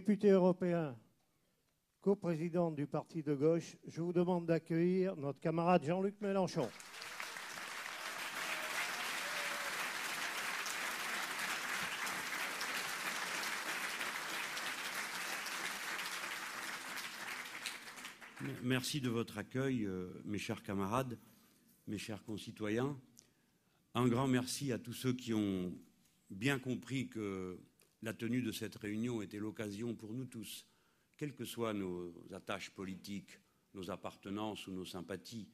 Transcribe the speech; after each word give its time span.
député 0.00 0.30
européen, 0.30 0.96
coprésident 2.00 2.70
du 2.70 2.86
parti 2.86 3.22
de 3.22 3.34
gauche, 3.34 3.76
je 3.86 4.00
vous 4.00 4.14
demande 4.14 4.46
d'accueillir 4.46 5.14
notre 5.14 5.38
camarade 5.40 5.84
Jean-Luc 5.84 6.18
Mélenchon. 6.22 6.70
Merci 18.62 19.02
de 19.02 19.10
votre 19.10 19.36
accueil, 19.36 19.84
euh, 19.84 20.08
mes 20.24 20.38
chers 20.38 20.62
camarades, 20.62 21.18
mes 21.86 21.98
chers 21.98 22.24
concitoyens. 22.24 22.98
Un 23.94 24.08
grand 24.08 24.28
merci 24.28 24.72
à 24.72 24.78
tous 24.78 24.94
ceux 24.94 25.12
qui 25.12 25.34
ont 25.34 25.74
bien 26.30 26.58
compris 26.58 27.10
que 27.10 27.60
la 28.02 28.14
tenue 28.14 28.42
de 28.42 28.52
cette 28.52 28.76
réunion 28.76 29.22
était 29.22 29.38
l'occasion 29.38 29.94
pour 29.94 30.12
nous 30.12 30.24
tous, 30.24 30.66
quelles 31.16 31.34
que 31.34 31.44
soient 31.44 31.74
nos 31.74 32.12
attaches 32.32 32.70
politiques, 32.70 33.38
nos 33.74 33.90
appartenances 33.90 34.66
ou 34.66 34.72
nos 34.72 34.84
sympathies 34.84 35.48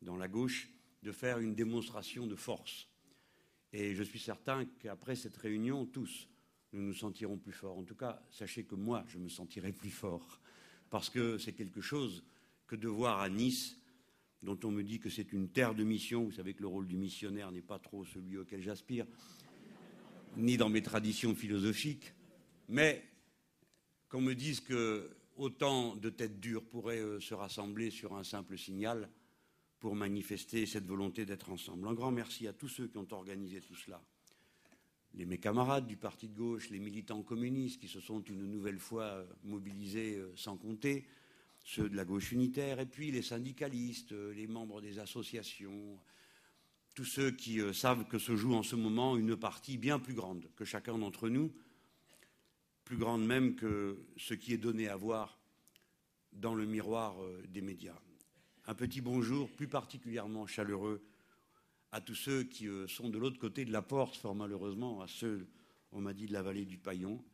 dans 0.00 0.16
la 0.16 0.28
gauche, 0.28 0.70
de 1.02 1.12
faire 1.12 1.38
une 1.38 1.54
démonstration 1.54 2.26
de 2.26 2.36
force. 2.36 2.88
Et 3.72 3.94
je 3.94 4.02
suis 4.02 4.18
certain 4.18 4.64
qu'après 4.80 5.16
cette 5.16 5.36
réunion, 5.36 5.86
tous, 5.86 6.28
nous 6.72 6.82
nous 6.82 6.94
sentirons 6.94 7.38
plus 7.38 7.52
forts. 7.52 7.78
En 7.78 7.84
tout 7.84 7.94
cas, 7.94 8.22
sachez 8.30 8.64
que 8.64 8.74
moi, 8.74 9.04
je 9.08 9.18
me 9.18 9.28
sentirai 9.28 9.72
plus 9.72 9.90
fort. 9.90 10.40
Parce 10.90 11.10
que 11.10 11.38
c'est 11.38 11.52
quelque 11.52 11.80
chose 11.80 12.24
que 12.66 12.76
de 12.76 12.88
voir 12.88 13.20
à 13.20 13.28
Nice, 13.28 13.78
dont 14.42 14.58
on 14.64 14.70
me 14.70 14.82
dit 14.82 14.98
que 14.98 15.10
c'est 15.10 15.32
une 15.32 15.48
terre 15.48 15.74
de 15.74 15.84
mission. 15.84 16.24
Vous 16.24 16.32
savez 16.32 16.54
que 16.54 16.62
le 16.62 16.68
rôle 16.68 16.86
du 16.86 16.96
missionnaire 16.96 17.52
n'est 17.52 17.62
pas 17.62 17.78
trop 17.78 18.04
celui 18.04 18.38
auquel 18.38 18.60
j'aspire 18.60 19.06
ni 20.36 20.56
dans 20.56 20.68
mes 20.68 20.82
traditions 20.82 21.34
philosophiques, 21.34 22.12
mais 22.68 23.02
qu'on 24.08 24.20
me 24.20 24.34
dise 24.34 24.60
que 24.60 25.10
autant 25.36 25.96
de 25.96 26.10
têtes 26.10 26.40
dures 26.40 26.64
pourraient 26.64 27.00
euh, 27.00 27.20
se 27.20 27.34
rassembler 27.34 27.90
sur 27.90 28.14
un 28.14 28.24
simple 28.24 28.58
signal 28.58 29.08
pour 29.80 29.96
manifester 29.96 30.66
cette 30.66 30.86
volonté 30.86 31.24
d'être 31.26 31.50
ensemble. 31.50 31.88
Un 31.88 31.94
grand 31.94 32.12
merci 32.12 32.46
à 32.46 32.52
tous 32.52 32.68
ceux 32.68 32.88
qui 32.88 32.98
ont 32.98 33.08
organisé 33.10 33.60
tout 33.60 33.74
cela. 33.74 34.00
Les, 35.14 35.26
mes 35.26 35.38
camarades 35.38 35.86
du 35.86 35.96
Parti 35.96 36.28
de 36.28 36.36
gauche, 36.36 36.70
les 36.70 36.78
militants 36.78 37.22
communistes 37.22 37.80
qui 37.80 37.88
se 37.88 38.00
sont 38.00 38.22
une 38.22 38.46
nouvelle 38.46 38.78
fois 38.78 39.04
euh, 39.04 39.24
mobilisés 39.44 40.16
euh, 40.16 40.32
sans 40.36 40.56
compter, 40.56 41.06
ceux 41.64 41.88
de 41.88 41.96
la 41.96 42.04
gauche 42.04 42.32
unitaire, 42.32 42.80
et 42.80 42.86
puis 42.86 43.12
les 43.12 43.22
syndicalistes, 43.22 44.12
les 44.12 44.48
membres 44.48 44.80
des 44.80 44.98
associations, 44.98 45.96
tous 46.94 47.04
ceux 47.04 47.30
qui 47.30 47.60
euh, 47.60 47.72
savent 47.72 48.06
que 48.06 48.18
se 48.18 48.36
joue 48.36 48.54
en 48.54 48.62
ce 48.62 48.76
moment 48.76 49.16
une 49.16 49.36
partie 49.36 49.78
bien 49.78 49.98
plus 49.98 50.14
grande 50.14 50.48
que 50.56 50.64
chacun 50.64 50.98
d'entre 50.98 51.28
nous, 51.28 51.52
plus 52.84 52.96
grande 52.96 53.24
même 53.24 53.54
que 53.54 53.98
ce 54.16 54.34
qui 54.34 54.52
est 54.52 54.58
donné 54.58 54.88
à 54.88 54.96
voir 54.96 55.38
dans 56.32 56.54
le 56.54 56.66
miroir 56.66 57.22
euh, 57.22 57.42
des 57.48 57.62
médias. 57.62 57.98
Un 58.66 58.74
petit 58.74 59.00
bonjour 59.00 59.50
plus 59.50 59.68
particulièrement 59.68 60.46
chaleureux 60.46 61.02
à 61.92 62.00
tous 62.00 62.14
ceux 62.14 62.44
qui 62.44 62.68
euh, 62.68 62.86
sont 62.88 63.08
de 63.08 63.18
l'autre 63.18 63.38
côté 63.38 63.64
de 63.64 63.72
la 63.72 63.82
porte, 63.82 64.16
fort 64.16 64.34
malheureusement, 64.34 65.00
à 65.00 65.08
ceux, 65.08 65.46
on 65.92 66.00
m'a 66.00 66.12
dit, 66.12 66.26
de 66.26 66.32
la 66.32 66.42
vallée 66.42 66.66
du 66.66 66.78
Paillon. 66.78 67.24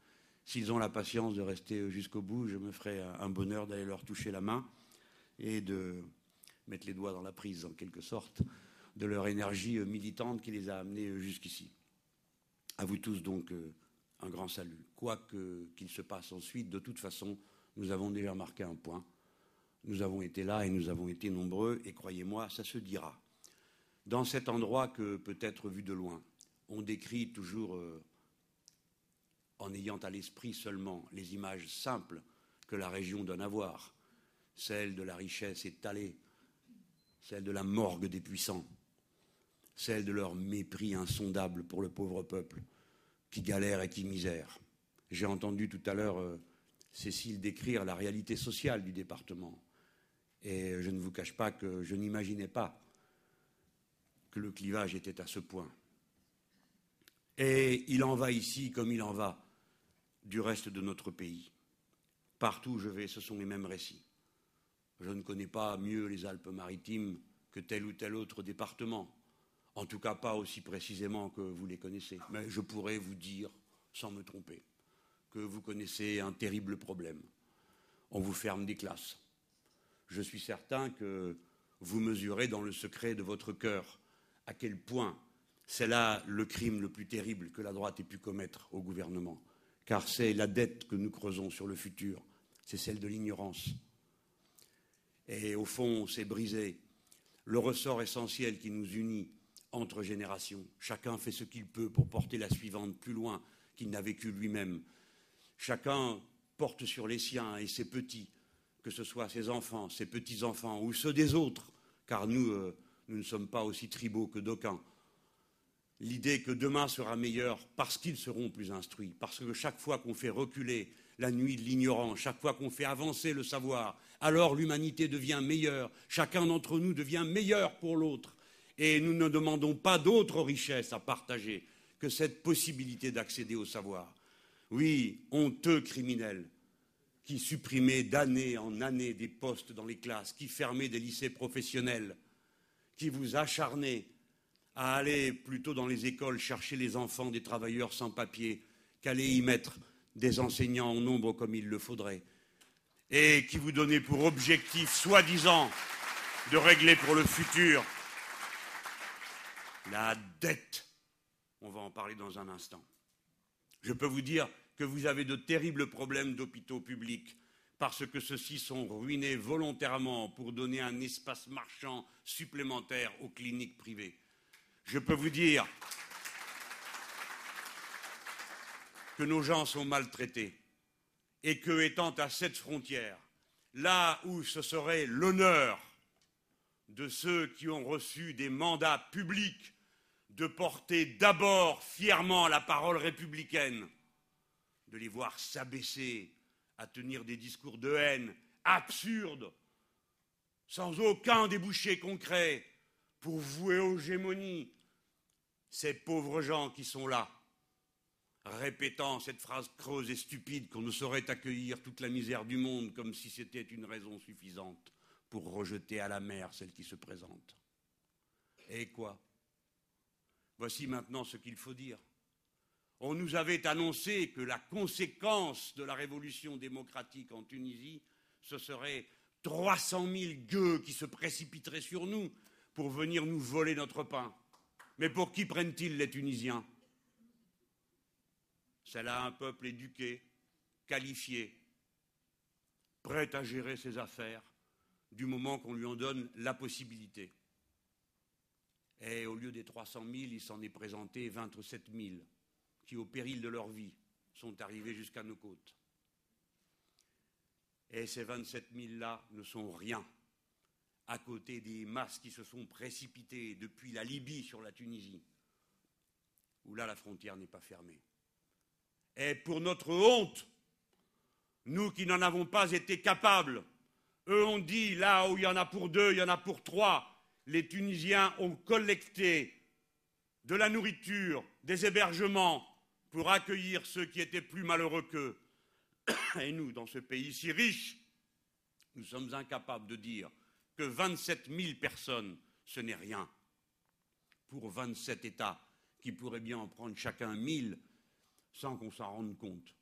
S'ils 0.45 0.73
ont 0.73 0.79
la 0.79 0.89
patience 0.89 1.35
de 1.35 1.43
rester 1.43 1.91
jusqu'au 1.91 2.23
bout, 2.23 2.47
je 2.47 2.57
me 2.57 2.73
ferai 2.73 3.03
un 3.03 3.29
bonheur 3.29 3.67
d'aller 3.67 3.85
leur 3.85 4.03
toucher 4.05 4.31
la 4.31 4.41
main 4.41 4.67
et 5.39 5.61
de 5.61 6.03
mettre 6.69 6.87
les 6.87 6.95
doigts 6.95 7.13
dans 7.13 7.23
la 7.23 7.33
prise, 7.33 7.67
en 7.67 7.73
quelque 7.73 8.01
sorte, 8.01 8.43
de 8.99 9.07
leur 9.07 9.29
énergie 9.29 9.79
euh, 9.79 9.85
militante 9.85 10.43
qui 10.43 10.51
les 10.51 10.69
a 10.69 10.81
amenés 10.81 11.07
euh, 11.07 11.21
jusqu'ici. 11.21 11.71
À 12.77 12.85
vous 12.85 12.99
tous 12.99 13.23
donc 13.23 13.51
euh, 13.53 13.73
un 14.21 14.29
grand 14.29 14.49
salut. 14.49 14.85
Quoi 14.97 15.27
qu'il 15.77 15.89
se 15.89 16.03
passe 16.03 16.33
ensuite, 16.33 16.69
de 16.69 16.81
toute 16.81 16.99
façon, 16.99 17.39
nous 17.77 17.93
avons 17.93 18.11
déjà 18.11 18.35
marqué 18.35 18.65
un 18.65 18.75
point. 18.75 19.05
Nous 19.85 20.03
avons 20.03 20.21
été 20.21 20.43
là 20.43 20.67
et 20.67 20.71
nous 20.71 20.89
avons 20.89 21.09
été 21.09 21.31
nombreux, 21.31 21.81
et 21.85 21.93
croyez-moi, 21.93 22.51
ça 22.51 22.65
se 22.65 22.79
dira. 22.79 23.19
Dans 24.05 24.25
cet 24.25 24.49
endroit 24.49 24.89
que 24.89 25.17
peut-être 25.17 25.71
vu 25.71 25.85
de 25.85 25.93
loin, 25.93 26.21
on 26.69 26.83
décrit 26.83 27.31
toujours, 27.31 27.81
en 29.61 29.73
ayant 29.73 29.99
à 29.99 30.11
l'esprit 30.11 30.53
seulement 30.53 31.07
les 31.13 31.35
images 31.35 31.69
simples 31.69 32.21
que 32.67 32.75
la 32.75 32.89
région 32.89 33.23
donne 33.23 33.41
à 33.41 33.49
voir, 33.49 33.95
celle 34.57 34.97
de 34.97 35.05
la 35.05 35.15
richesse 35.15 35.65
étalée, 35.65 36.19
celle 37.21 37.45
de 37.45 37.53
la 37.53 37.63
morgue 37.63 38.07
des 38.07 38.21
puissants, 38.21 38.67
celle 39.79 40.05
de 40.05 40.11
leur 40.11 40.35
mépris 40.35 40.97
insondable 40.97 41.63
pour 41.63 41.83
le 41.83 41.89
pauvre 41.89 42.25
peuple 42.25 42.65
qui 43.31 43.43
galère 43.43 43.81
et 43.81 43.89
qui 43.89 44.05
misère. 44.05 44.59
J'ai 45.13 45.25
entendu 45.25 45.69
tout 45.69 45.81
à 45.87 45.95
l'heure 45.95 46.19
euh, 46.19 46.43
Cécile 46.93 47.41
décrire 47.41 47.85
la 47.85 47.95
réalité 47.95 48.35
sociale 48.35 48.83
du 48.83 48.93
département. 48.93 49.63
Et 50.43 50.83
je 50.83 50.91
ne 50.91 50.99
vous 50.99 51.13
cache 51.13 51.37
pas 51.37 51.53
que 51.53 51.85
je 51.85 51.95
n'imaginais 51.95 52.49
pas 52.49 52.83
que 54.33 54.41
le 54.41 54.51
clivage 54.51 54.97
était 54.97 55.21
à 55.21 55.29
ce 55.29 55.39
point. 55.39 55.71
Et 57.37 57.85
il 57.87 58.03
en 58.03 58.17
va 58.17 58.33
ici 58.33 58.73
comme 58.73 58.91
il 58.91 59.01
en 59.01 59.13
va 59.13 59.49
du 60.25 60.41
reste 60.41 60.69
de 60.69 60.81
notre 60.81 61.13
pays. 61.13 61.53
Partout 62.41 62.73
où 62.73 62.79
je 62.81 62.89
vais, 62.89 63.07
ce 63.07 63.21
sont 63.21 63.39
les 63.39 63.45
mêmes 63.45 63.67
récits. 63.67 64.05
Je 64.99 65.11
ne 65.11 65.23
connais 65.23 65.47
pas 65.47 65.77
mieux 65.77 66.07
les 66.07 66.27
Alpes-Maritimes 66.27 67.21
que 67.53 67.61
tel 67.61 67.85
ou 67.85 67.93
tel 67.93 68.17
autre 68.17 68.43
département. 68.43 69.15
En 69.79 69.87
tout 69.87 70.01
cas, 70.01 70.17
pas 70.17 70.35
aussi 70.35 70.61
précisément 70.61 71.31
que 71.31 71.41
vous 71.41 71.65
les 71.65 71.77
connaissez. 71.77 72.19
Mais 72.31 72.51
je 72.51 72.61
pourrais 72.61 72.99
vous 72.99 73.15
dire, 73.15 73.49
sans 73.93 74.11
me 74.11 74.25
tromper, 74.25 74.61
que 75.31 75.39
vous 75.39 75.61
connaissez 75.61 76.19
un 76.19 76.33
terrible 76.33 76.77
problème. 76.77 77.23
On 78.11 78.19
vous 78.19 78.33
ferme 78.33 78.67
des 78.67 78.75
classes. 78.75 79.21
Je 80.09 80.21
suis 80.21 80.41
certain 80.41 80.91
que 80.91 81.39
vous 81.79 82.01
mesurez 82.01 82.49
dans 82.49 82.61
le 82.61 82.73
secret 82.73 83.15
de 83.15 83.23
votre 83.23 83.53
cœur 83.53 84.01
à 84.47 84.53
quel 84.53 84.77
point 84.77 85.17
c'est 85.69 85.87
là 85.87 86.25
le 86.27 86.45
crime 86.45 86.83
le 86.83 86.89
plus 86.89 87.07
terrible 87.07 87.53
que 87.53 87.63
la 87.63 87.73
droite 87.73 88.01
ait 88.01 88.05
pu 88.05 88.19
commettre 88.19 88.67
au 88.73 88.83
gouvernement. 88.83 89.41
Car 89.85 90.09
c'est 90.09 90.33
la 90.33 90.49
dette 90.49 90.89
que 90.89 90.97
nous 90.97 91.13
creusons 91.13 91.51
sur 91.51 91.69
le 91.69 91.77
futur, 91.77 92.21
c'est 92.67 92.79
celle 92.79 92.99
de 92.99 93.07
l'ignorance. 93.07 93.69
Et 95.29 95.55
au 95.55 95.65
fond, 95.65 96.09
c'est 96.09 96.25
briser 96.25 96.81
le 97.45 97.61
ressort 97.61 98.03
essentiel 98.03 98.59
qui 98.59 98.73
nous 98.73 98.93
unit 98.97 99.31
entre 99.73 100.03
générations. 100.03 100.65
Chacun 100.81 101.19
fait 101.19 101.33
ce 101.33 101.45
qu'il 101.45 101.67
peut 101.67 101.91
pour 101.91 102.09
porter 102.09 102.39
la 102.39 102.49
suivante 102.49 102.97
plus 102.97 103.13
loin 103.13 103.43
qu'il 103.77 103.91
n'a 103.91 104.01
vécu 104.01 104.33
lui-même. 104.33 104.81
Chacun 105.57 106.21
porte 106.57 106.85
sur 106.85 107.07
les 107.07 107.19
siens 107.19 107.57
et 107.57 107.67
ses 107.67 107.85
petits, 107.85 108.29
que 108.83 108.91
ce 108.91 109.05
soit 109.05 109.29
ses 109.29 109.49
enfants, 109.49 109.89
ses 109.89 110.07
petits-enfants 110.07 110.81
ou 110.83 110.93
ceux 110.93 111.13
des 111.13 111.35
autres, 111.35 111.71
car 112.07 112.27
nous, 112.27 112.51
euh, 112.51 112.77
nous 113.09 113.19
ne 113.19 113.23
sommes 113.23 113.49
pas 113.49 113.63
aussi 113.65 113.89
tribaux 113.89 114.27
que 114.27 114.39
d'aucuns. 114.39 114.81
L'idée 116.01 116.43
que 116.43 116.53
demain 116.53 116.87
sera 116.87 117.17
meilleur 117.17 117.59
parce 117.77 117.99
qu'ils 117.99 118.17
seront 118.17 118.51
plus 118.51 118.71
instruits, 118.71 119.15
parce 119.19 119.41
que 119.41 119.53
chaque 119.53 119.79
fois 119.79 119.99
qu'on 119.99 120.15
fait 120.15 120.31
reculer 120.31 120.93
la 121.19 121.33
nuit 121.33 121.57
de 121.57 121.63
l'ignorance, 121.63 122.21
chaque 122.21 122.41
fois 122.41 122.55
qu'on 122.55 122.71
fait 122.71 122.85
avancer 122.85 123.33
le 123.33 123.43
savoir, 123.43 123.99
alors 124.21 124.55
l'humanité 124.55 125.09
devient 125.09 125.41
meilleure, 125.43 125.91
chacun 126.09 126.47
d'entre 126.47 126.79
nous 126.79 126.95
devient 126.95 127.25
meilleur 127.27 127.77
pour 127.79 127.97
l'autre. 127.97 128.37
Et 128.79 129.01
nous 129.01 129.13
ne 129.13 129.29
demandons 129.29 129.75
pas 129.75 129.99
d'autres 129.99 130.41
richesses 130.41 130.93
à 130.93 131.01
partager 131.01 131.67
que 131.99 132.09
cette 132.09 132.43
possibilité 132.43 133.11
d'accéder 133.11 133.57
au 133.57 133.65
savoir. 133.65 134.15
Oui, 134.71 135.23
honteux 135.31 135.81
criminels 135.81 136.49
qui 137.25 137.39
supprimaient 137.39 138.05
d'année 138.05 138.57
en 138.57 138.81
année 138.81 139.13
des 139.13 139.29
postes 139.29 139.73
dans 139.73 139.85
les 139.85 139.99
classes, 139.99 140.33
qui 140.33 140.49
fermaient 140.49 140.89
des 140.89 141.01
lycées 141.01 141.29
professionnels, 141.29 142.17
qui 142.97 143.11
vous 143.11 143.37
acharnez 143.37 144.07
à 144.75 144.95
aller 144.97 145.33
plutôt 145.33 145.75
dans 145.75 145.87
les 145.87 146.07
écoles 146.07 146.39
chercher 146.39 146.77
les 146.77 146.97
enfants 146.97 147.31
des 147.31 147.43
travailleurs 147.43 147.93
sans 147.93 148.11
papier 148.11 148.63
qu'aller 149.03 149.27
y 149.27 149.43
mettre 149.43 149.77
des 150.17 150.41
enseignants 150.41 150.91
en 150.91 151.01
nombre 151.01 151.33
comme 151.33 151.55
il 151.55 151.67
le 151.67 151.79
faudrait, 151.79 152.23
et 153.11 153.45
qui 153.47 153.59
vous 153.59 153.73
donnez 153.73 154.01
pour 154.01 154.25
objectif, 154.25 154.91
soi-disant, 154.95 155.71
de 156.51 156.57
régler 156.57 156.97
pour 156.97 157.15
le 157.15 157.25
futur 157.25 157.85
la 159.91 160.15
dette. 160.41 160.87
On 161.61 161.71
va 161.71 161.81
en 161.81 161.91
parler 161.91 162.15
dans 162.15 162.39
un 162.39 162.49
instant. 162.49 162.85
Je 163.83 163.93
peux 163.93 164.07
vous 164.07 164.23
dire 164.23 164.49
que 164.77 164.85
vous 164.85 165.07
avez 165.07 165.25
de 165.25 165.37
terribles 165.37 165.89
problèmes 165.89 166.35
d'hôpitaux 166.35 166.81
publics 166.81 167.37
parce 167.79 168.07
que 168.07 168.21
ceux-ci 168.21 168.59
sont 168.59 168.87
ruinés 168.87 169.37
volontairement 169.37 170.29
pour 170.31 170.53
donner 170.53 170.81
un 170.81 171.01
espace 171.01 171.47
marchand 171.47 172.07
supplémentaire 172.25 173.13
aux 173.23 173.29
cliniques 173.29 173.77
privées. 173.77 174.19
Je 174.85 174.99
peux 174.99 175.15
vous 175.15 175.31
dire 175.31 175.67
que 179.17 179.23
nos 179.23 179.43
gens 179.43 179.65
sont 179.65 179.85
maltraités 179.85 180.55
et 181.43 181.61
que, 181.61 181.81
étant 181.81 182.11
à 182.15 182.29
cette 182.29 182.57
frontière, 182.57 183.19
là 183.75 184.21
où 184.25 184.43
ce 184.43 184.63
serait 184.63 185.07
l'honneur 185.07 185.79
de 186.89 187.09
ceux 187.09 187.47
qui 187.49 187.69
ont 187.69 187.85
reçu 187.85 188.35
des 188.35 188.49
mandats 188.49 189.09
publics 189.13 189.73
de 190.39 190.47
porter 190.47 191.05
d'abord 191.05 191.83
fièrement 191.83 192.47
la 192.47 192.61
parole 192.61 192.97
républicaine, 192.97 193.89
de 194.87 194.97
les 194.97 195.09
voir 195.09 195.37
s'abaisser 195.39 196.33
à 196.79 196.87
tenir 196.87 197.25
des 197.25 197.37
discours 197.37 197.77
de 197.77 197.93
haine 197.95 198.35
absurdes, 198.63 199.53
sans 200.69 201.01
aucun 201.01 201.49
débouché 201.49 201.99
concret, 201.99 202.65
pour 203.21 203.39
vouer 203.39 203.81
aux 203.81 203.99
gémonies 203.99 204.73
ces 205.71 205.93
pauvres 205.93 206.41
gens 206.41 206.71
qui 206.71 206.85
sont 206.85 207.09
là, 207.09 207.29
répétant 208.45 209.19
cette 209.19 209.41
phrase 209.41 209.69
creuse 209.77 210.09
et 210.09 210.17
stupide 210.17 210.69
qu'on 210.69 210.83
ne 210.83 210.93
saurait 210.93 211.29
accueillir 211.29 211.83
toute 211.83 211.99
la 211.99 212.09
misère 212.09 212.45
du 212.45 212.57
monde 212.57 212.95
comme 212.95 213.13
si 213.13 213.29
c'était 213.29 213.63
une 213.63 213.85
raison 213.85 214.21
suffisante 214.21 214.93
pour 215.29 215.51
rejeter 215.51 215.99
à 215.99 216.07
la 216.07 216.21
mer 216.21 216.55
celle 216.55 216.73
qui 216.73 216.85
se 216.85 216.95
présente. 216.95 217.57
Et 218.69 218.89
quoi? 218.91 219.19
Voici 220.59 220.87
maintenant 220.87 221.25
ce 221.25 221.37
qu'il 221.37 221.57
faut 221.57 221.75
dire. 221.75 221.99
On 223.01 223.15
nous 223.15 223.37
avait 223.37 223.67
annoncé 223.67 224.31
que 224.31 224.41
la 224.41 224.59
conséquence 224.59 225.75
de 225.77 225.85
la 225.85 225.95
révolution 225.95 226.57
démocratique 226.57 227.33
en 227.33 227.45
Tunisie, 227.45 228.03
ce 228.41 228.59
serait 228.59 229.07
300 229.43 230.07
000 230.13 230.33
gueux 230.49 230.81
qui 230.81 230.93
se 230.93 231.05
précipiteraient 231.05 231.81
sur 231.81 232.07
nous 232.07 232.33
pour 232.75 232.91
venir 232.91 233.25
nous 233.25 233.39
voler 233.39 233.77
notre 233.77 234.03
pain. 234.03 234.35
Mais 234.99 235.11
pour 235.11 235.31
qui 235.31 235.47
prennent-ils 235.47 235.97
les 235.97 236.11
Tunisiens? 236.11 236.67
C'est 238.83 239.05
là 239.05 239.25
un 239.25 239.33
peuple 239.33 239.67
éduqué, 239.67 240.23
qualifié, 240.89 241.57
prêt 243.03 243.33
à 243.37 243.45
gérer 243.45 243.77
ses 243.77 243.97
affaires 243.99 244.43
du 245.13 245.27
moment 245.27 245.59
qu'on 245.59 245.75
lui 245.75 245.87
en 245.87 245.95
donne 245.95 246.29
la 246.35 246.55
possibilité. 246.55 247.33
Et 249.01 249.27
au 249.27 249.35
lieu 249.35 249.53
des 249.53 249.65
300 249.65 250.03
000, 250.03 250.15
il 250.15 250.41
s'en 250.41 250.61
est 250.63 250.69
présenté 250.69 251.29
27 251.29 251.91
000 251.95 252.17
qui, 252.87 252.97
au 252.97 253.05
péril 253.05 253.41
de 253.41 253.49
leur 253.49 253.69
vie, 253.69 253.93
sont 254.33 254.61
arrivés 254.61 254.95
jusqu'à 254.95 255.23
nos 255.23 255.37
côtes. 255.37 255.77
Et 257.91 258.07
ces 258.07 258.25
27 258.25 258.73
000-là 258.75 259.25
ne 259.31 259.43
sont 259.43 259.73
rien 259.73 260.05
à 261.07 261.19
côté 261.19 261.61
des 261.61 261.87
masses 261.87 262.19
qui 262.19 262.31
se 262.31 262.45
sont 262.45 262.67
précipitées 262.67 263.55
depuis 263.55 263.93
la 263.93 264.05
Libye 264.05 264.45
sur 264.45 264.61
la 264.61 264.73
Tunisie, 264.73 265.23
où 266.67 266.75
là 266.75 266.87
la 266.87 266.97
frontière 266.97 267.37
n'est 267.37 267.47
pas 267.47 267.61
fermée. 267.61 268.01
Et 269.17 269.35
pour 269.35 269.61
notre 269.61 269.91
honte, 269.91 270.47
nous 271.65 271.91
qui 271.91 272.05
n'en 272.05 272.21
avons 272.21 272.45
pas 272.45 272.73
été 272.73 273.01
capables, 273.01 273.65
eux 274.29 274.45
ont 274.45 274.59
dit 274.59 274.95
là 274.97 275.29
où 275.31 275.39
il 275.39 275.45
y 275.45 275.47
en 275.47 275.57
a 275.57 275.65
pour 275.65 275.89
deux, 275.89 276.13
il 276.13 276.19
y 276.19 276.23
en 276.23 276.29
a 276.29 276.37
pour 276.37 276.63
trois, 276.63 277.18
les 277.49 277.67
Tunisiens 277.67 278.35
ont 278.39 278.55
collecté 278.55 279.55
de 280.45 280.55
la 280.55 280.69
nourriture, 280.69 281.43
des 281.65 281.87
hébergements 281.87 282.67
pour 283.11 283.31
accueillir 283.31 283.85
ceux 283.87 284.05
qui 284.05 284.21
étaient 284.21 284.43
plus 284.43 284.63
malheureux 284.63 285.03
qu'eux. 285.03 285.39
Et 286.41 286.53
nous, 286.53 286.73
dans 286.73 286.87
ce 286.87 286.99
pays 286.99 287.33
si 287.33 287.51
riche, 287.51 287.99
nous 288.95 289.05
sommes 289.05 289.33
incapables 289.33 289.87
de 289.87 289.97
dire 289.97 290.31
que 290.77 290.83
27 290.83 291.49
000 291.49 291.75
personnes, 291.81 292.39
ce 292.65 292.81
n'est 292.81 292.95
rien 292.95 293.29
pour 294.49 294.71
27 294.71 295.25
États 295.25 295.61
qui 295.99 296.13
pourraient 296.13 296.41
bien 296.41 296.59
en 296.59 296.69
prendre 296.69 296.97
chacun 296.97 297.35
1000 297.35 297.79
sans 298.53 298.77
qu'on 298.77 298.93
s'en 298.93 299.11
rende 299.11 299.39
compte. 299.39 299.75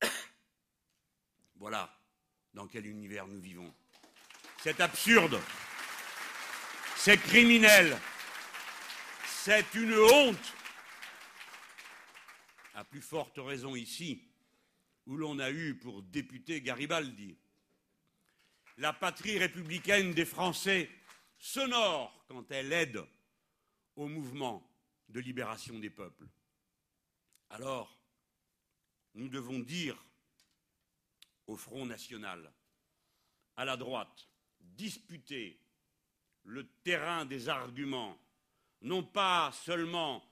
Voilà 1.56 1.92
dans 2.54 2.68
quel 2.68 2.86
univers 2.86 3.26
nous 3.26 3.40
vivons. 3.40 3.74
C'est 4.62 4.80
absurde, 4.80 5.40
c'est 6.96 7.18
criminel, 7.18 7.96
c'est 9.26 9.74
une 9.74 9.94
honte. 9.94 10.54
À 12.74 12.84
plus 12.84 13.00
forte 13.00 13.38
raison 13.38 13.76
ici, 13.76 14.22
où 15.06 15.16
l'on 15.16 15.38
a 15.38 15.50
eu 15.50 15.76
pour 15.76 16.02
député 16.02 16.60
Garibaldi. 16.60 17.36
La 18.78 18.92
patrie 18.92 19.38
républicaine 19.38 20.12
des 20.12 20.26
Français 20.26 20.90
sonore 21.38 22.24
quand 22.28 22.50
elle 22.50 22.72
aide 22.72 23.02
au 23.94 24.08
mouvement 24.08 24.68
de 25.08 25.20
libération 25.20 25.78
des 25.78 25.90
peuples. 25.90 26.26
Alors, 27.50 27.96
nous 29.14 29.28
devons 29.28 29.60
dire 29.60 29.96
au 31.46 31.56
Front 31.56 31.86
national, 31.86 32.52
à 33.56 33.64
la 33.64 33.76
droite, 33.76 34.28
disputer 34.76 35.58
le 36.44 36.66
terrain 36.84 37.24
des 37.24 37.48
arguments, 37.48 38.18
non 38.82 39.02
pas 39.02 39.50
seulement 39.52 40.24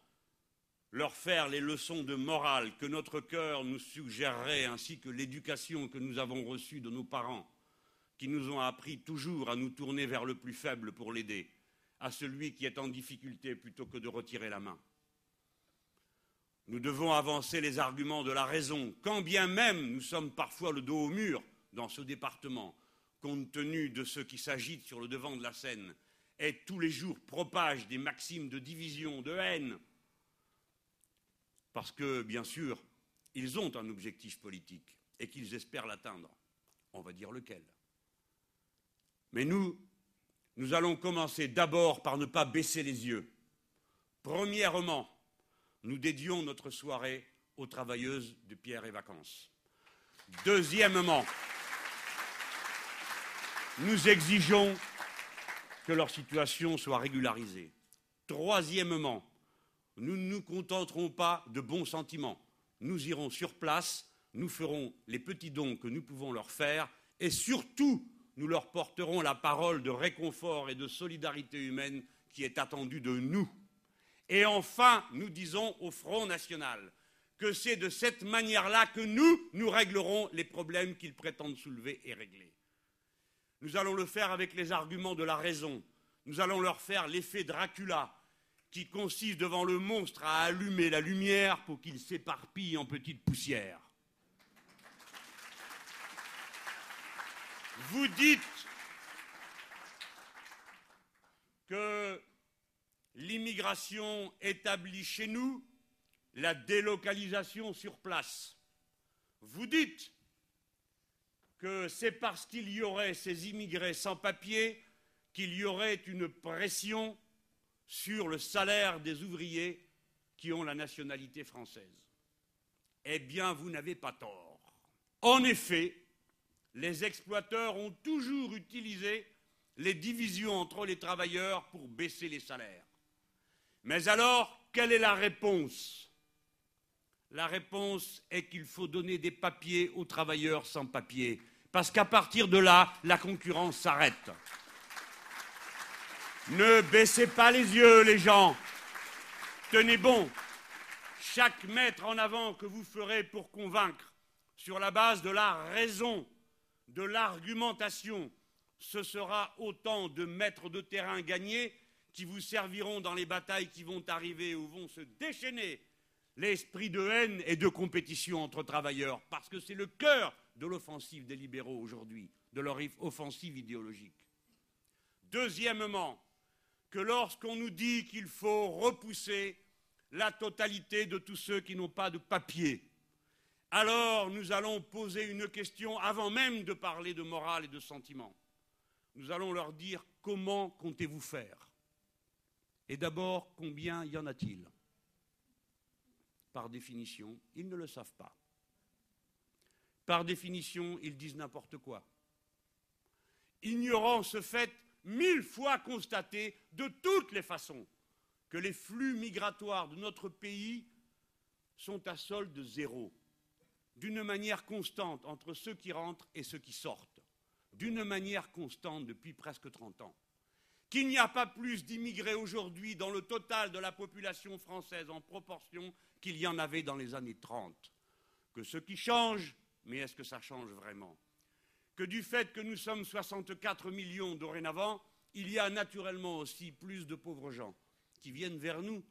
leur 0.92 1.12
faire 1.12 1.48
les 1.48 1.60
leçons 1.60 2.04
de 2.04 2.14
morale 2.14 2.76
que 2.78 2.86
notre 2.86 3.20
cœur 3.20 3.64
nous 3.64 3.80
suggérerait, 3.80 4.66
ainsi 4.66 5.00
que 5.00 5.08
l'éducation 5.08 5.88
que 5.88 5.98
nous 5.98 6.18
avons 6.18 6.44
reçue 6.44 6.80
de 6.80 6.88
nos 6.88 7.02
parents, 7.02 7.50
qui 8.16 8.28
nous 8.28 8.48
ont 8.52 8.60
appris 8.60 8.98
toujours 8.98 9.50
à 9.50 9.56
nous 9.56 9.70
tourner 9.70 10.06
vers 10.06 10.24
le 10.24 10.36
plus 10.36 10.54
faible 10.54 10.92
pour 10.92 11.12
l'aider, 11.12 11.50
à 11.98 12.12
celui 12.12 12.54
qui 12.54 12.64
est 12.64 12.78
en 12.78 12.86
difficulté 12.86 13.56
plutôt 13.56 13.86
que 13.86 13.98
de 13.98 14.06
retirer 14.06 14.48
la 14.48 14.60
main. 14.60 14.78
Nous 16.68 16.78
devons 16.78 17.12
avancer 17.12 17.60
les 17.60 17.80
arguments 17.80 18.22
de 18.22 18.30
la 18.30 18.44
raison, 18.44 18.94
quand 19.02 19.20
bien 19.20 19.48
même 19.48 19.90
nous 19.90 20.00
sommes 20.00 20.30
parfois 20.30 20.72
le 20.72 20.80
dos 20.80 21.06
au 21.06 21.08
mur 21.08 21.42
dans 21.72 21.88
ce 21.88 22.02
département, 22.02 22.74
compte 23.24 23.52
tenu 23.52 23.88
de 23.88 24.04
ceux 24.04 24.24
qui 24.24 24.36
s'agitent 24.36 24.84
sur 24.84 25.00
le 25.00 25.08
devant 25.08 25.34
de 25.34 25.42
la 25.42 25.54
scène 25.54 25.94
et 26.38 26.58
tous 26.66 26.78
les 26.78 26.90
jours 26.90 27.18
propagent 27.20 27.88
des 27.88 27.96
maximes 27.96 28.50
de 28.50 28.58
division, 28.58 29.22
de 29.22 29.32
haine, 29.32 29.78
parce 31.72 31.90
que, 31.90 32.20
bien 32.20 32.44
sûr, 32.44 32.84
ils 33.34 33.58
ont 33.58 33.74
un 33.76 33.88
objectif 33.88 34.38
politique 34.40 34.98
et 35.18 35.30
qu'ils 35.30 35.54
espèrent 35.54 35.86
l'atteindre. 35.86 36.28
On 36.92 37.00
va 37.00 37.14
dire 37.14 37.30
lequel. 37.30 37.64
Mais 39.32 39.46
nous, 39.46 39.80
nous 40.56 40.74
allons 40.74 40.94
commencer 40.94 41.48
d'abord 41.48 42.02
par 42.02 42.18
ne 42.18 42.26
pas 42.26 42.44
baisser 42.44 42.82
les 42.82 43.06
yeux. 43.06 43.32
Premièrement, 44.22 45.08
nous 45.82 45.96
dédions 45.96 46.42
notre 46.42 46.68
soirée 46.68 47.26
aux 47.56 47.66
travailleuses 47.66 48.36
de 48.44 48.54
Pierre 48.54 48.84
et 48.84 48.90
Vacances. 48.90 49.50
Deuxièmement, 50.44 51.24
nous 53.78 54.08
exigeons 54.08 54.74
que 55.86 55.92
leur 55.92 56.10
situation 56.10 56.76
soit 56.78 56.98
régularisée. 56.98 57.70
Troisièmement, 58.26 59.28
nous 59.96 60.16
ne 60.16 60.28
nous 60.28 60.42
contenterons 60.42 61.10
pas 61.10 61.44
de 61.48 61.60
bons 61.60 61.84
sentiments. 61.84 62.40
Nous 62.80 63.08
irons 63.08 63.30
sur 63.30 63.54
place, 63.54 64.08
nous 64.32 64.48
ferons 64.48 64.92
les 65.06 65.18
petits 65.18 65.50
dons 65.50 65.76
que 65.76 65.88
nous 65.88 66.02
pouvons 66.02 66.32
leur 66.32 66.50
faire 66.50 66.88
et 67.20 67.30
surtout, 67.30 68.06
nous 68.36 68.46
leur 68.46 68.70
porterons 68.70 69.20
la 69.20 69.34
parole 69.34 69.82
de 69.82 69.90
réconfort 69.90 70.70
et 70.70 70.74
de 70.74 70.88
solidarité 70.88 71.58
humaine 71.58 72.02
qui 72.32 72.44
est 72.44 72.58
attendue 72.58 73.00
de 73.00 73.18
nous. 73.18 73.48
Et 74.28 74.44
enfin, 74.44 75.04
nous 75.12 75.30
disons 75.30 75.76
au 75.80 75.90
Front 75.90 76.26
national 76.26 76.92
que 77.38 77.52
c'est 77.52 77.76
de 77.76 77.88
cette 77.88 78.22
manière-là 78.22 78.86
que 78.86 79.00
nous, 79.00 79.50
nous 79.52 79.68
réglerons 79.68 80.28
les 80.32 80.44
problèmes 80.44 80.96
qu'ils 80.96 81.14
prétendent 81.14 81.56
soulever 81.56 82.00
et 82.04 82.14
régler. 82.14 82.52
Nous 83.64 83.78
allons 83.78 83.94
le 83.94 84.04
faire 84.04 84.30
avec 84.30 84.52
les 84.52 84.72
arguments 84.72 85.14
de 85.14 85.24
la 85.24 85.36
raison. 85.36 85.82
Nous 86.26 86.40
allons 86.40 86.60
leur 86.60 86.82
faire 86.82 87.08
l'effet 87.08 87.44
Dracula, 87.44 88.14
qui 88.70 88.90
consiste 88.90 89.38
devant 89.38 89.64
le 89.64 89.78
monstre 89.78 90.22
à 90.22 90.42
allumer 90.42 90.90
la 90.90 91.00
lumière 91.00 91.64
pour 91.64 91.80
qu'il 91.80 91.98
s'éparpille 91.98 92.76
en 92.76 92.84
petites 92.84 93.24
poussières. 93.24 93.80
Vous 97.88 98.06
dites 98.08 98.66
que 101.66 102.22
l'immigration 103.14 104.30
établit 104.42 105.04
chez 105.04 105.26
nous 105.26 105.64
la 106.34 106.52
délocalisation 106.52 107.72
sur 107.72 107.96
place. 107.96 108.58
Vous 109.40 109.64
dites 109.64 110.13
que 111.64 111.88
c'est 111.88 112.12
parce 112.12 112.44
qu'il 112.44 112.68
y 112.68 112.82
aurait 112.82 113.14
ces 113.14 113.48
immigrés 113.48 113.94
sans 113.94 114.16
papier 114.16 114.84
qu'il 115.32 115.54
y 115.54 115.64
aurait 115.64 116.02
une 116.06 116.28
pression 116.28 117.16
sur 117.86 118.28
le 118.28 118.38
salaire 118.38 119.00
des 119.00 119.22
ouvriers 119.22 119.88
qui 120.36 120.52
ont 120.52 120.62
la 120.62 120.74
nationalité 120.74 121.42
française. 121.42 122.04
Eh 123.06 123.18
bien, 123.18 123.54
vous 123.54 123.70
n'avez 123.70 123.94
pas 123.94 124.12
tort. 124.12 124.60
En 125.22 125.42
effet, 125.42 125.96
les 126.74 127.02
exploiteurs 127.02 127.78
ont 127.78 127.92
toujours 128.02 128.54
utilisé 128.54 129.26
les 129.78 129.94
divisions 129.94 130.52
entre 130.52 130.84
les 130.84 130.98
travailleurs 130.98 131.66
pour 131.70 131.88
baisser 131.88 132.28
les 132.28 132.40
salaires. 132.40 132.84
Mais 133.84 134.06
alors, 134.08 134.68
quelle 134.70 134.92
est 134.92 134.98
la 134.98 135.14
réponse? 135.14 136.12
La 137.30 137.46
réponse 137.46 138.22
est 138.30 138.50
qu'il 138.50 138.66
faut 138.66 138.86
donner 138.86 139.16
des 139.16 139.30
papiers 139.30 139.88
aux 139.94 140.04
travailleurs 140.04 140.66
sans 140.66 140.84
papiers, 140.84 141.40
parce 141.74 141.90
qu'à 141.90 142.04
partir 142.04 142.46
de 142.46 142.56
là, 142.56 142.92
la 143.02 143.18
concurrence 143.18 143.78
s'arrête. 143.78 144.30
Ne 146.50 146.82
baissez 146.82 147.26
pas 147.26 147.50
les 147.50 147.74
yeux, 147.74 148.04
les 148.04 148.16
gens. 148.16 148.56
Tenez 149.72 149.96
bon. 149.96 150.30
Chaque 151.20 151.64
mètre 151.64 152.04
en 152.04 152.16
avant 152.16 152.54
que 152.54 152.64
vous 152.64 152.84
ferez 152.84 153.24
pour 153.24 153.50
convaincre 153.50 154.14
sur 154.54 154.78
la 154.78 154.92
base 154.92 155.20
de 155.22 155.30
la 155.30 155.54
raison, 155.72 156.24
de 156.86 157.02
l'argumentation, 157.02 158.30
ce 158.78 159.02
sera 159.02 159.52
autant 159.58 160.08
de 160.08 160.26
mètres 160.26 160.68
de 160.68 160.80
terrain 160.80 161.22
gagnés 161.22 161.74
qui 162.12 162.24
vous 162.24 162.40
serviront 162.40 163.00
dans 163.00 163.14
les 163.14 163.26
batailles 163.26 163.72
qui 163.72 163.82
vont 163.82 164.04
arriver 164.06 164.54
ou 164.54 164.68
vont 164.68 164.86
se 164.86 165.00
déchaîner 165.00 165.84
l'esprit 166.36 166.88
de 166.88 167.00
haine 167.00 167.42
et 167.46 167.56
de 167.56 167.66
compétition 167.66 168.44
entre 168.44 168.62
travailleurs, 168.62 169.20
parce 169.22 169.48
que 169.48 169.58
c'est 169.58 169.74
le 169.74 169.86
cœur 169.86 170.32
de 170.56 170.66
l'offensive 170.66 171.26
des 171.26 171.36
libéraux 171.36 171.78
aujourd'hui, 171.78 172.30
de 172.52 172.60
leur 172.60 172.78
offensive 172.98 173.56
idéologique. 173.56 174.14
Deuxièmement, 175.24 176.22
que 176.90 177.00
lorsqu'on 177.00 177.56
nous 177.56 177.70
dit 177.70 178.04
qu'il 178.04 178.28
faut 178.28 178.68
repousser 178.68 179.58
la 180.12 180.30
totalité 180.30 181.06
de 181.06 181.18
tous 181.18 181.36
ceux 181.36 181.60
qui 181.60 181.74
n'ont 181.74 181.88
pas 181.88 182.10
de 182.10 182.18
papier, 182.18 182.88
alors 183.72 184.30
nous 184.30 184.52
allons 184.52 184.80
poser 184.80 185.28
une 185.28 185.48
question 185.48 185.98
avant 185.98 186.30
même 186.30 186.62
de 186.62 186.72
parler 186.72 187.12
de 187.12 187.22
morale 187.22 187.64
et 187.64 187.68
de 187.68 187.80
sentiment. 187.80 188.36
Nous 189.16 189.32
allons 189.32 189.52
leur 189.52 189.72
dire 189.72 190.06
comment 190.22 190.70
comptez-vous 190.70 191.20
faire? 191.20 191.68
Et 192.88 192.96
d'abord, 192.96 193.52
combien 193.56 194.04
y 194.04 194.16
en 194.16 194.26
a-t-il? 194.26 194.64
Par 196.52 196.68
définition, 196.68 197.36
ils 197.56 197.68
ne 197.68 197.74
le 197.74 197.88
savent 197.88 198.14
pas. 198.14 198.36
Par 200.06 200.24
définition, 200.24 200.98
ils 201.02 201.16
disent 201.16 201.36
n'importe 201.36 201.78
quoi. 201.78 202.06
Ignorant 203.62 204.22
ce 204.22 204.40
fait 204.40 204.70
mille 205.04 205.42
fois 205.42 205.78
constaté 205.78 206.60
de 206.72 206.88
toutes 206.88 207.32
les 207.32 207.42
façons 207.42 207.86
que 208.48 208.58
les 208.58 208.72
flux 208.72 209.14
migratoires 209.14 209.88
de 209.88 209.96
notre 209.96 210.28
pays 210.28 210.86
sont 211.76 212.06
à 212.06 212.16
solde 212.16 212.62
zéro, 212.64 213.12
d'une 213.96 214.22
manière 214.22 214.64
constante 214.64 215.24
entre 215.24 215.54
ceux 215.54 215.74
qui 215.74 215.92
rentrent 215.92 216.28
et 216.34 216.42
ceux 216.42 216.58
qui 216.58 216.72
sortent, 216.72 217.20
d'une 217.72 218.04
manière 218.04 218.50
constante 218.52 219.06
depuis 219.06 219.32
presque 219.32 219.70
30 219.70 220.02
ans, 220.02 220.16
qu'il 220.88 221.08
n'y 221.08 221.18
a 221.18 221.28
pas 221.28 221.46
plus 221.46 221.84
d'immigrés 221.84 222.34
aujourd'hui 222.34 222.94
dans 222.94 223.10
le 223.10 223.22
total 223.22 223.72
de 223.72 223.78
la 223.78 223.92
population 223.92 224.58
française 224.58 225.10
en 225.10 225.20
proportion 225.20 225.92
qu'il 226.20 226.36
y 226.36 226.46
en 226.46 226.58
avait 226.58 226.82
dans 226.82 226.96
les 226.96 227.14
années 227.14 227.38
30, 227.38 227.92
que 228.52 228.62
ce 228.62 228.78
qui 228.78 228.96
change, 228.96 229.54
mais 229.84 229.98
est-ce 229.98 230.14
que 230.14 230.24
ça 230.24 230.40
change 230.40 230.70
vraiment 230.70 231.18
Que 231.96 232.04
du 232.04 232.22
fait 232.22 232.52
que 232.52 232.60
nous 232.60 232.76
sommes 232.76 233.04
64 233.04 233.90
millions 233.90 234.34
dorénavant, 234.34 235.02
il 235.34 235.50
y 235.50 235.58
a 235.58 235.70
naturellement 235.70 236.38
aussi 236.38 236.72
plus 236.72 237.06
de 237.06 237.14
pauvres 237.14 237.50
gens 237.50 237.76
qui 238.20 238.30
viennent 238.30 238.58
vers 238.58 238.82
nous, 238.82 239.04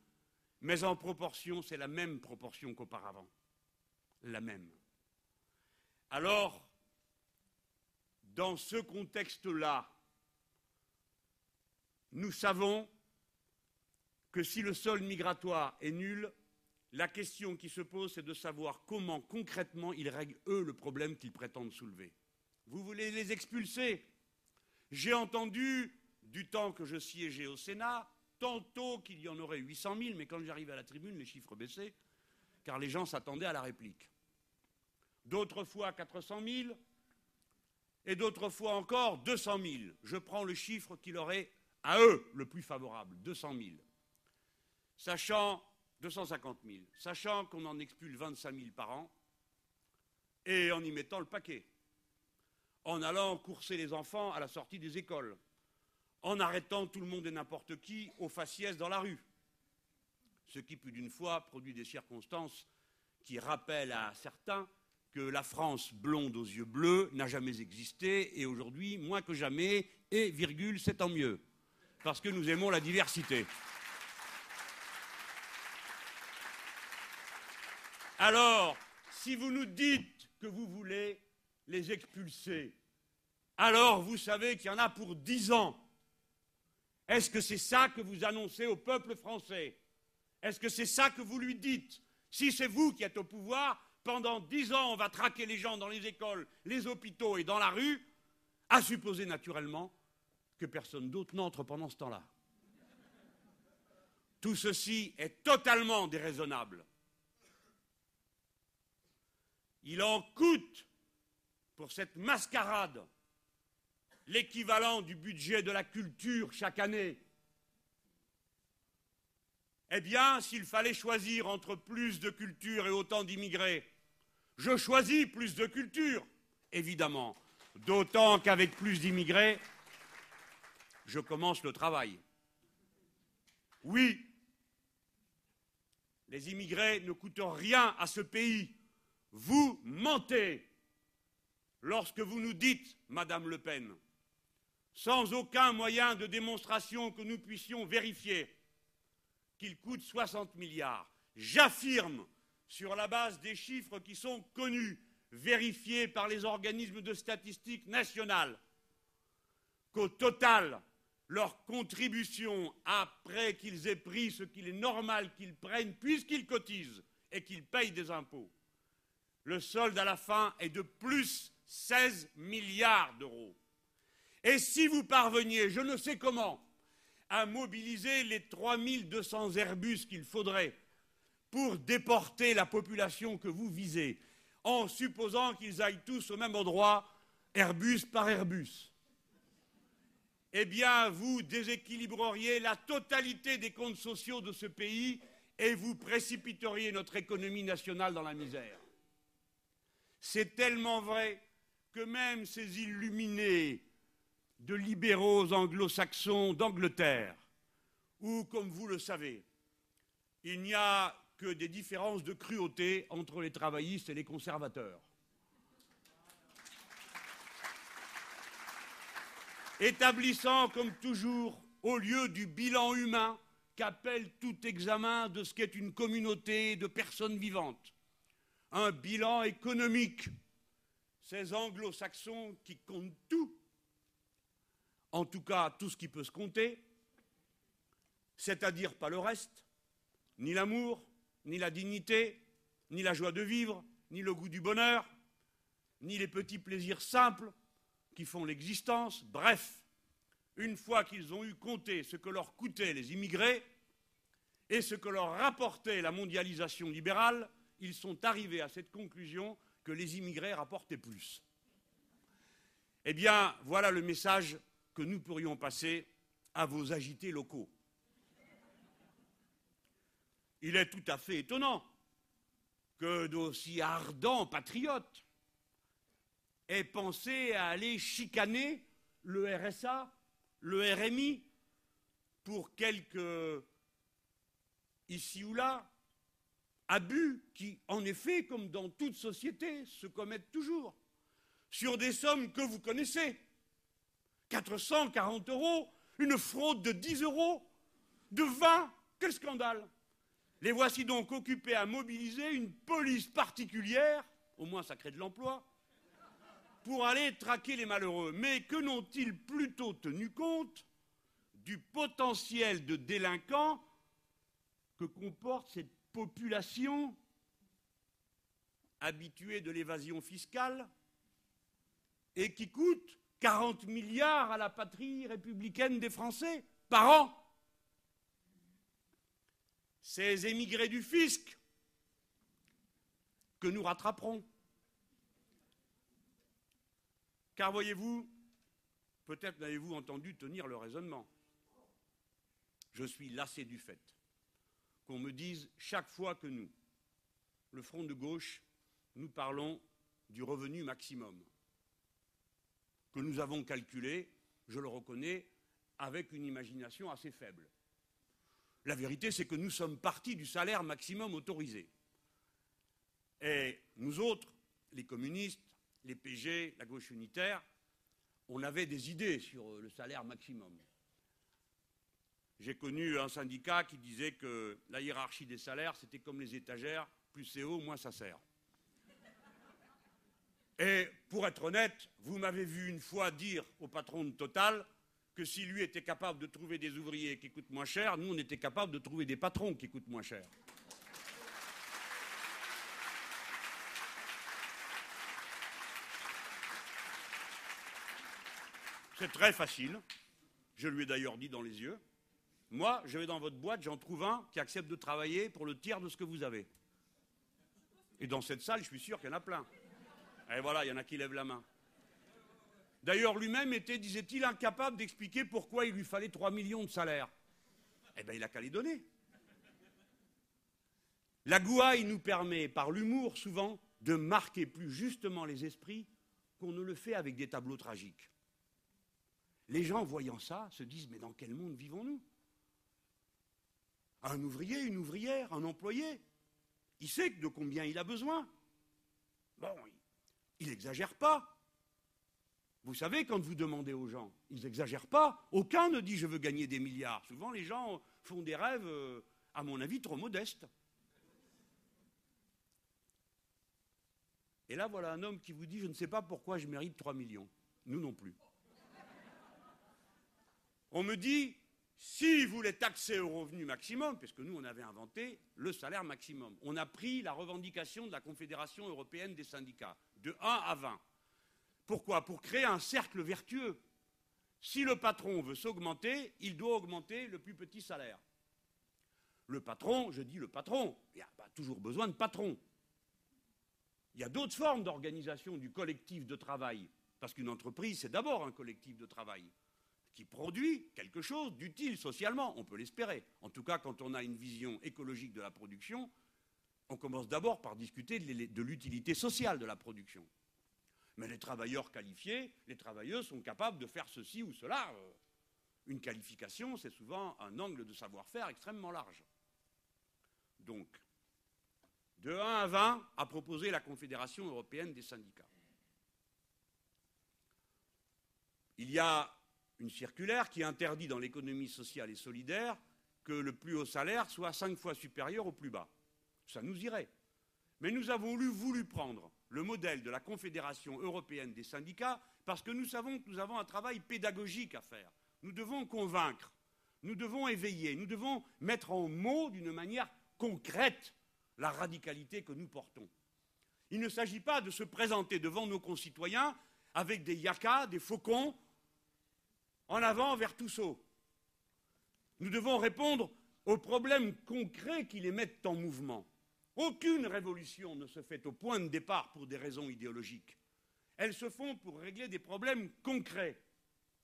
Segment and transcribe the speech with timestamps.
[0.61, 3.29] mais en proportion, c'est la même proportion qu'auparavant.
[4.23, 4.71] La même.
[6.09, 6.65] Alors,
[8.23, 9.89] dans ce contexte-là,
[12.13, 12.89] nous savons
[14.31, 16.31] que si le sol migratoire est nul,
[16.93, 21.17] la question qui se pose, c'est de savoir comment concrètement ils règlent, eux, le problème
[21.17, 22.13] qu'ils prétendent soulever.
[22.67, 24.05] Vous voulez les expulser?
[24.91, 29.97] J'ai entendu, du temps que je siégeais au Sénat, tantôt qu'il y en aurait 800
[29.97, 31.95] 000, mais quand j'arrivais à la tribune, les chiffres baissaient,
[32.63, 34.09] car les gens s'attendaient à la réplique.
[35.25, 36.69] D'autres fois 400 000,
[38.05, 39.83] et d'autres fois encore 200 000.
[40.03, 43.69] Je prends le chiffre qui leur est, à eux, le plus favorable, 200 000.
[44.95, 45.63] Sachant
[46.03, 49.09] 250 000, sachant qu'on en expulse 25 000 par an,
[50.45, 51.65] et en y mettant le paquet,
[52.83, 55.37] en allant courser les enfants à la sortie des écoles,
[56.21, 59.23] en arrêtant tout le monde et n'importe qui au faciès dans la rue,
[60.45, 62.67] ce qui plus d'une fois produit des circonstances
[63.23, 64.67] qui rappellent à certains
[65.13, 69.87] que la France blonde aux yeux bleus n'a jamais existé et aujourd'hui, moins que jamais,
[70.11, 71.39] et virgule, c'est tant mieux,
[72.03, 73.45] parce que nous aimons la diversité.
[78.25, 78.77] Alors,
[79.11, 81.19] si vous nous dites que vous voulez
[81.67, 82.73] les expulser,
[83.57, 85.77] alors vous savez qu'il y en a pour dix ans.
[87.09, 89.77] Est-ce que c'est ça que vous annoncez au peuple français?
[90.41, 92.01] Est-ce que c'est ça que vous lui dites?
[92.31, 95.77] Si c'est vous qui êtes au pouvoir, pendant dix ans, on va traquer les gens
[95.77, 98.01] dans les écoles, les hôpitaux et dans la rue,
[98.69, 99.93] à supposer naturellement
[100.57, 102.23] que personne d'autre n'entre pendant ce temps-là.
[104.39, 106.85] Tout ceci est totalement déraisonnable.
[109.83, 110.87] Il en coûte
[111.75, 113.05] pour cette mascarade
[114.27, 117.19] l'équivalent du budget de la culture chaque année.
[119.91, 123.87] Eh bien, s'il fallait choisir entre plus de culture et autant d'immigrés,
[124.57, 126.25] je choisis plus de culture,
[126.71, 127.37] évidemment,
[127.85, 129.59] d'autant qu'avec plus d'immigrés,
[131.05, 132.19] je commence le travail.
[133.83, 134.25] Oui,
[136.29, 138.73] les immigrés ne coûtent rien à ce pays.
[139.33, 140.63] Vous mentez
[141.81, 143.91] lorsque vous nous dites, Madame Le Pen,
[144.93, 148.47] sans aucun moyen de démonstration que nous puissions vérifier,
[149.57, 151.11] qu'il coûte 60 milliards.
[151.35, 152.27] J'affirme,
[152.67, 154.99] sur la base des chiffres qui sont connus,
[155.31, 158.59] vérifiés par les organismes de statistiques nationales,
[159.93, 160.79] qu'au total,
[161.27, 167.43] leur contribution, après qu'ils aient pris ce qu'il est normal qu'ils prennent, puisqu'ils cotisent et
[167.43, 168.51] qu'ils payent des impôts,
[169.43, 173.55] le solde à la fin est de plus 16 milliards d'euros.
[174.43, 176.63] Et si vous parveniez, je ne sais comment,
[177.29, 180.77] à mobiliser les 3200 Airbus qu'il faudrait
[181.49, 184.19] pour déporter la population que vous visez,
[184.63, 187.07] en supposant qu'ils aillent tous au même endroit,
[187.53, 188.91] Airbus par Airbus,
[190.53, 195.19] eh bien, vous déséquilibreriez la totalité des comptes sociaux de ce pays
[195.57, 198.77] et vous précipiteriez notre économie nationale dans la misère.
[200.25, 201.37] C'est tellement vrai
[201.91, 203.83] que même ces illuminés
[204.57, 207.35] de libéraux anglo-saxons d'Angleterre,
[208.21, 209.43] où, comme vous le savez,
[210.45, 215.01] il n'y a que des différences de cruauté entre les travaillistes et les conservateurs,
[219.81, 223.37] établissant, comme toujours, au lieu du bilan humain
[223.75, 227.92] qu'appelle tout examen de ce qu'est une communauté de personnes vivantes,
[228.73, 230.27] un bilan économique,
[231.23, 233.55] ces anglo-saxons qui comptent tout,
[235.11, 236.83] en tout cas tout ce qui peut se compter,
[238.35, 239.63] c'est-à-dire pas le reste,
[240.39, 241.05] ni l'amour,
[241.45, 242.41] ni la dignité,
[242.89, 245.05] ni la joie de vivre, ni le goût du bonheur,
[246.01, 247.53] ni les petits plaisirs simples
[248.15, 249.23] qui font l'existence.
[249.25, 249.83] Bref,
[250.57, 253.63] une fois qu'ils ont eu compté ce que leur coûtaient les immigrés
[254.69, 257.49] et ce que leur rapportait la mondialisation libérale,
[257.83, 261.43] ils sont arrivés à cette conclusion que les immigrés rapportaient plus.
[263.03, 264.57] Eh bien, voilà le message
[264.93, 266.07] que nous pourrions passer
[266.53, 267.69] à vos agités locaux.
[270.61, 271.83] Il est tout à fait étonnant
[272.97, 275.25] que d'aussi ardents patriotes
[276.69, 278.85] aient pensé à aller chicaner
[279.23, 280.09] le RSA,
[280.61, 281.43] le RMI,
[282.45, 283.65] pour quelques,
[285.09, 285.92] ici ou là,
[286.87, 290.95] abus qui, en effet, comme dans toute société, se commettent toujours,
[291.71, 293.39] sur des sommes que vous connaissez.
[294.49, 297.67] 440 euros, une fraude de 10 euros,
[298.31, 299.87] de 20, quel scandale
[300.63, 304.23] les voici donc occupés à mobiliser une police particulière,
[304.57, 305.67] au moins ça crée de l'emploi,
[306.85, 308.31] pour aller traquer les malheureux.
[308.31, 310.85] Mais que n'ont-ils plutôt tenu compte
[311.53, 313.83] du potentiel de délinquants
[314.97, 317.15] que comporte cette population
[319.01, 320.87] habituée de l'évasion fiscale
[322.35, 327.39] et qui coûte 40 milliards à la patrie républicaine des Français par an
[330.01, 331.57] ces émigrés du fisc
[333.59, 334.45] que nous rattraperons.
[337.55, 338.29] Car voyez-vous,
[339.25, 341.27] peut-être n'avez-vous entendu tenir le raisonnement.
[342.93, 344.12] Je suis lassé du fait
[345.13, 346.71] qu'on me dise chaque fois que nous,
[347.69, 348.63] le front de gauche,
[349.13, 349.79] nous parlons
[350.27, 351.39] du revenu maximum,
[353.11, 354.33] que nous avons calculé,
[354.67, 355.45] je le reconnais,
[355.99, 357.69] avec une imagination assez faible.
[358.85, 361.87] La vérité, c'est que nous sommes partis du salaire maximum autorisé.
[363.39, 364.51] Et nous autres,
[364.93, 365.61] les communistes,
[366.05, 367.63] les PG, la gauche unitaire,
[368.47, 370.75] on avait des idées sur le salaire maximum.
[372.59, 377.07] J'ai connu un syndicat qui disait que la hiérarchie des salaires, c'était comme les étagères,
[377.33, 378.39] plus c'est haut, moins ça sert.
[380.79, 384.85] Et pour être honnête, vous m'avez vu une fois dire au patron de Total
[385.35, 388.37] que si lui était capable de trouver des ouvriers qui coûtent moins cher, nous, on
[388.37, 390.45] était capable de trouver des patrons qui coûtent moins cher.
[399.17, 399.99] C'est très facile.
[400.75, 401.97] Je lui ai d'ailleurs dit dans les yeux.
[402.73, 405.79] Moi, je vais dans votre boîte, j'en trouve un qui accepte de travailler pour le
[405.79, 406.67] tiers de ce que vous avez.
[408.19, 409.63] Et dans cette salle, je suis sûr qu'il y en a plein.
[410.49, 411.63] Et voilà, il y en a qui lèvent la main.
[413.03, 417.29] D'ailleurs, lui-même était, disait-il, incapable d'expliquer pourquoi il lui fallait 3 millions de salaire.
[418.17, 419.05] Eh bien, il a qu'à les donner.
[421.45, 426.07] La gouaille nous permet, par l'humour souvent, de marquer plus justement les esprits
[426.57, 428.31] qu'on ne le fait avec des tableaux tragiques.
[429.69, 432.19] Les gens, voyant ça, se disent Mais dans quel monde vivons-nous?
[434.23, 436.21] Un ouvrier, une ouvrière, un employé,
[436.99, 438.47] il sait de combien il a besoin.
[439.57, 439.75] Bon,
[440.59, 441.53] il n'exagère pas.
[442.85, 445.47] Vous savez, quand vous demandez aux gens, ils n'exagèrent pas.
[445.51, 447.23] Aucun ne dit je veux gagner des milliards.
[447.25, 449.21] Souvent, les gens font des rêves, euh,
[449.53, 450.65] à mon avis, trop modestes.
[454.69, 456.97] Et là, voilà un homme qui vous dit je ne sais pas pourquoi je mérite
[456.97, 457.47] 3 millions.
[457.85, 458.35] Nous non plus.
[460.91, 461.55] On me dit
[461.97, 466.57] si vous voulez taxer au revenu maximum, puisque nous, on avait inventé le salaire maximum,
[466.61, 470.99] on a pris la revendication de la Confédération européenne des syndicats, de 1 à 20.
[471.85, 472.25] Pourquoi?
[472.25, 473.79] Pour créer un cercle vertueux.
[474.59, 478.19] Si le patron veut s'augmenter, il doit augmenter le plus petit salaire.
[479.47, 482.57] Le patron, je dis le patron, il n'y a pas toujours besoin de patron.
[484.15, 488.45] Il y a d'autres formes d'organisation du collectif de travail, parce qu'une entreprise, c'est d'abord
[488.45, 489.49] un collectif de travail
[490.13, 493.23] qui produit quelque chose d'utile socialement, on peut l'espérer.
[493.41, 496.09] En tout cas, quand on a une vision écologique de la production,
[496.89, 500.25] on commence d'abord par discuter de l'utilité sociale de la production.
[501.17, 504.91] Mais les travailleurs qualifiés, les travailleuses sont capables de faire ceci ou cela.
[504.91, 505.13] Euh,
[505.87, 509.23] une qualification, c'est souvent un angle de savoir-faire extrêmement large.
[510.59, 510.87] Donc,
[512.19, 515.47] de 1 à 20 a proposé la Confédération européenne des syndicats.
[518.77, 519.31] Il y a
[519.79, 522.77] une circulaire qui interdit dans l'économie sociale et solidaire
[523.23, 525.89] que le plus haut salaire soit cinq fois supérieur au plus bas.
[526.47, 527.09] Ça nous irait.
[527.79, 532.71] Mais nous avons voulu prendre le modèle de la Confédération européenne des syndicats parce que
[532.71, 535.11] nous savons que nous avons un travail pédagogique à faire.
[535.41, 536.53] Nous devons convaincre,
[537.01, 541.13] nous devons éveiller, nous devons mettre en mots d'une manière concrète
[541.57, 543.09] la radicalité que nous portons.
[543.91, 546.57] Il ne s'agit pas de se présenter devant nos concitoyens
[546.93, 548.55] avec des yakas, des faucons,
[549.87, 550.97] en avant vers Toussaint.
[552.39, 553.31] Nous devons répondre
[553.65, 556.27] aux problèmes concrets qui les mettent en mouvement.
[556.75, 560.57] Aucune révolution ne se fait au point de départ pour des raisons idéologiques.
[561.17, 563.61] Elles se font pour régler des problèmes concrets.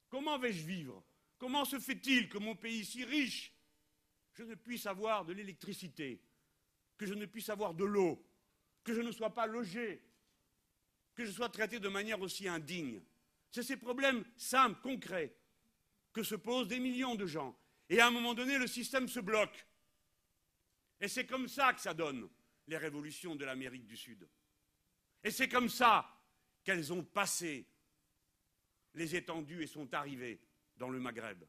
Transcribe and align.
Comment 0.10 0.40
vais-je 0.40 0.66
vivre? 0.66 1.04
Comment 1.38 1.64
se 1.64 1.80
fait-il 1.80 2.28
que 2.28 2.40
mon 2.40 2.56
pays 2.56 2.84
si 2.84 3.06
riche, 3.06 3.54
je 4.34 4.44
ne 4.44 4.56
puisse 4.56 4.86
avoir 4.88 5.26
de 5.26 5.34
l'électricité, 5.34 6.22
que 6.98 7.06
je 7.06 7.14
ne 7.14 7.26
puisse 7.26 7.50
avoir 7.50 7.74
de 7.74 7.86
l'eau, 7.86 8.26
que 8.84 8.94
je 8.94 9.02
ne 9.02 9.12
sois 9.12 9.34
pas 9.34 9.46
logé, 9.46 10.04
que 11.14 11.26
je 11.26 11.32
sois 11.32 11.50
traité 11.50 11.80
de 11.80 11.88
manière 11.88 12.20
aussi 12.20 12.48
indigne? 12.48 13.02
C'est 13.52 13.64
ces 13.64 13.78
problèmes 13.78 14.26
simples, 14.36 14.82
concrets, 14.82 15.36
que 16.14 16.24
se 16.24 16.36
posent 16.36 16.68
des 16.68 16.80
millions 16.80 17.16
de 17.16 17.26
gens. 17.26 17.58
Et 17.90 18.00
à 18.00 18.08
un 18.08 18.12
moment 18.12 18.34
donné, 18.34 18.58
le 18.58 18.68
système 18.68 19.08
se 19.08 19.20
bloque. 19.20 19.66
Et 21.00 21.08
c'est 21.08 21.26
comme 21.26 21.48
ça 21.48 21.74
que 21.74 21.82
ça 21.82 21.94
donne 21.94 22.30
les 22.68 22.78
révolutions 22.78 23.36
de 23.36 23.46
l'Amérique 23.46 23.86
du 23.86 23.98
Sud. 23.98 24.28
Et 25.24 25.32
c'est 25.32 25.50
comme 25.50 25.70
ça 25.70 26.08
qu'elles 26.64 26.94
ont 26.94 27.04
passé 27.04 27.68
les 28.94 29.16
étendues 29.16 29.64
et 29.64 29.68
sont 29.68 29.94
arrivées 29.94 30.42
dans 30.78 30.90
le 30.90 31.00
Maghreb, 31.00 31.44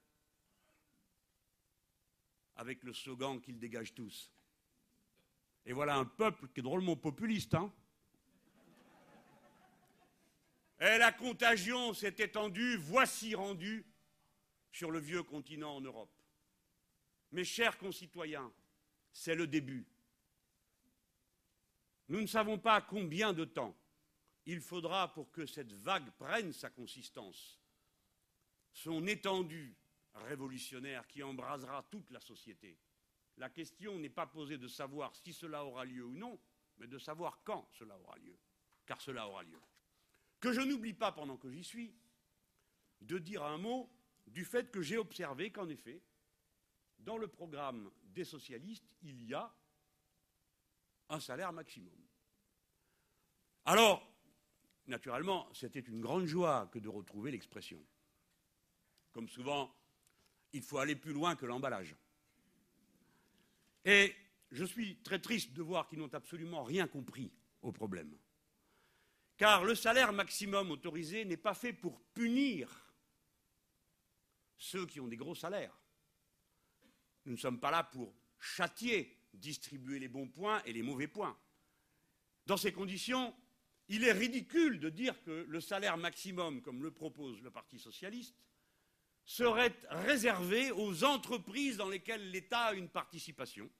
avec 2.56 2.82
le 2.82 2.92
slogan 2.92 3.40
qu'ils 3.40 3.58
dégagent 3.58 3.94
tous. 3.94 4.30
Et 5.66 5.72
voilà 5.72 5.96
un 5.96 6.04
peuple 6.04 6.48
qui 6.48 6.60
est 6.60 6.62
drôlement 6.62 6.96
populiste, 6.96 7.54
hein 7.54 7.72
Et 10.80 10.96
la 10.98 11.12
contagion 11.12 11.92
s'est 11.92 12.16
étendue, 12.18 12.76
voici 12.76 13.34
rendue 13.34 13.84
sur 14.72 14.90
le 14.90 14.98
vieux 14.98 15.22
continent 15.22 15.76
en 15.76 15.80
Europe. 15.80 16.14
Mes 17.32 17.44
chers 17.44 17.78
concitoyens, 17.78 18.52
c'est 19.12 19.34
le 19.34 19.46
début. 19.46 19.86
Nous 22.08 22.20
ne 22.20 22.26
savons 22.26 22.58
pas 22.58 22.80
combien 22.80 23.32
de 23.32 23.44
temps 23.44 23.76
il 24.46 24.60
faudra 24.60 25.12
pour 25.12 25.30
que 25.30 25.46
cette 25.46 25.72
vague 25.72 26.10
prenne 26.12 26.52
sa 26.52 26.70
consistance, 26.70 27.60
son 28.72 29.06
étendue 29.06 29.76
révolutionnaire 30.14 31.06
qui 31.06 31.22
embrasera 31.22 31.84
toute 31.90 32.10
la 32.10 32.20
société. 32.20 32.78
La 33.36 33.48
question 33.48 33.98
n'est 33.98 34.10
pas 34.10 34.26
posée 34.26 34.58
de 34.58 34.68
savoir 34.68 35.14
si 35.14 35.32
cela 35.32 35.64
aura 35.64 35.84
lieu 35.84 36.04
ou 36.04 36.14
non, 36.14 36.38
mais 36.78 36.86
de 36.86 36.98
savoir 36.98 37.42
quand 37.44 37.68
cela 37.72 37.96
aura 37.98 38.18
lieu, 38.18 38.36
car 38.86 39.00
cela 39.00 39.28
aura 39.28 39.42
lieu. 39.44 39.60
Que 40.40 40.52
je 40.52 40.60
n'oublie 40.62 40.94
pas, 40.94 41.12
pendant 41.12 41.36
que 41.36 41.50
j'y 41.50 41.62
suis, 41.62 41.94
de 43.02 43.18
dire 43.18 43.44
un 43.44 43.58
mot 43.58 43.90
du 44.30 44.44
fait 44.44 44.70
que 44.70 44.82
j'ai 44.82 44.96
observé 44.96 45.50
qu'en 45.50 45.68
effet, 45.68 46.02
dans 46.98 47.18
le 47.18 47.28
programme 47.28 47.90
des 48.02 48.24
socialistes, 48.24 48.88
il 49.02 49.22
y 49.24 49.34
a 49.34 49.52
un 51.08 51.20
salaire 51.20 51.52
maximum. 51.52 51.98
Alors, 53.64 54.06
naturellement, 54.86 55.48
c'était 55.52 55.80
une 55.80 56.00
grande 56.00 56.26
joie 56.26 56.68
que 56.72 56.78
de 56.78 56.88
retrouver 56.88 57.30
l'expression. 57.30 57.82
Comme 59.12 59.28
souvent, 59.28 59.74
il 60.52 60.62
faut 60.62 60.78
aller 60.78 60.96
plus 60.96 61.12
loin 61.12 61.36
que 61.36 61.46
l'emballage. 61.46 61.96
Et 63.84 64.14
je 64.50 64.64
suis 64.64 64.96
très 65.02 65.20
triste 65.20 65.52
de 65.52 65.62
voir 65.62 65.88
qu'ils 65.88 65.98
n'ont 65.98 66.14
absolument 66.14 66.62
rien 66.62 66.86
compris 66.86 67.32
au 67.62 67.72
problème. 67.72 68.16
Car 69.36 69.64
le 69.64 69.74
salaire 69.74 70.12
maximum 70.12 70.70
autorisé 70.70 71.24
n'est 71.24 71.36
pas 71.36 71.54
fait 71.54 71.72
pour 71.72 72.00
punir 72.12 72.89
ceux 74.60 74.86
qui 74.86 75.00
ont 75.00 75.08
des 75.08 75.16
gros 75.16 75.34
salaires. 75.34 75.76
Nous 77.24 77.32
ne 77.32 77.38
sommes 77.38 77.58
pas 77.58 77.70
là 77.70 77.82
pour 77.82 78.14
châtier, 78.38 79.16
distribuer 79.32 79.98
les 79.98 80.08
bons 80.08 80.28
points 80.28 80.62
et 80.64 80.72
les 80.72 80.82
mauvais 80.82 81.08
points. 81.08 81.36
Dans 82.46 82.58
ces 82.58 82.72
conditions, 82.72 83.34
il 83.88 84.04
est 84.04 84.12
ridicule 84.12 84.78
de 84.78 84.90
dire 84.90 85.20
que 85.22 85.46
le 85.48 85.60
salaire 85.60 85.96
maximum, 85.96 86.60
comme 86.60 86.82
le 86.82 86.90
propose 86.90 87.40
le 87.42 87.50
Parti 87.50 87.78
socialiste, 87.78 88.36
serait 89.24 89.74
réservé 89.88 90.70
aux 90.72 91.04
entreprises 91.04 91.76
dans 91.76 91.88
lesquelles 91.88 92.30
l'État 92.30 92.66
a 92.66 92.74
une 92.74 92.88
participation, 92.88 93.70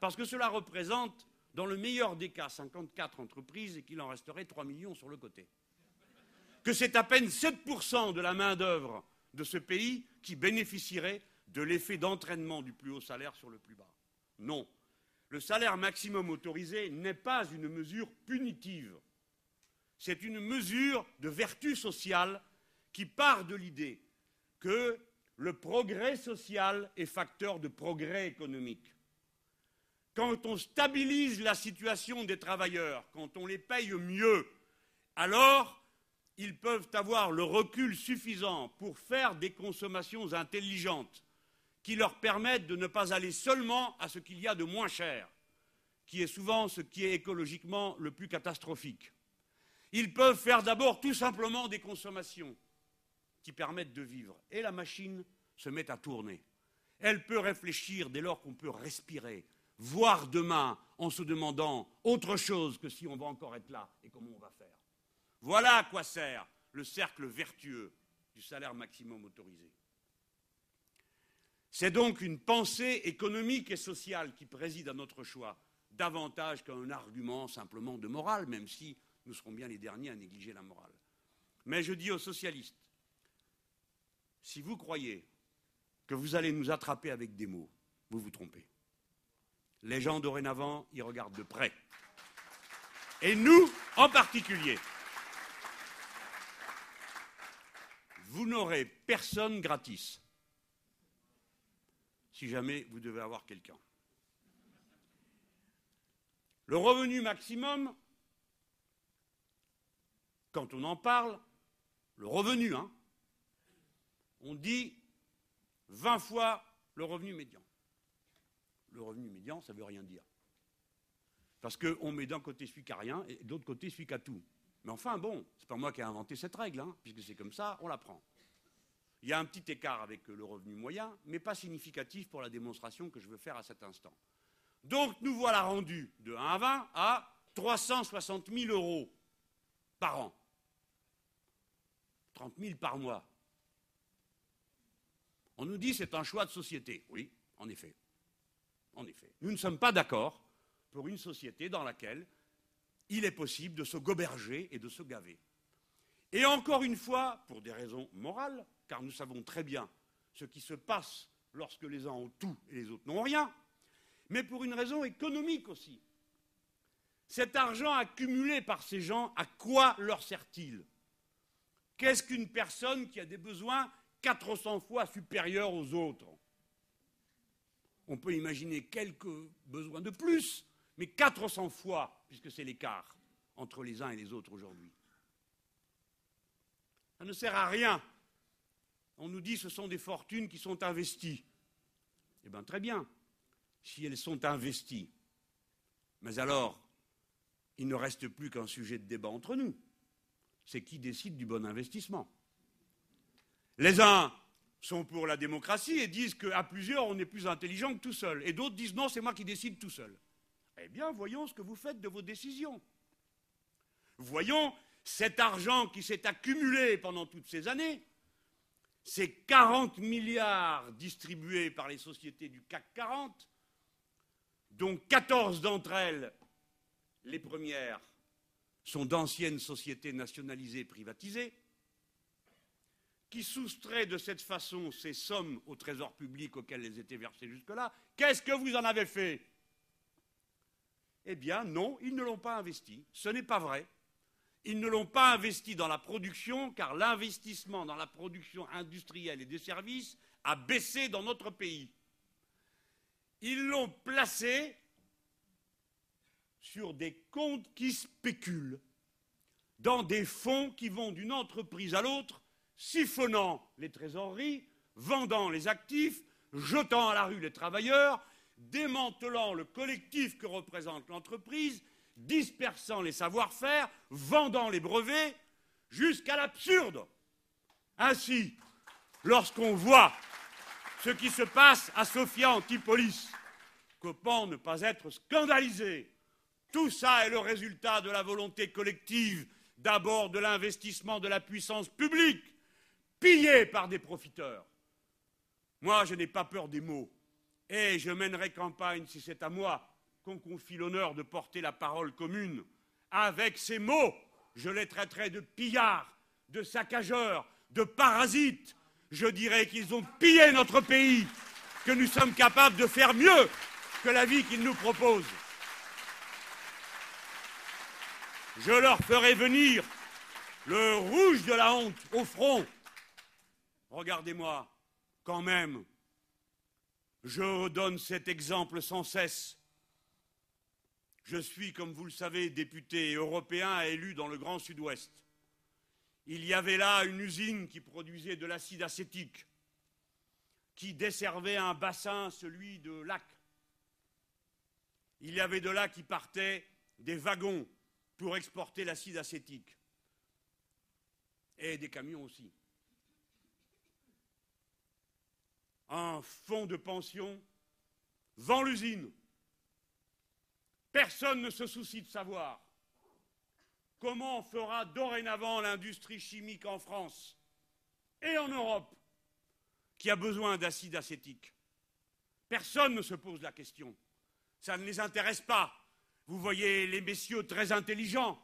parce 0.00 0.16
que 0.16 0.24
cela 0.24 0.48
représente, 0.48 1.28
dans 1.54 1.66
le 1.66 1.76
meilleur 1.76 2.16
des 2.16 2.30
cas, 2.30 2.48
54 2.48 3.20
entreprises 3.20 3.76
et 3.76 3.82
qu'il 3.82 4.00
en 4.00 4.08
resterait 4.08 4.44
3 4.44 4.64
millions 4.64 4.94
sur 4.94 5.08
le 5.08 5.16
côté. 5.16 5.48
Que 6.64 6.72
c'est 6.72 6.96
à 6.96 7.04
peine 7.04 7.26
7% 7.26 8.12
de 8.12 8.20
la 8.20 8.34
main-d'œuvre 8.34 9.04
de 9.36 9.44
ce 9.44 9.58
pays 9.58 10.06
qui 10.22 10.34
bénéficierait 10.34 11.22
de 11.48 11.62
l'effet 11.62 11.98
d'entraînement 11.98 12.62
du 12.62 12.72
plus 12.72 12.90
haut 12.90 13.00
salaire 13.00 13.36
sur 13.36 13.50
le 13.50 13.58
plus 13.58 13.74
bas. 13.76 13.92
Non. 14.38 14.66
Le 15.28 15.40
salaire 15.40 15.76
maximum 15.76 16.30
autorisé 16.30 16.90
n'est 16.90 17.14
pas 17.14 17.44
une 17.52 17.68
mesure 17.68 18.10
punitive. 18.24 18.96
C'est 19.98 20.22
une 20.22 20.40
mesure 20.40 21.06
de 21.20 21.28
vertu 21.28 21.76
sociale 21.76 22.42
qui 22.92 23.06
part 23.06 23.44
de 23.44 23.54
l'idée 23.54 24.00
que 24.58 24.98
le 25.36 25.52
progrès 25.52 26.16
social 26.16 26.90
est 26.96 27.06
facteur 27.06 27.60
de 27.60 27.68
progrès 27.68 28.26
économique. 28.28 28.94
Quand 30.14 30.46
on 30.46 30.56
stabilise 30.56 31.42
la 31.42 31.54
situation 31.54 32.24
des 32.24 32.38
travailleurs, 32.38 33.04
quand 33.12 33.36
on 33.36 33.46
les 33.46 33.58
paye 33.58 33.92
mieux, 33.92 34.46
alors 35.14 35.85
ils 36.38 36.58
peuvent 36.58 36.88
avoir 36.92 37.30
le 37.30 37.42
recul 37.42 37.96
suffisant 37.96 38.68
pour 38.78 38.98
faire 38.98 39.34
des 39.34 39.52
consommations 39.52 40.32
intelligentes 40.32 41.24
qui 41.82 41.96
leur 41.96 42.18
permettent 42.20 42.66
de 42.66 42.76
ne 42.76 42.86
pas 42.86 43.12
aller 43.12 43.32
seulement 43.32 43.96
à 43.98 44.08
ce 44.08 44.18
qu'il 44.18 44.38
y 44.40 44.48
a 44.48 44.54
de 44.54 44.64
moins 44.64 44.88
cher, 44.88 45.28
qui 46.04 46.22
est 46.22 46.26
souvent 46.26 46.68
ce 46.68 46.80
qui 46.80 47.04
est 47.04 47.12
écologiquement 47.12 47.96
le 47.98 48.10
plus 48.10 48.28
catastrophique. 48.28 49.12
Ils 49.92 50.12
peuvent 50.12 50.38
faire 50.38 50.62
d'abord 50.62 51.00
tout 51.00 51.14
simplement 51.14 51.68
des 51.68 51.78
consommations 51.78 52.56
qui 53.42 53.52
permettent 53.52 53.92
de 53.92 54.02
vivre. 54.02 54.36
Et 54.50 54.60
la 54.60 54.72
machine 54.72 55.24
se 55.56 55.70
met 55.70 55.90
à 55.90 55.96
tourner. 55.96 56.42
Elle 56.98 57.24
peut 57.24 57.38
réfléchir 57.38 58.10
dès 58.10 58.20
lors 58.20 58.40
qu'on 58.40 58.54
peut 58.54 58.70
respirer, 58.70 59.46
voir 59.78 60.26
demain 60.26 60.78
en 60.98 61.10
se 61.10 61.22
demandant 61.22 61.88
autre 62.02 62.36
chose 62.36 62.78
que 62.78 62.88
si 62.88 63.06
on 63.06 63.16
va 63.16 63.26
encore 63.26 63.54
être 63.54 63.70
là 63.70 63.88
et 64.02 64.10
comment 64.10 64.32
on 64.34 64.40
va 64.40 64.50
faire. 64.50 64.74
Voilà 65.40 65.76
à 65.76 65.84
quoi 65.84 66.02
sert 66.02 66.46
le 66.72 66.84
cercle 66.84 67.26
vertueux 67.26 67.94
du 68.34 68.42
salaire 68.42 68.74
maximum 68.74 69.24
autorisé. 69.24 69.72
C'est 71.70 71.90
donc 71.90 72.20
une 72.20 72.38
pensée 72.38 73.02
économique 73.04 73.70
et 73.70 73.76
sociale 73.76 74.34
qui 74.34 74.46
préside 74.46 74.88
à 74.88 74.94
notre 74.94 75.24
choix, 75.24 75.58
davantage 75.90 76.64
qu'un 76.64 76.90
argument 76.90 77.48
simplement 77.48 77.98
de 77.98 78.08
morale, 78.08 78.46
même 78.46 78.68
si 78.68 78.96
nous 79.26 79.34
serons 79.34 79.52
bien 79.52 79.68
les 79.68 79.78
derniers 79.78 80.10
à 80.10 80.14
négliger 80.14 80.52
la 80.52 80.62
morale. 80.62 80.92
Mais 81.66 81.82
je 81.82 81.92
dis 81.92 82.10
aux 82.10 82.18
socialistes, 82.18 82.76
si 84.42 84.62
vous 84.62 84.76
croyez 84.76 85.26
que 86.06 86.14
vous 86.14 86.34
allez 86.34 86.52
nous 86.52 86.70
attraper 86.70 87.10
avec 87.10 87.34
des 87.34 87.46
mots, 87.46 87.70
vous 88.10 88.20
vous 88.20 88.30
trompez. 88.30 88.66
Les 89.82 90.00
gens 90.00 90.20
dorénavant 90.20 90.86
y 90.92 91.02
regardent 91.02 91.36
de 91.36 91.42
près. 91.42 91.72
Et 93.22 93.34
nous, 93.34 93.70
en 93.96 94.08
particulier. 94.08 94.78
Vous 98.36 98.44
n'aurez 98.44 98.84
personne 98.84 99.62
gratis 99.62 100.20
si 102.32 102.48
jamais 102.50 102.82
vous 102.90 103.00
devez 103.00 103.22
avoir 103.22 103.46
quelqu'un. 103.46 103.78
Le 106.66 106.76
revenu 106.76 107.22
maximum, 107.22 107.96
quand 110.52 110.74
on 110.74 110.84
en 110.84 110.96
parle, 110.96 111.40
le 112.16 112.26
revenu, 112.26 112.74
hein, 112.74 112.92
on 114.40 114.54
dit 114.54 115.02
20 115.88 116.18
fois 116.18 116.62
le 116.92 117.04
revenu 117.04 117.32
médian. 117.32 117.62
Le 118.92 119.00
revenu 119.00 119.30
médian, 119.30 119.62
ça 119.62 119.72
ne 119.72 119.78
veut 119.78 119.84
rien 119.84 120.02
dire. 120.02 120.22
Parce 121.62 121.78
qu'on 121.78 122.12
met 122.12 122.26
d'un 122.26 122.40
côté 122.40 122.66
celui 122.66 122.84
qui 122.84 122.92
n'a 122.92 122.98
rien 122.98 123.24
et 123.28 123.36
de 123.36 123.48
l'autre 123.48 123.64
côté 123.64 123.88
celui 123.88 124.06
qui 124.06 124.12
a 124.12 124.18
tout. 124.18 124.44
Mais 124.86 124.92
enfin, 124.92 125.18
bon, 125.18 125.44
c'est 125.58 125.66
pas 125.66 125.74
moi 125.74 125.90
qui 125.92 126.00
ai 126.00 126.04
inventé 126.04 126.36
cette 126.36 126.54
règle, 126.54 126.78
hein, 126.78 126.96
puisque 127.02 127.20
c'est 127.20 127.34
comme 127.34 127.52
ça, 127.52 127.76
on 127.80 127.88
la 127.88 127.98
prend. 127.98 128.22
Il 129.20 129.28
y 129.28 129.32
a 129.32 129.38
un 129.40 129.44
petit 129.44 129.72
écart 129.72 130.00
avec 130.00 130.28
le 130.28 130.44
revenu 130.44 130.76
moyen, 130.76 131.12
mais 131.24 131.40
pas 131.40 131.56
significatif 131.56 132.28
pour 132.28 132.40
la 132.40 132.48
démonstration 132.48 133.10
que 133.10 133.18
je 133.18 133.26
veux 133.26 133.36
faire 133.36 133.56
à 133.56 133.64
cet 133.64 133.82
instant. 133.82 134.16
Donc 134.84 135.20
nous 135.20 135.34
voilà 135.34 135.62
rendus 135.62 136.12
de 136.20 136.36
1 136.36 136.38
à 136.38 136.58
20 136.58 136.90
à 136.94 137.36
360 137.54 138.48
000 138.48 138.72
euros 138.72 139.12
par 139.98 140.20
an. 140.20 140.32
30 142.34 142.54
000 142.56 142.76
par 142.76 142.96
mois. 142.96 143.26
On 145.56 145.64
nous 145.64 145.78
dit 145.78 145.94
c'est 145.94 146.14
un 146.14 146.22
choix 146.22 146.46
de 146.46 146.50
société. 146.52 147.04
Oui, 147.08 147.28
en 147.56 147.68
effet. 147.68 147.96
En 148.94 149.04
effet. 149.04 149.32
Nous 149.40 149.50
ne 149.50 149.56
sommes 149.56 149.78
pas 149.78 149.90
d'accord 149.90 150.40
pour 150.92 151.08
une 151.08 151.18
société 151.18 151.68
dans 151.68 151.82
laquelle 151.82 152.24
il 153.08 153.24
est 153.24 153.30
possible 153.30 153.74
de 153.74 153.84
se 153.84 153.96
goberger 153.96 154.68
et 154.74 154.78
de 154.78 154.88
se 154.88 155.02
gaver. 155.02 155.38
Et 156.32 156.44
encore 156.44 156.82
une 156.82 156.96
fois, 156.96 157.44
pour 157.46 157.62
des 157.62 157.72
raisons 157.72 158.08
morales, 158.12 158.66
car 158.88 159.02
nous 159.02 159.12
savons 159.12 159.42
très 159.42 159.62
bien 159.62 159.88
ce 160.34 160.44
qui 160.44 160.60
se 160.60 160.74
passe 160.74 161.28
lorsque 161.52 161.84
les 161.84 162.06
uns 162.06 162.12
ont 162.12 162.30
tout 162.38 162.56
et 162.70 162.74
les 162.74 162.90
autres 162.90 163.06
n'ont 163.06 163.22
rien, 163.22 163.52
mais 164.28 164.42
pour 164.42 164.64
une 164.64 164.74
raison 164.74 165.04
économique 165.04 165.68
aussi. 165.68 166.00
Cet 167.28 167.56
argent 167.56 167.92
accumulé 167.92 168.60
par 168.60 168.82
ces 168.82 169.00
gens, 169.00 169.32
à 169.36 169.46
quoi 169.46 169.96
leur 169.98 170.22
sert-il? 170.22 170.84
Qu'est-ce 171.96 172.22
qu'une 172.22 172.48
personne 172.48 173.08
qui 173.10 173.20
a 173.20 173.24
des 173.24 173.38
besoins 173.38 173.90
400 174.22 174.80
fois 174.80 175.06
supérieurs 175.06 175.72
aux 175.72 175.94
autres? 175.94 176.28
On 178.08 178.16
peut 178.16 178.34
imaginer 178.34 178.84
quelques 178.84 179.48
besoins 179.64 180.00
de 180.00 180.10
plus, 180.10 180.64
mais 180.96 181.08
400 181.08 181.70
fois, 181.70 182.24
puisque 182.28 182.50
c'est 182.50 182.64
l'écart 182.64 183.16
entre 183.56 183.82
les 183.82 184.02
uns 184.02 184.10
et 184.10 184.16
les 184.16 184.32
autres 184.32 184.52
aujourd'hui. 184.52 184.92
Ça 187.18 187.24
ne 187.24 187.32
sert 187.32 187.54
à 187.54 187.68
rien. 187.68 188.02
On 189.18 189.28
nous 189.28 189.40
dit 189.40 189.54
que 189.54 189.60
ce 189.60 189.68
sont 189.68 189.88
des 189.88 189.98
fortunes 189.98 190.48
qui 190.48 190.58
sont 190.58 190.82
investies. 190.82 191.44
Eh 192.44 192.50
bien, 192.50 192.62
très 192.62 192.80
bien, 192.80 193.08
si 193.82 194.04
elles 194.04 194.16
sont 194.16 194.44
investies. 194.44 195.10
Mais 196.22 196.38
alors, 196.38 196.80
il 197.78 197.88
ne 197.88 197.94
reste 197.94 198.28
plus 198.28 198.50
qu'un 198.50 198.66
sujet 198.66 198.98
de 198.98 199.04
débat 199.04 199.28
entre 199.28 199.54
nous. 199.54 199.76
C'est 200.64 200.82
qui 200.82 200.98
décide 200.98 201.36
du 201.36 201.46
bon 201.46 201.64
investissement. 201.64 202.30
Les 203.78 204.00
uns 204.00 204.32
sont 204.80 205.04
pour 205.04 205.26
la 205.26 205.36
démocratie 205.36 205.98
et 205.98 206.08
disent 206.08 206.34
qu'à 206.34 206.62
plusieurs, 206.64 207.06
on 207.06 207.18
est 207.18 207.24
plus 207.24 207.46
intelligent 207.46 207.94
que 207.94 208.00
tout 208.00 208.12
seul. 208.12 208.42
Et 208.44 208.52
d'autres 208.52 208.76
disent 208.76 208.94
non, 208.94 209.08
c'est 209.08 209.20
moi 209.20 209.34
qui 209.34 209.44
décide 209.44 209.78
tout 209.78 209.90
seul. 209.90 210.16
Eh 210.78 210.88
bien, 210.88 211.12
voyons 211.12 211.46
ce 211.46 211.54
que 211.54 211.62
vous 211.62 211.76
faites 211.76 212.00
de 212.00 212.08
vos 212.08 212.22
décisions. 212.22 212.80
Voyons 214.18 214.74
cet 215.02 215.40
argent 215.40 215.88
qui 215.88 216.02
s'est 216.02 216.26
accumulé 216.26 216.98
pendant 216.98 217.26
toutes 217.26 217.46
ces 217.46 217.68
années, 217.68 218.02
ces 219.02 219.32
40 219.32 219.98
milliards 219.98 220.92
distribués 220.92 221.70
par 221.70 221.88
les 221.88 221.98
sociétés 221.98 222.48
du 222.48 222.62
CAC 222.64 222.92
40, 222.94 223.48
dont 224.70 224.96
14 224.96 225.60
d'entre 225.60 225.92
elles, 225.92 226.32
les 227.24 227.38
premières, 227.38 228.00
sont 228.84 229.04
d'anciennes 229.04 229.58
sociétés 229.58 230.12
nationalisées 230.12 230.84
privatisées, 230.84 231.54
qui 233.30 233.42
soustraient 233.42 234.06
de 234.06 234.18
cette 234.18 234.40
façon 234.40 234.90
ces 234.92 235.12
sommes 235.12 235.60
au 235.66 235.76
trésor 235.76 236.14
public 236.14 236.56
auxquelles 236.56 236.84
elles 236.84 236.98
étaient 236.98 237.16
versées 237.16 237.48
jusque-là, 237.48 237.92
qu'est-ce 238.16 238.42
que 238.42 238.52
vous 238.52 238.74
en 238.76 238.84
avez 238.84 239.06
fait? 239.06 239.44
Eh 241.26 241.34
bien, 241.34 241.64
non, 241.64 241.98
ils 242.00 242.14
ne 242.14 242.22
l'ont 242.22 242.38
pas 242.38 242.56
investi. 242.56 243.04
Ce 243.12 243.28
n'est 243.28 243.42
pas 243.42 243.58
vrai. 243.58 243.86
Ils 244.64 244.80
ne 244.80 244.88
l'ont 244.88 245.06
pas 245.06 245.34
investi 245.34 245.76
dans 245.76 245.88
la 245.88 245.98
production, 245.98 246.70
car 246.72 246.94
l'investissement 246.94 247.84
dans 247.84 247.96
la 247.96 248.06
production 248.06 248.68
industrielle 248.70 249.42
et 249.42 249.46
des 249.46 249.58
services 249.58 250.16
a 250.44 250.56
baissé 250.56 251.08
dans 251.08 251.22
notre 251.22 251.50
pays. 251.50 251.90
Ils 253.40 253.66
l'ont 253.66 253.88
placé 253.88 254.76
sur 256.60 256.94
des 256.94 257.14
comptes 257.30 257.72
qui 257.74 257.92
spéculent, 257.92 258.80
dans 259.78 260.02
des 260.02 260.24
fonds 260.24 260.70
qui 260.70 260.88
vont 260.88 261.12
d'une 261.12 261.32
entreprise 261.32 261.94
à 261.94 262.02
l'autre, 262.02 262.40
siphonnant 262.76 263.68
les 263.78 263.90
trésoreries, 263.90 264.66
vendant 264.94 265.50
les 265.50 265.68
actifs, 265.68 266.22
jetant 266.52 267.08
à 267.08 267.14
la 267.14 267.24
rue 267.24 267.40
les 267.40 267.52
travailleurs, 267.52 268.24
démantelant 268.56 269.54
le 269.54 269.64
collectif 269.64 270.38
que 270.38 270.46
représente 270.46 271.08
l'entreprise, 271.08 271.82
dispersant 272.16 273.02
les 273.02 273.12
savoir-faire, 273.12 273.88
vendant 274.10 274.70
les 274.70 274.80
brevets, 274.80 275.36
jusqu'à 275.90 276.36
l'absurde. 276.36 277.06
Ainsi, 277.98 278.56
lorsqu'on 279.24 279.74
voit 279.74 280.12
ce 281.04 281.10
qui 281.10 281.30
se 281.30 281.42
passe 281.42 281.90
à 281.94 282.04
Sophia 282.04 282.50
Antipolis, 282.50 283.28
comment 284.00 284.46
ne 284.46 284.56
pas 284.56 284.80
être 284.80 285.10
scandalisé? 285.10 286.10
Tout 286.72 286.90
ça 286.90 287.26
est 287.26 287.30
le 287.30 287.38
résultat 287.38 288.00
de 288.00 288.10
la 288.10 288.22
volonté 288.22 288.70
collective, 288.70 289.46
d'abord 289.78 290.30
de 290.30 290.38
l'investissement 290.38 291.20
de 291.20 291.28
la 291.28 291.40
puissance 291.40 291.88
publique, 291.88 292.42
pillée 293.20 293.66
par 293.66 293.88
des 293.88 293.98
profiteurs. 293.98 294.66
Moi, 295.80 296.04
je 296.04 296.14
n'ai 296.14 296.26
pas 296.26 296.44
peur 296.44 296.68
des 296.68 296.80
mots, 296.80 297.10
et 297.68 297.98
je 297.98 298.10
mènerai 298.10 298.50
campagne, 298.50 299.06
si 299.06 299.20
c'est 299.20 299.42
à 299.42 299.48
moi 299.48 299.86
qu'on 300.24 300.38
confie 300.38 300.76
l'honneur 300.76 301.14
de 301.14 301.22
porter 301.22 301.60
la 301.60 301.72
parole 301.72 302.12
commune. 302.12 302.64
Avec 303.10 303.58
ces 303.58 303.78
mots, 303.78 304.14
je 304.54 304.70
les 304.70 304.86
traiterai 304.86 305.30
de 305.30 305.40
pillards, 305.40 306.10
de 306.48 306.62
saccageurs, 306.62 307.46
de 307.70 307.84
parasites. 307.84 308.76
Je 309.10 309.26
dirai 309.26 309.68
qu'ils 309.68 309.94
ont 309.94 310.04
pillé 310.18 310.52
notre 310.52 310.80
pays, 310.80 311.26
que 311.84 311.92
nous 311.92 312.06
sommes 312.06 312.34
capables 312.34 312.76
de 312.76 312.86
faire 312.86 313.14
mieux 313.14 313.48
que 314.02 314.10
la 314.10 314.24
vie 314.24 314.44
qu'ils 314.44 314.62
nous 314.62 314.74
proposent. 314.74 315.24
je 318.58 318.72
leur 318.72 318.98
ferai 318.98 319.34
venir 319.34 319.84
le 320.66 320.96
rouge 320.96 321.44
de 321.44 321.52
la 321.52 321.74
honte 321.74 321.96
au 322.12 322.24
front. 322.24 322.66
Regardez-moi, 323.90 324.66
quand 325.24 325.42
même, 325.42 325.84
je 327.26 327.66
donne 327.68 327.98
cet 327.98 328.28
exemple 328.28 328.80
sans 328.80 329.02
cesse. 329.02 329.58
Je 331.24 331.38
suis, 331.38 331.72
comme 331.72 331.92
vous 331.92 332.04
le 332.04 332.10
savez, 332.12 332.50
député 332.50 333.14
européen 333.14 333.80
élu 333.82 334.14
dans 334.14 334.28
le 334.28 334.38
Grand 334.38 334.60
Sud-Ouest. 334.60 335.12
Il 336.26 336.44
y 336.44 336.54
avait 336.54 336.76
là 336.76 337.04
une 337.04 337.18
usine 337.18 337.66
qui 337.66 337.80
produisait 337.80 338.36
de 338.36 338.46
l'acide 338.46 338.84
acétique, 338.84 339.44
qui 340.76 340.94
desservait 340.94 341.56
un 341.56 341.74
bassin, 341.74 342.30
celui 342.30 342.78
de 342.78 342.92
Lac. 342.92 343.24
Il 345.20 345.34
y 345.34 345.40
avait 345.40 345.60
de 345.60 345.70
là 345.70 345.88
qui 345.88 346.04
partaient 346.04 346.64
des 347.00 347.16
wagons 347.16 347.66
pour 348.16 348.36
exporter 348.36 348.84
l'acide 348.84 349.16
acétique. 349.16 349.76
Et 351.58 351.76
des 351.76 351.90
camions 351.90 352.22
aussi. 352.22 352.52
Un 355.88 356.20
fonds 356.22 356.66
de 356.66 356.76
pension 356.76 357.40
vend 358.36 358.62
l'usine. 358.62 359.10
Personne 360.92 361.42
ne 361.42 361.50
se 361.50 361.66
soucie 361.66 362.02
de 362.02 362.08
savoir 362.08 362.66
comment 363.98 364.42
fera 364.42 364.84
dorénavant 364.84 365.60
l'industrie 365.60 366.20
chimique 366.20 366.64
en 366.64 366.78
France 366.78 367.38
et 368.22 368.36
en 368.38 368.48
Europe 368.48 368.94
qui 369.98 370.10
a 370.10 370.16
besoin 370.16 370.58
d'acide 370.58 370.96
acétique. 370.96 371.54
Personne 372.48 372.94
ne 372.94 373.02
se 373.02 373.14
pose 373.14 373.42
la 373.42 373.52
question. 373.52 373.96
Ça 374.60 374.76
ne 374.76 374.84
les 374.84 375.00
intéresse 375.00 375.40
pas. 375.40 375.72
Vous 376.26 376.38
voyez 376.38 376.86
les 376.86 377.00
messieurs 377.00 377.46
très 377.46 377.72
intelligents, 377.72 378.42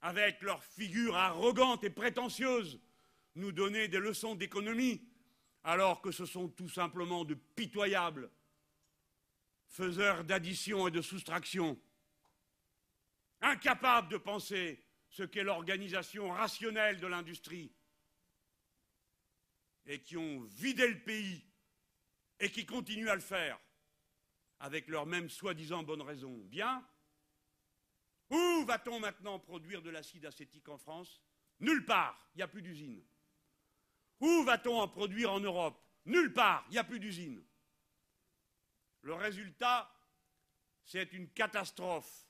avec 0.00 0.40
leur 0.42 0.62
figure 0.64 1.16
arrogante 1.16 1.84
et 1.84 1.90
prétentieuse, 1.90 2.80
nous 3.34 3.52
donner 3.52 3.88
des 3.88 3.98
leçons 3.98 4.34
d'économie, 4.34 5.06
alors 5.66 6.00
que 6.00 6.12
ce 6.12 6.24
sont 6.26 6.48
tout 6.48 6.68
simplement 6.68 7.24
de 7.24 7.34
pitoyables 7.34 8.30
faiseurs 9.66 10.22
d'addition 10.22 10.86
et 10.86 10.92
de 10.92 11.02
soustraction, 11.02 11.76
incapables 13.40 14.08
de 14.08 14.16
penser 14.16 14.80
ce 15.08 15.24
qu'est 15.24 15.42
l'organisation 15.42 16.30
rationnelle 16.30 17.00
de 17.00 17.08
l'industrie, 17.08 17.74
et 19.86 20.00
qui 20.00 20.16
ont 20.16 20.42
vidé 20.44 20.86
le 20.86 21.02
pays 21.02 21.44
et 22.38 22.48
qui 22.50 22.64
continuent 22.64 23.08
à 23.08 23.16
le 23.16 23.20
faire 23.20 23.58
avec 24.60 24.86
leur 24.86 25.04
même 25.04 25.28
soi-disant 25.28 25.82
bonne 25.82 26.02
raison. 26.02 26.32
Bien. 26.44 26.86
Où 28.30 28.64
va-t-on 28.66 29.00
maintenant 29.00 29.38
produire 29.40 29.82
de 29.82 29.90
l'acide 29.90 30.26
acétique 30.26 30.68
en 30.68 30.78
France? 30.78 31.20
Nulle 31.58 31.84
part, 31.84 32.30
il 32.34 32.38
n'y 32.38 32.42
a 32.42 32.48
plus 32.48 32.62
d'usine. 32.62 33.04
Où 34.20 34.42
va-t-on 34.44 34.80
en 34.80 34.88
produire 34.88 35.32
en 35.32 35.40
Europe? 35.40 35.80
Nulle 36.06 36.32
part, 36.32 36.64
il 36.68 36.72
n'y 36.72 36.78
a 36.78 36.84
plus 36.84 37.00
d'usine. 37.00 37.42
Le 39.02 39.14
résultat, 39.14 39.92
c'est 40.84 41.12
une 41.12 41.28
catastrophe 41.30 42.26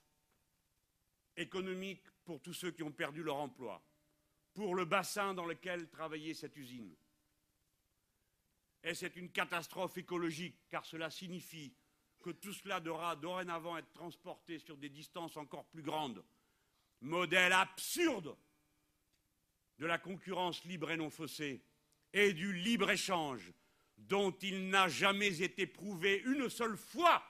économique 1.36 2.04
pour 2.24 2.40
tous 2.40 2.54
ceux 2.54 2.70
qui 2.70 2.82
ont 2.82 2.92
perdu 2.92 3.22
leur 3.22 3.36
emploi, 3.36 3.82
pour 4.54 4.74
le 4.74 4.84
bassin 4.84 5.34
dans 5.34 5.46
lequel 5.46 5.88
travaillait 5.88 6.34
cette 6.34 6.56
usine, 6.56 6.96
Et 8.82 8.94
c'est 8.94 9.16
une 9.16 9.30
catastrophe 9.30 9.98
écologique, 9.98 10.68
car 10.68 10.84
cela 10.86 11.10
signifie 11.10 11.74
que 12.22 12.30
tout 12.30 12.52
cela 12.52 12.80
devra 12.80 13.16
dorénavant 13.16 13.76
être 13.76 13.92
transporté 13.92 14.58
sur 14.58 14.76
des 14.76 14.88
distances 14.88 15.36
encore 15.36 15.66
plus 15.66 15.82
grandes. 15.82 16.24
Modèle 17.00 17.52
absurde 17.52 18.36
de 19.78 19.86
la 19.86 19.98
concurrence 19.98 20.64
libre 20.64 20.90
et 20.90 20.96
non 20.96 21.10
faussée 21.10 21.62
et 22.16 22.32
du 22.32 22.54
libre-échange 22.54 23.52
dont 23.98 24.32
il 24.40 24.70
n'a 24.70 24.88
jamais 24.88 25.42
été 25.42 25.66
prouvé 25.66 26.22
une 26.24 26.48
seule 26.48 26.78
fois 26.78 27.22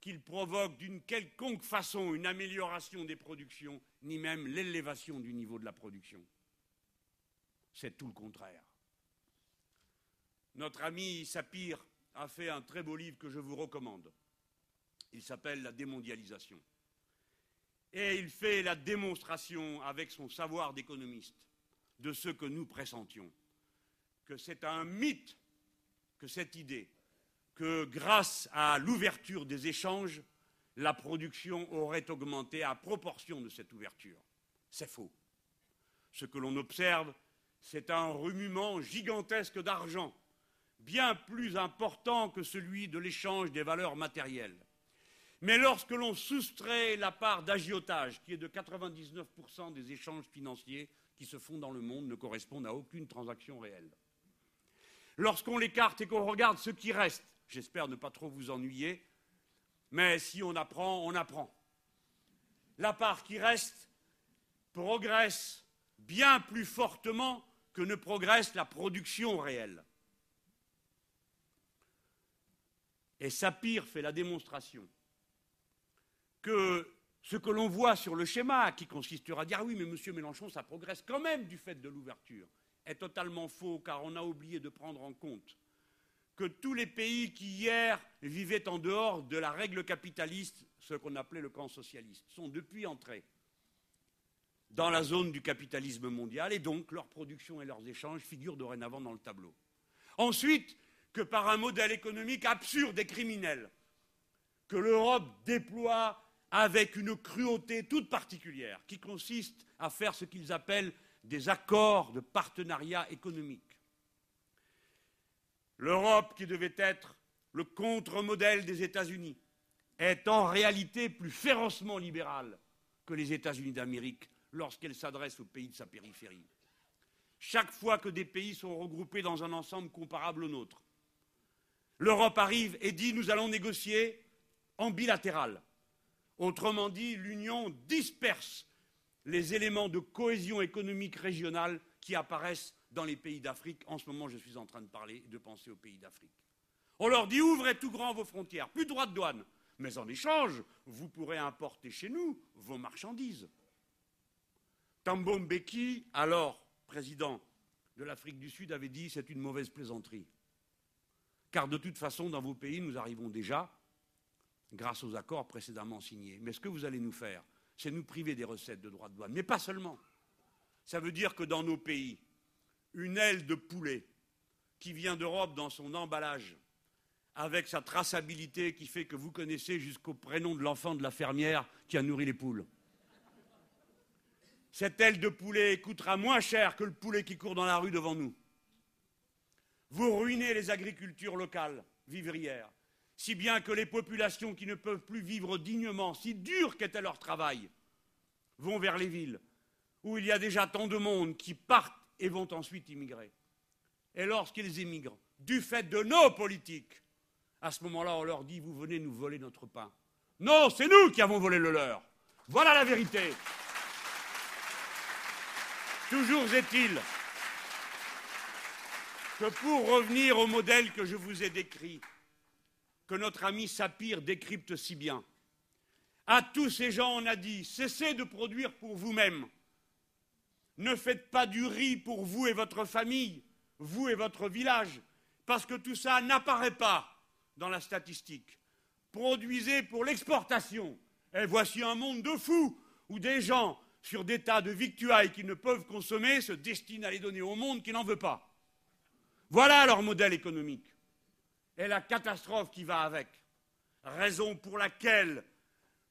qu'il 0.00 0.22
provoque 0.22 0.76
d'une 0.76 1.02
quelconque 1.02 1.64
façon 1.64 2.14
une 2.14 2.26
amélioration 2.26 3.04
des 3.04 3.16
productions, 3.16 3.82
ni 4.02 4.18
même 4.18 4.46
l'élévation 4.46 5.18
du 5.18 5.34
niveau 5.34 5.58
de 5.58 5.64
la 5.64 5.72
production. 5.72 6.24
C'est 7.72 7.96
tout 7.96 8.06
le 8.06 8.12
contraire. 8.12 8.62
Notre 10.54 10.82
ami 10.82 11.26
Sapir 11.26 11.84
a 12.14 12.28
fait 12.28 12.50
un 12.50 12.62
très 12.62 12.84
beau 12.84 12.94
livre 12.94 13.18
que 13.18 13.30
je 13.30 13.40
vous 13.40 13.56
recommande. 13.56 14.12
Il 15.10 15.22
s'appelle 15.22 15.62
La 15.62 15.72
démondialisation. 15.72 16.60
Et 17.92 18.18
il 18.18 18.28
fait 18.28 18.62
la 18.62 18.76
démonstration 18.76 19.82
avec 19.82 20.12
son 20.12 20.28
savoir 20.28 20.72
d'économiste 20.72 21.34
de 21.98 22.12
ce 22.12 22.28
que 22.28 22.46
nous 22.46 22.66
pressentions, 22.66 23.32
que 24.24 24.36
c'est 24.36 24.64
un 24.64 24.84
mythe 24.84 25.36
que 26.18 26.26
cette 26.26 26.56
idée 26.56 26.90
que 27.54 27.84
grâce 27.84 28.48
à 28.52 28.78
l'ouverture 28.78 29.46
des 29.46 29.68
échanges, 29.68 30.22
la 30.76 30.92
production 30.92 31.72
aurait 31.72 32.10
augmenté 32.10 32.62
à 32.62 32.74
proportion 32.74 33.40
de 33.40 33.48
cette 33.48 33.72
ouverture. 33.72 34.18
C'est 34.70 34.90
faux. 34.90 35.12
Ce 36.10 36.24
que 36.24 36.38
l'on 36.38 36.56
observe, 36.56 37.14
c'est 37.60 37.90
un 37.90 38.08
remuement 38.08 38.80
gigantesque 38.80 39.60
d'argent, 39.60 40.14
bien 40.80 41.14
plus 41.14 41.56
important 41.56 42.28
que 42.28 42.42
celui 42.42 42.88
de 42.88 42.98
l'échange 42.98 43.52
des 43.52 43.62
valeurs 43.62 43.96
matérielles. 43.96 44.58
Mais 45.40 45.58
lorsque 45.58 45.90
l'on 45.90 46.14
soustrait 46.14 46.96
la 46.96 47.12
part 47.12 47.42
d'agiotage, 47.42 48.20
qui 48.22 48.32
est 48.32 48.38
de 48.38 48.48
99% 48.48 49.72
des 49.72 49.92
échanges 49.92 50.24
financiers 50.24 50.88
qui 51.16 51.24
se 51.24 51.38
font 51.38 51.58
dans 51.58 51.70
le 51.70 51.80
monde, 51.80 52.06
ne 52.06 52.14
correspondent 52.14 52.66
à 52.66 52.74
aucune 52.74 53.06
transaction 53.06 53.60
réelle. 53.60 53.90
Lorsqu'on 55.16 55.58
l'écarte 55.58 56.00
et 56.00 56.06
qu'on 56.06 56.24
regarde 56.24 56.58
ce 56.58 56.70
qui 56.70 56.92
reste, 56.92 57.24
j'espère 57.48 57.88
ne 57.88 57.96
pas 57.96 58.10
trop 58.10 58.28
vous 58.28 58.50
ennuyer, 58.50 59.06
mais 59.90 60.18
si 60.18 60.42
on 60.42 60.56
apprend, 60.56 61.04
on 61.06 61.14
apprend. 61.14 61.54
La 62.78 62.92
part 62.92 63.22
qui 63.22 63.38
reste 63.38 63.90
progresse 64.72 65.64
bien 65.98 66.40
plus 66.40 66.64
fortement 66.64 67.44
que 67.72 67.82
ne 67.82 67.94
progresse 67.94 68.54
la 68.54 68.64
production 68.64 69.38
réelle. 69.38 69.84
Et 73.20 73.30
Sapir 73.30 73.86
fait 73.86 74.02
la 74.02 74.12
démonstration 74.12 74.88
que 76.42 76.94
ce 77.22 77.36
que 77.36 77.50
l'on 77.50 77.68
voit 77.68 77.96
sur 77.96 78.14
le 78.14 78.26
schéma, 78.26 78.72
qui 78.72 78.86
consistera 78.86 79.42
à 79.42 79.44
dire 79.44 79.58
ah 79.60 79.64
oui, 79.64 79.74
mais 79.76 79.86
monsieur 79.86 80.12
Mélenchon, 80.12 80.50
ça 80.50 80.62
progresse 80.62 81.02
quand 81.02 81.20
même 81.20 81.46
du 81.46 81.56
fait 81.56 81.80
de 81.80 81.88
l'ouverture, 81.88 82.48
est 82.86 82.96
totalement 82.96 83.48
faux, 83.48 83.78
car 83.78 84.04
on 84.04 84.16
a 84.16 84.22
oublié 84.22 84.60
de 84.60 84.68
prendre 84.68 85.02
en 85.02 85.12
compte 85.12 85.58
que 86.36 86.44
tous 86.44 86.74
les 86.74 86.86
pays 86.86 87.32
qui 87.32 87.46
hier 87.46 88.00
vivaient 88.22 88.68
en 88.68 88.78
dehors 88.78 89.22
de 89.22 89.38
la 89.38 89.52
règle 89.52 89.84
capitaliste, 89.84 90.66
ce 90.80 90.94
qu'on 90.94 91.16
appelait 91.16 91.40
le 91.40 91.48
camp 91.48 91.68
socialiste, 91.68 92.24
sont 92.28 92.48
depuis 92.48 92.86
entrés 92.86 93.24
dans 94.70 94.90
la 94.90 95.04
zone 95.04 95.30
du 95.30 95.40
capitalisme 95.40 96.08
mondial, 96.08 96.52
et 96.52 96.58
donc 96.58 96.90
leur 96.90 97.06
production 97.06 97.62
et 97.62 97.64
leurs 97.64 97.86
échanges 97.86 98.22
figurent 98.22 98.56
dorénavant 98.56 99.00
dans 99.00 99.12
le 99.12 99.20
tableau. 99.20 99.54
Ensuite, 100.18 100.76
que 101.12 101.22
par 101.22 101.48
un 101.48 101.56
modèle 101.56 101.92
économique 101.92 102.44
absurde 102.44 102.98
et 102.98 103.06
criminel, 103.06 103.70
que 104.66 104.76
l'Europe 104.76 105.44
déploie 105.44 106.20
avec 106.50 106.96
une 106.96 107.16
cruauté 107.16 107.86
toute 107.86 108.10
particulière, 108.10 108.80
qui 108.88 108.98
consiste 108.98 109.64
à 109.78 109.90
faire 109.90 110.14
ce 110.14 110.24
qu'ils 110.24 110.52
appellent 110.52 110.92
des 111.24 111.48
accords 111.48 112.12
de 112.12 112.20
partenariat 112.20 113.10
économique. 113.10 113.80
L'Europe, 115.78 116.34
qui 116.36 116.46
devait 116.46 116.74
être 116.76 117.16
le 117.52 117.64
contre-modèle 117.64 118.64
des 118.64 118.82
États-Unis, 118.82 119.36
est 119.98 120.28
en 120.28 120.46
réalité 120.46 121.08
plus 121.08 121.30
férocement 121.30 121.98
libérale 121.98 122.58
que 123.06 123.14
les 123.14 123.32
États-Unis 123.32 123.72
d'Amérique 123.72 124.28
lorsqu'elle 124.52 124.94
s'adresse 124.94 125.40
aux 125.40 125.44
pays 125.44 125.68
de 125.68 125.74
sa 125.74 125.86
périphérie. 125.86 126.46
Chaque 127.38 127.70
fois 127.70 127.98
que 127.98 128.08
des 128.08 128.24
pays 128.24 128.54
sont 128.54 128.78
regroupés 128.78 129.22
dans 129.22 129.42
un 129.44 129.52
ensemble 129.52 129.90
comparable 129.90 130.44
au 130.44 130.48
nôtre, 130.48 130.80
l'Europe 131.98 132.38
arrive 132.38 132.76
et 132.80 132.92
dit 132.92 133.12
nous 133.12 133.30
allons 133.30 133.48
négocier 133.48 134.20
en 134.78 134.90
bilatéral. 134.90 135.62
Autrement 136.38 136.88
dit, 136.88 137.16
l'Union 137.16 137.70
disperse 137.86 138.66
les 139.26 139.54
éléments 139.54 139.88
de 139.88 139.98
cohésion 139.98 140.60
économique 140.60 141.16
régionale 141.16 141.80
qui 142.00 142.14
apparaissent 142.14 142.74
dans 142.90 143.04
les 143.04 143.16
pays 143.16 143.40
d'Afrique. 143.40 143.82
En 143.86 143.98
ce 143.98 144.06
moment, 144.06 144.28
je 144.28 144.38
suis 144.38 144.56
en 144.56 144.66
train 144.66 144.82
de 144.82 144.86
parler, 144.88 145.24
de 145.28 145.38
penser 145.38 145.70
aux 145.70 145.76
pays 145.76 145.98
d'Afrique. 145.98 146.32
On 146.98 147.08
leur 147.08 147.26
dit 147.26 147.40
ouvrez 147.40 147.76
tout 147.78 147.90
grand 147.90 148.14
vos 148.14 148.24
frontières, 148.24 148.68
plus 148.68 148.84
de 148.84 148.90
droits 148.90 149.06
de 149.06 149.14
douane. 149.14 149.44
Mais 149.78 149.98
en 149.98 150.06
échange, 150.06 150.62
vous 150.86 151.08
pourrez 151.08 151.38
importer 151.38 151.90
chez 151.90 152.08
nous 152.08 152.40
vos 152.54 152.78
marchandises. 152.78 153.48
Thabo 155.02 155.38
Mbeki, 155.38 156.06
alors 156.12 156.64
président 156.86 157.40
de 157.96 158.04
l'Afrique 158.04 158.38
du 158.38 158.50
Sud, 158.50 158.72
avait 158.72 158.88
dit 158.88 159.10
c'est 159.10 159.28
une 159.30 159.40
mauvaise 159.40 159.68
plaisanterie. 159.68 160.26
Car 161.50 161.68
de 161.68 161.76
toute 161.76 161.98
façon, 161.98 162.30
dans 162.30 162.40
vos 162.40 162.54
pays, 162.54 162.80
nous 162.80 162.96
arrivons 162.98 163.28
déjà 163.28 163.72
grâce 164.72 165.04
aux 165.04 165.16
accords 165.16 165.46
précédemment 165.46 166.00
signés. 166.00 166.38
Mais 166.40 166.52
ce 166.52 166.60
que 166.60 166.68
vous 166.68 166.84
allez 166.84 167.00
nous 167.00 167.12
faire, 167.12 167.44
c'est 167.76 167.90
nous 167.90 168.04
priver 168.04 168.34
des 168.34 168.44
recettes 168.44 168.80
de 168.80 168.90
droits 168.90 169.08
de 169.08 169.14
douane. 169.14 169.32
Mais 169.32 169.42
pas 169.42 169.58
seulement. 169.58 169.98
Ça 170.84 171.00
veut 171.00 171.12
dire 171.12 171.34
que 171.34 171.44
dans 171.44 171.62
nos 171.62 171.76
pays, 171.76 172.18
une 172.94 173.18
aile 173.18 173.46
de 173.46 173.54
poulet 173.54 174.06
qui 174.78 174.92
vient 174.92 175.16
d'Europe 175.16 175.54
dans 175.54 175.70
son 175.70 175.94
emballage, 175.94 176.56
avec 177.34 177.66
sa 177.66 177.82
traçabilité 177.82 178.74
qui 178.74 178.86
fait 178.86 179.06
que 179.06 179.16
vous 179.16 179.32
connaissez 179.32 179.80
jusqu'au 179.80 180.14
prénom 180.14 180.54
de 180.54 180.62
l'enfant 180.62 180.94
de 180.94 181.02
la 181.02 181.10
fermière 181.10 181.68
qui 181.88 181.98
a 181.98 182.02
nourri 182.02 182.24
les 182.24 182.34
poules. 182.34 182.64
Cette 184.70 185.00
aile 185.00 185.20
de 185.20 185.28
poulet 185.28 185.80
coûtera 185.80 186.16
moins 186.16 186.40
cher 186.40 186.76
que 186.76 186.84
le 186.84 186.92
poulet 186.92 187.24
qui 187.24 187.36
court 187.36 187.54
dans 187.54 187.64
la 187.64 187.78
rue 187.78 187.90
devant 187.90 188.14
nous. 188.14 188.34
Vous 189.90 190.16
ruinez 190.16 190.54
les 190.54 190.70
agricultures 190.70 191.36
locales, 191.36 191.84
vivrières 192.08 192.70
si 193.16 193.34
bien 193.34 193.60
que 193.60 193.72
les 193.72 193.86
populations 193.86 194.54
qui 194.54 194.66
ne 194.66 194.74
peuvent 194.74 195.04
plus 195.04 195.20
vivre 195.20 195.58
dignement, 195.58 196.14
si 196.14 196.34
dur 196.34 196.76
qu'était 196.76 197.02
leur 197.02 197.18
travail, 197.18 197.68
vont 198.58 198.78
vers 198.78 198.98
les 198.98 199.06
villes, 199.06 199.40
où 200.02 200.18
il 200.18 200.26
y 200.26 200.32
a 200.32 200.38
déjà 200.38 200.66
tant 200.66 200.86
de 200.86 200.96
monde 200.96 201.36
qui 201.36 201.54
partent 201.54 201.94
et 202.18 202.28
vont 202.28 202.48
ensuite 202.52 202.88
immigrer. 202.88 203.32
Et 204.14 204.26
lorsqu'ils 204.26 204.78
immigrent, 204.78 205.18
du 205.38 205.60
fait 205.60 205.88
de 205.88 206.02
nos 206.02 206.30
politiques, 206.30 207.02
à 207.60 207.70
ce 207.70 207.82
moment-là, 207.84 208.14
on 208.16 208.24
leur 208.24 208.44
dit, 208.44 208.60
vous 208.60 208.74
venez 208.74 208.98
nous 208.98 209.12
voler 209.12 209.38
notre 209.38 209.66
pain. 209.66 209.90
Non, 210.40 210.68
c'est 210.70 210.86
nous 210.86 211.10
qui 211.10 211.22
avons 211.22 211.38
volé 211.38 211.58
le 211.58 211.70
leur. 211.70 212.02
Voilà 212.48 212.74
la 212.74 212.84
vérité. 212.84 213.32
Toujours 216.10 216.52
est-il 216.52 217.00
que 219.38 219.46
pour 219.46 219.88
revenir 219.88 220.38
au 220.38 220.46
modèle 220.46 220.92
que 220.92 221.04
je 221.04 221.16
vous 221.16 221.42
ai 221.42 221.50
décrit, 221.50 222.00
que 223.06 223.14
notre 223.14 223.44
ami 223.44 223.68
Sapir 223.68 224.22
décrypte 224.22 224.76
si 224.76 224.96
bien. 224.96 225.24
À 226.26 226.42
tous 226.42 226.70
ces 226.70 226.90
gens, 226.90 227.16
on 227.16 227.26
a 227.26 227.36
dit 227.36 227.64
cessez 227.64 228.14
de 228.14 228.24
produire 228.24 228.72
pour 228.74 228.96
vous-même. 228.96 229.46
Ne 230.78 230.96
faites 230.96 231.30
pas 231.30 231.46
du 231.46 231.66
riz 231.66 231.96
pour 231.96 232.24
vous 232.24 232.46
et 232.46 232.52
votre 232.52 232.84
famille, 232.84 233.44
vous 233.78 234.08
et 234.08 234.14
votre 234.14 234.48
village, 234.48 235.00
parce 235.46 235.66
que 235.66 235.74
tout 235.74 235.94
ça 235.94 236.20
n'apparaît 236.20 236.76
pas 236.76 237.08
dans 237.56 237.68
la 237.68 237.80
statistique. 237.80 238.58
Produisez 239.12 239.82
pour 239.84 240.04
l'exportation. 240.04 240.98
Et 241.34 241.46
voici 241.46 241.82
un 241.82 241.94
monde 241.94 242.22
de 242.22 242.36
fous 242.36 242.78
où 243.08 243.18
des 243.18 243.40
gens, 243.40 243.78
sur 244.02 244.24
des 244.24 244.42
tas 244.42 244.62
de 244.62 244.70
victuailles 244.70 245.32
qu'ils 245.32 245.46
ne 245.46 245.54
peuvent 245.54 245.86
consommer, 245.86 246.40
se 246.40 246.52
destinent 246.52 247.06
à 247.06 247.10
les 247.10 247.18
donner 247.18 247.42
au 247.42 247.54
monde 247.54 247.82
qui 247.82 247.92
n'en 247.92 248.04
veut 248.04 248.18
pas. 248.18 248.50
Voilà 249.50 249.86
leur 249.86 250.02
modèle 250.02 250.32
économique 250.32 250.93
et 251.76 251.88
la 251.88 252.00
catastrophe 252.00 252.70
qui 252.70 252.84
va 252.84 253.00
avec. 253.00 253.28
Raison 254.02 254.54
pour 254.56 254.78
laquelle 254.78 255.44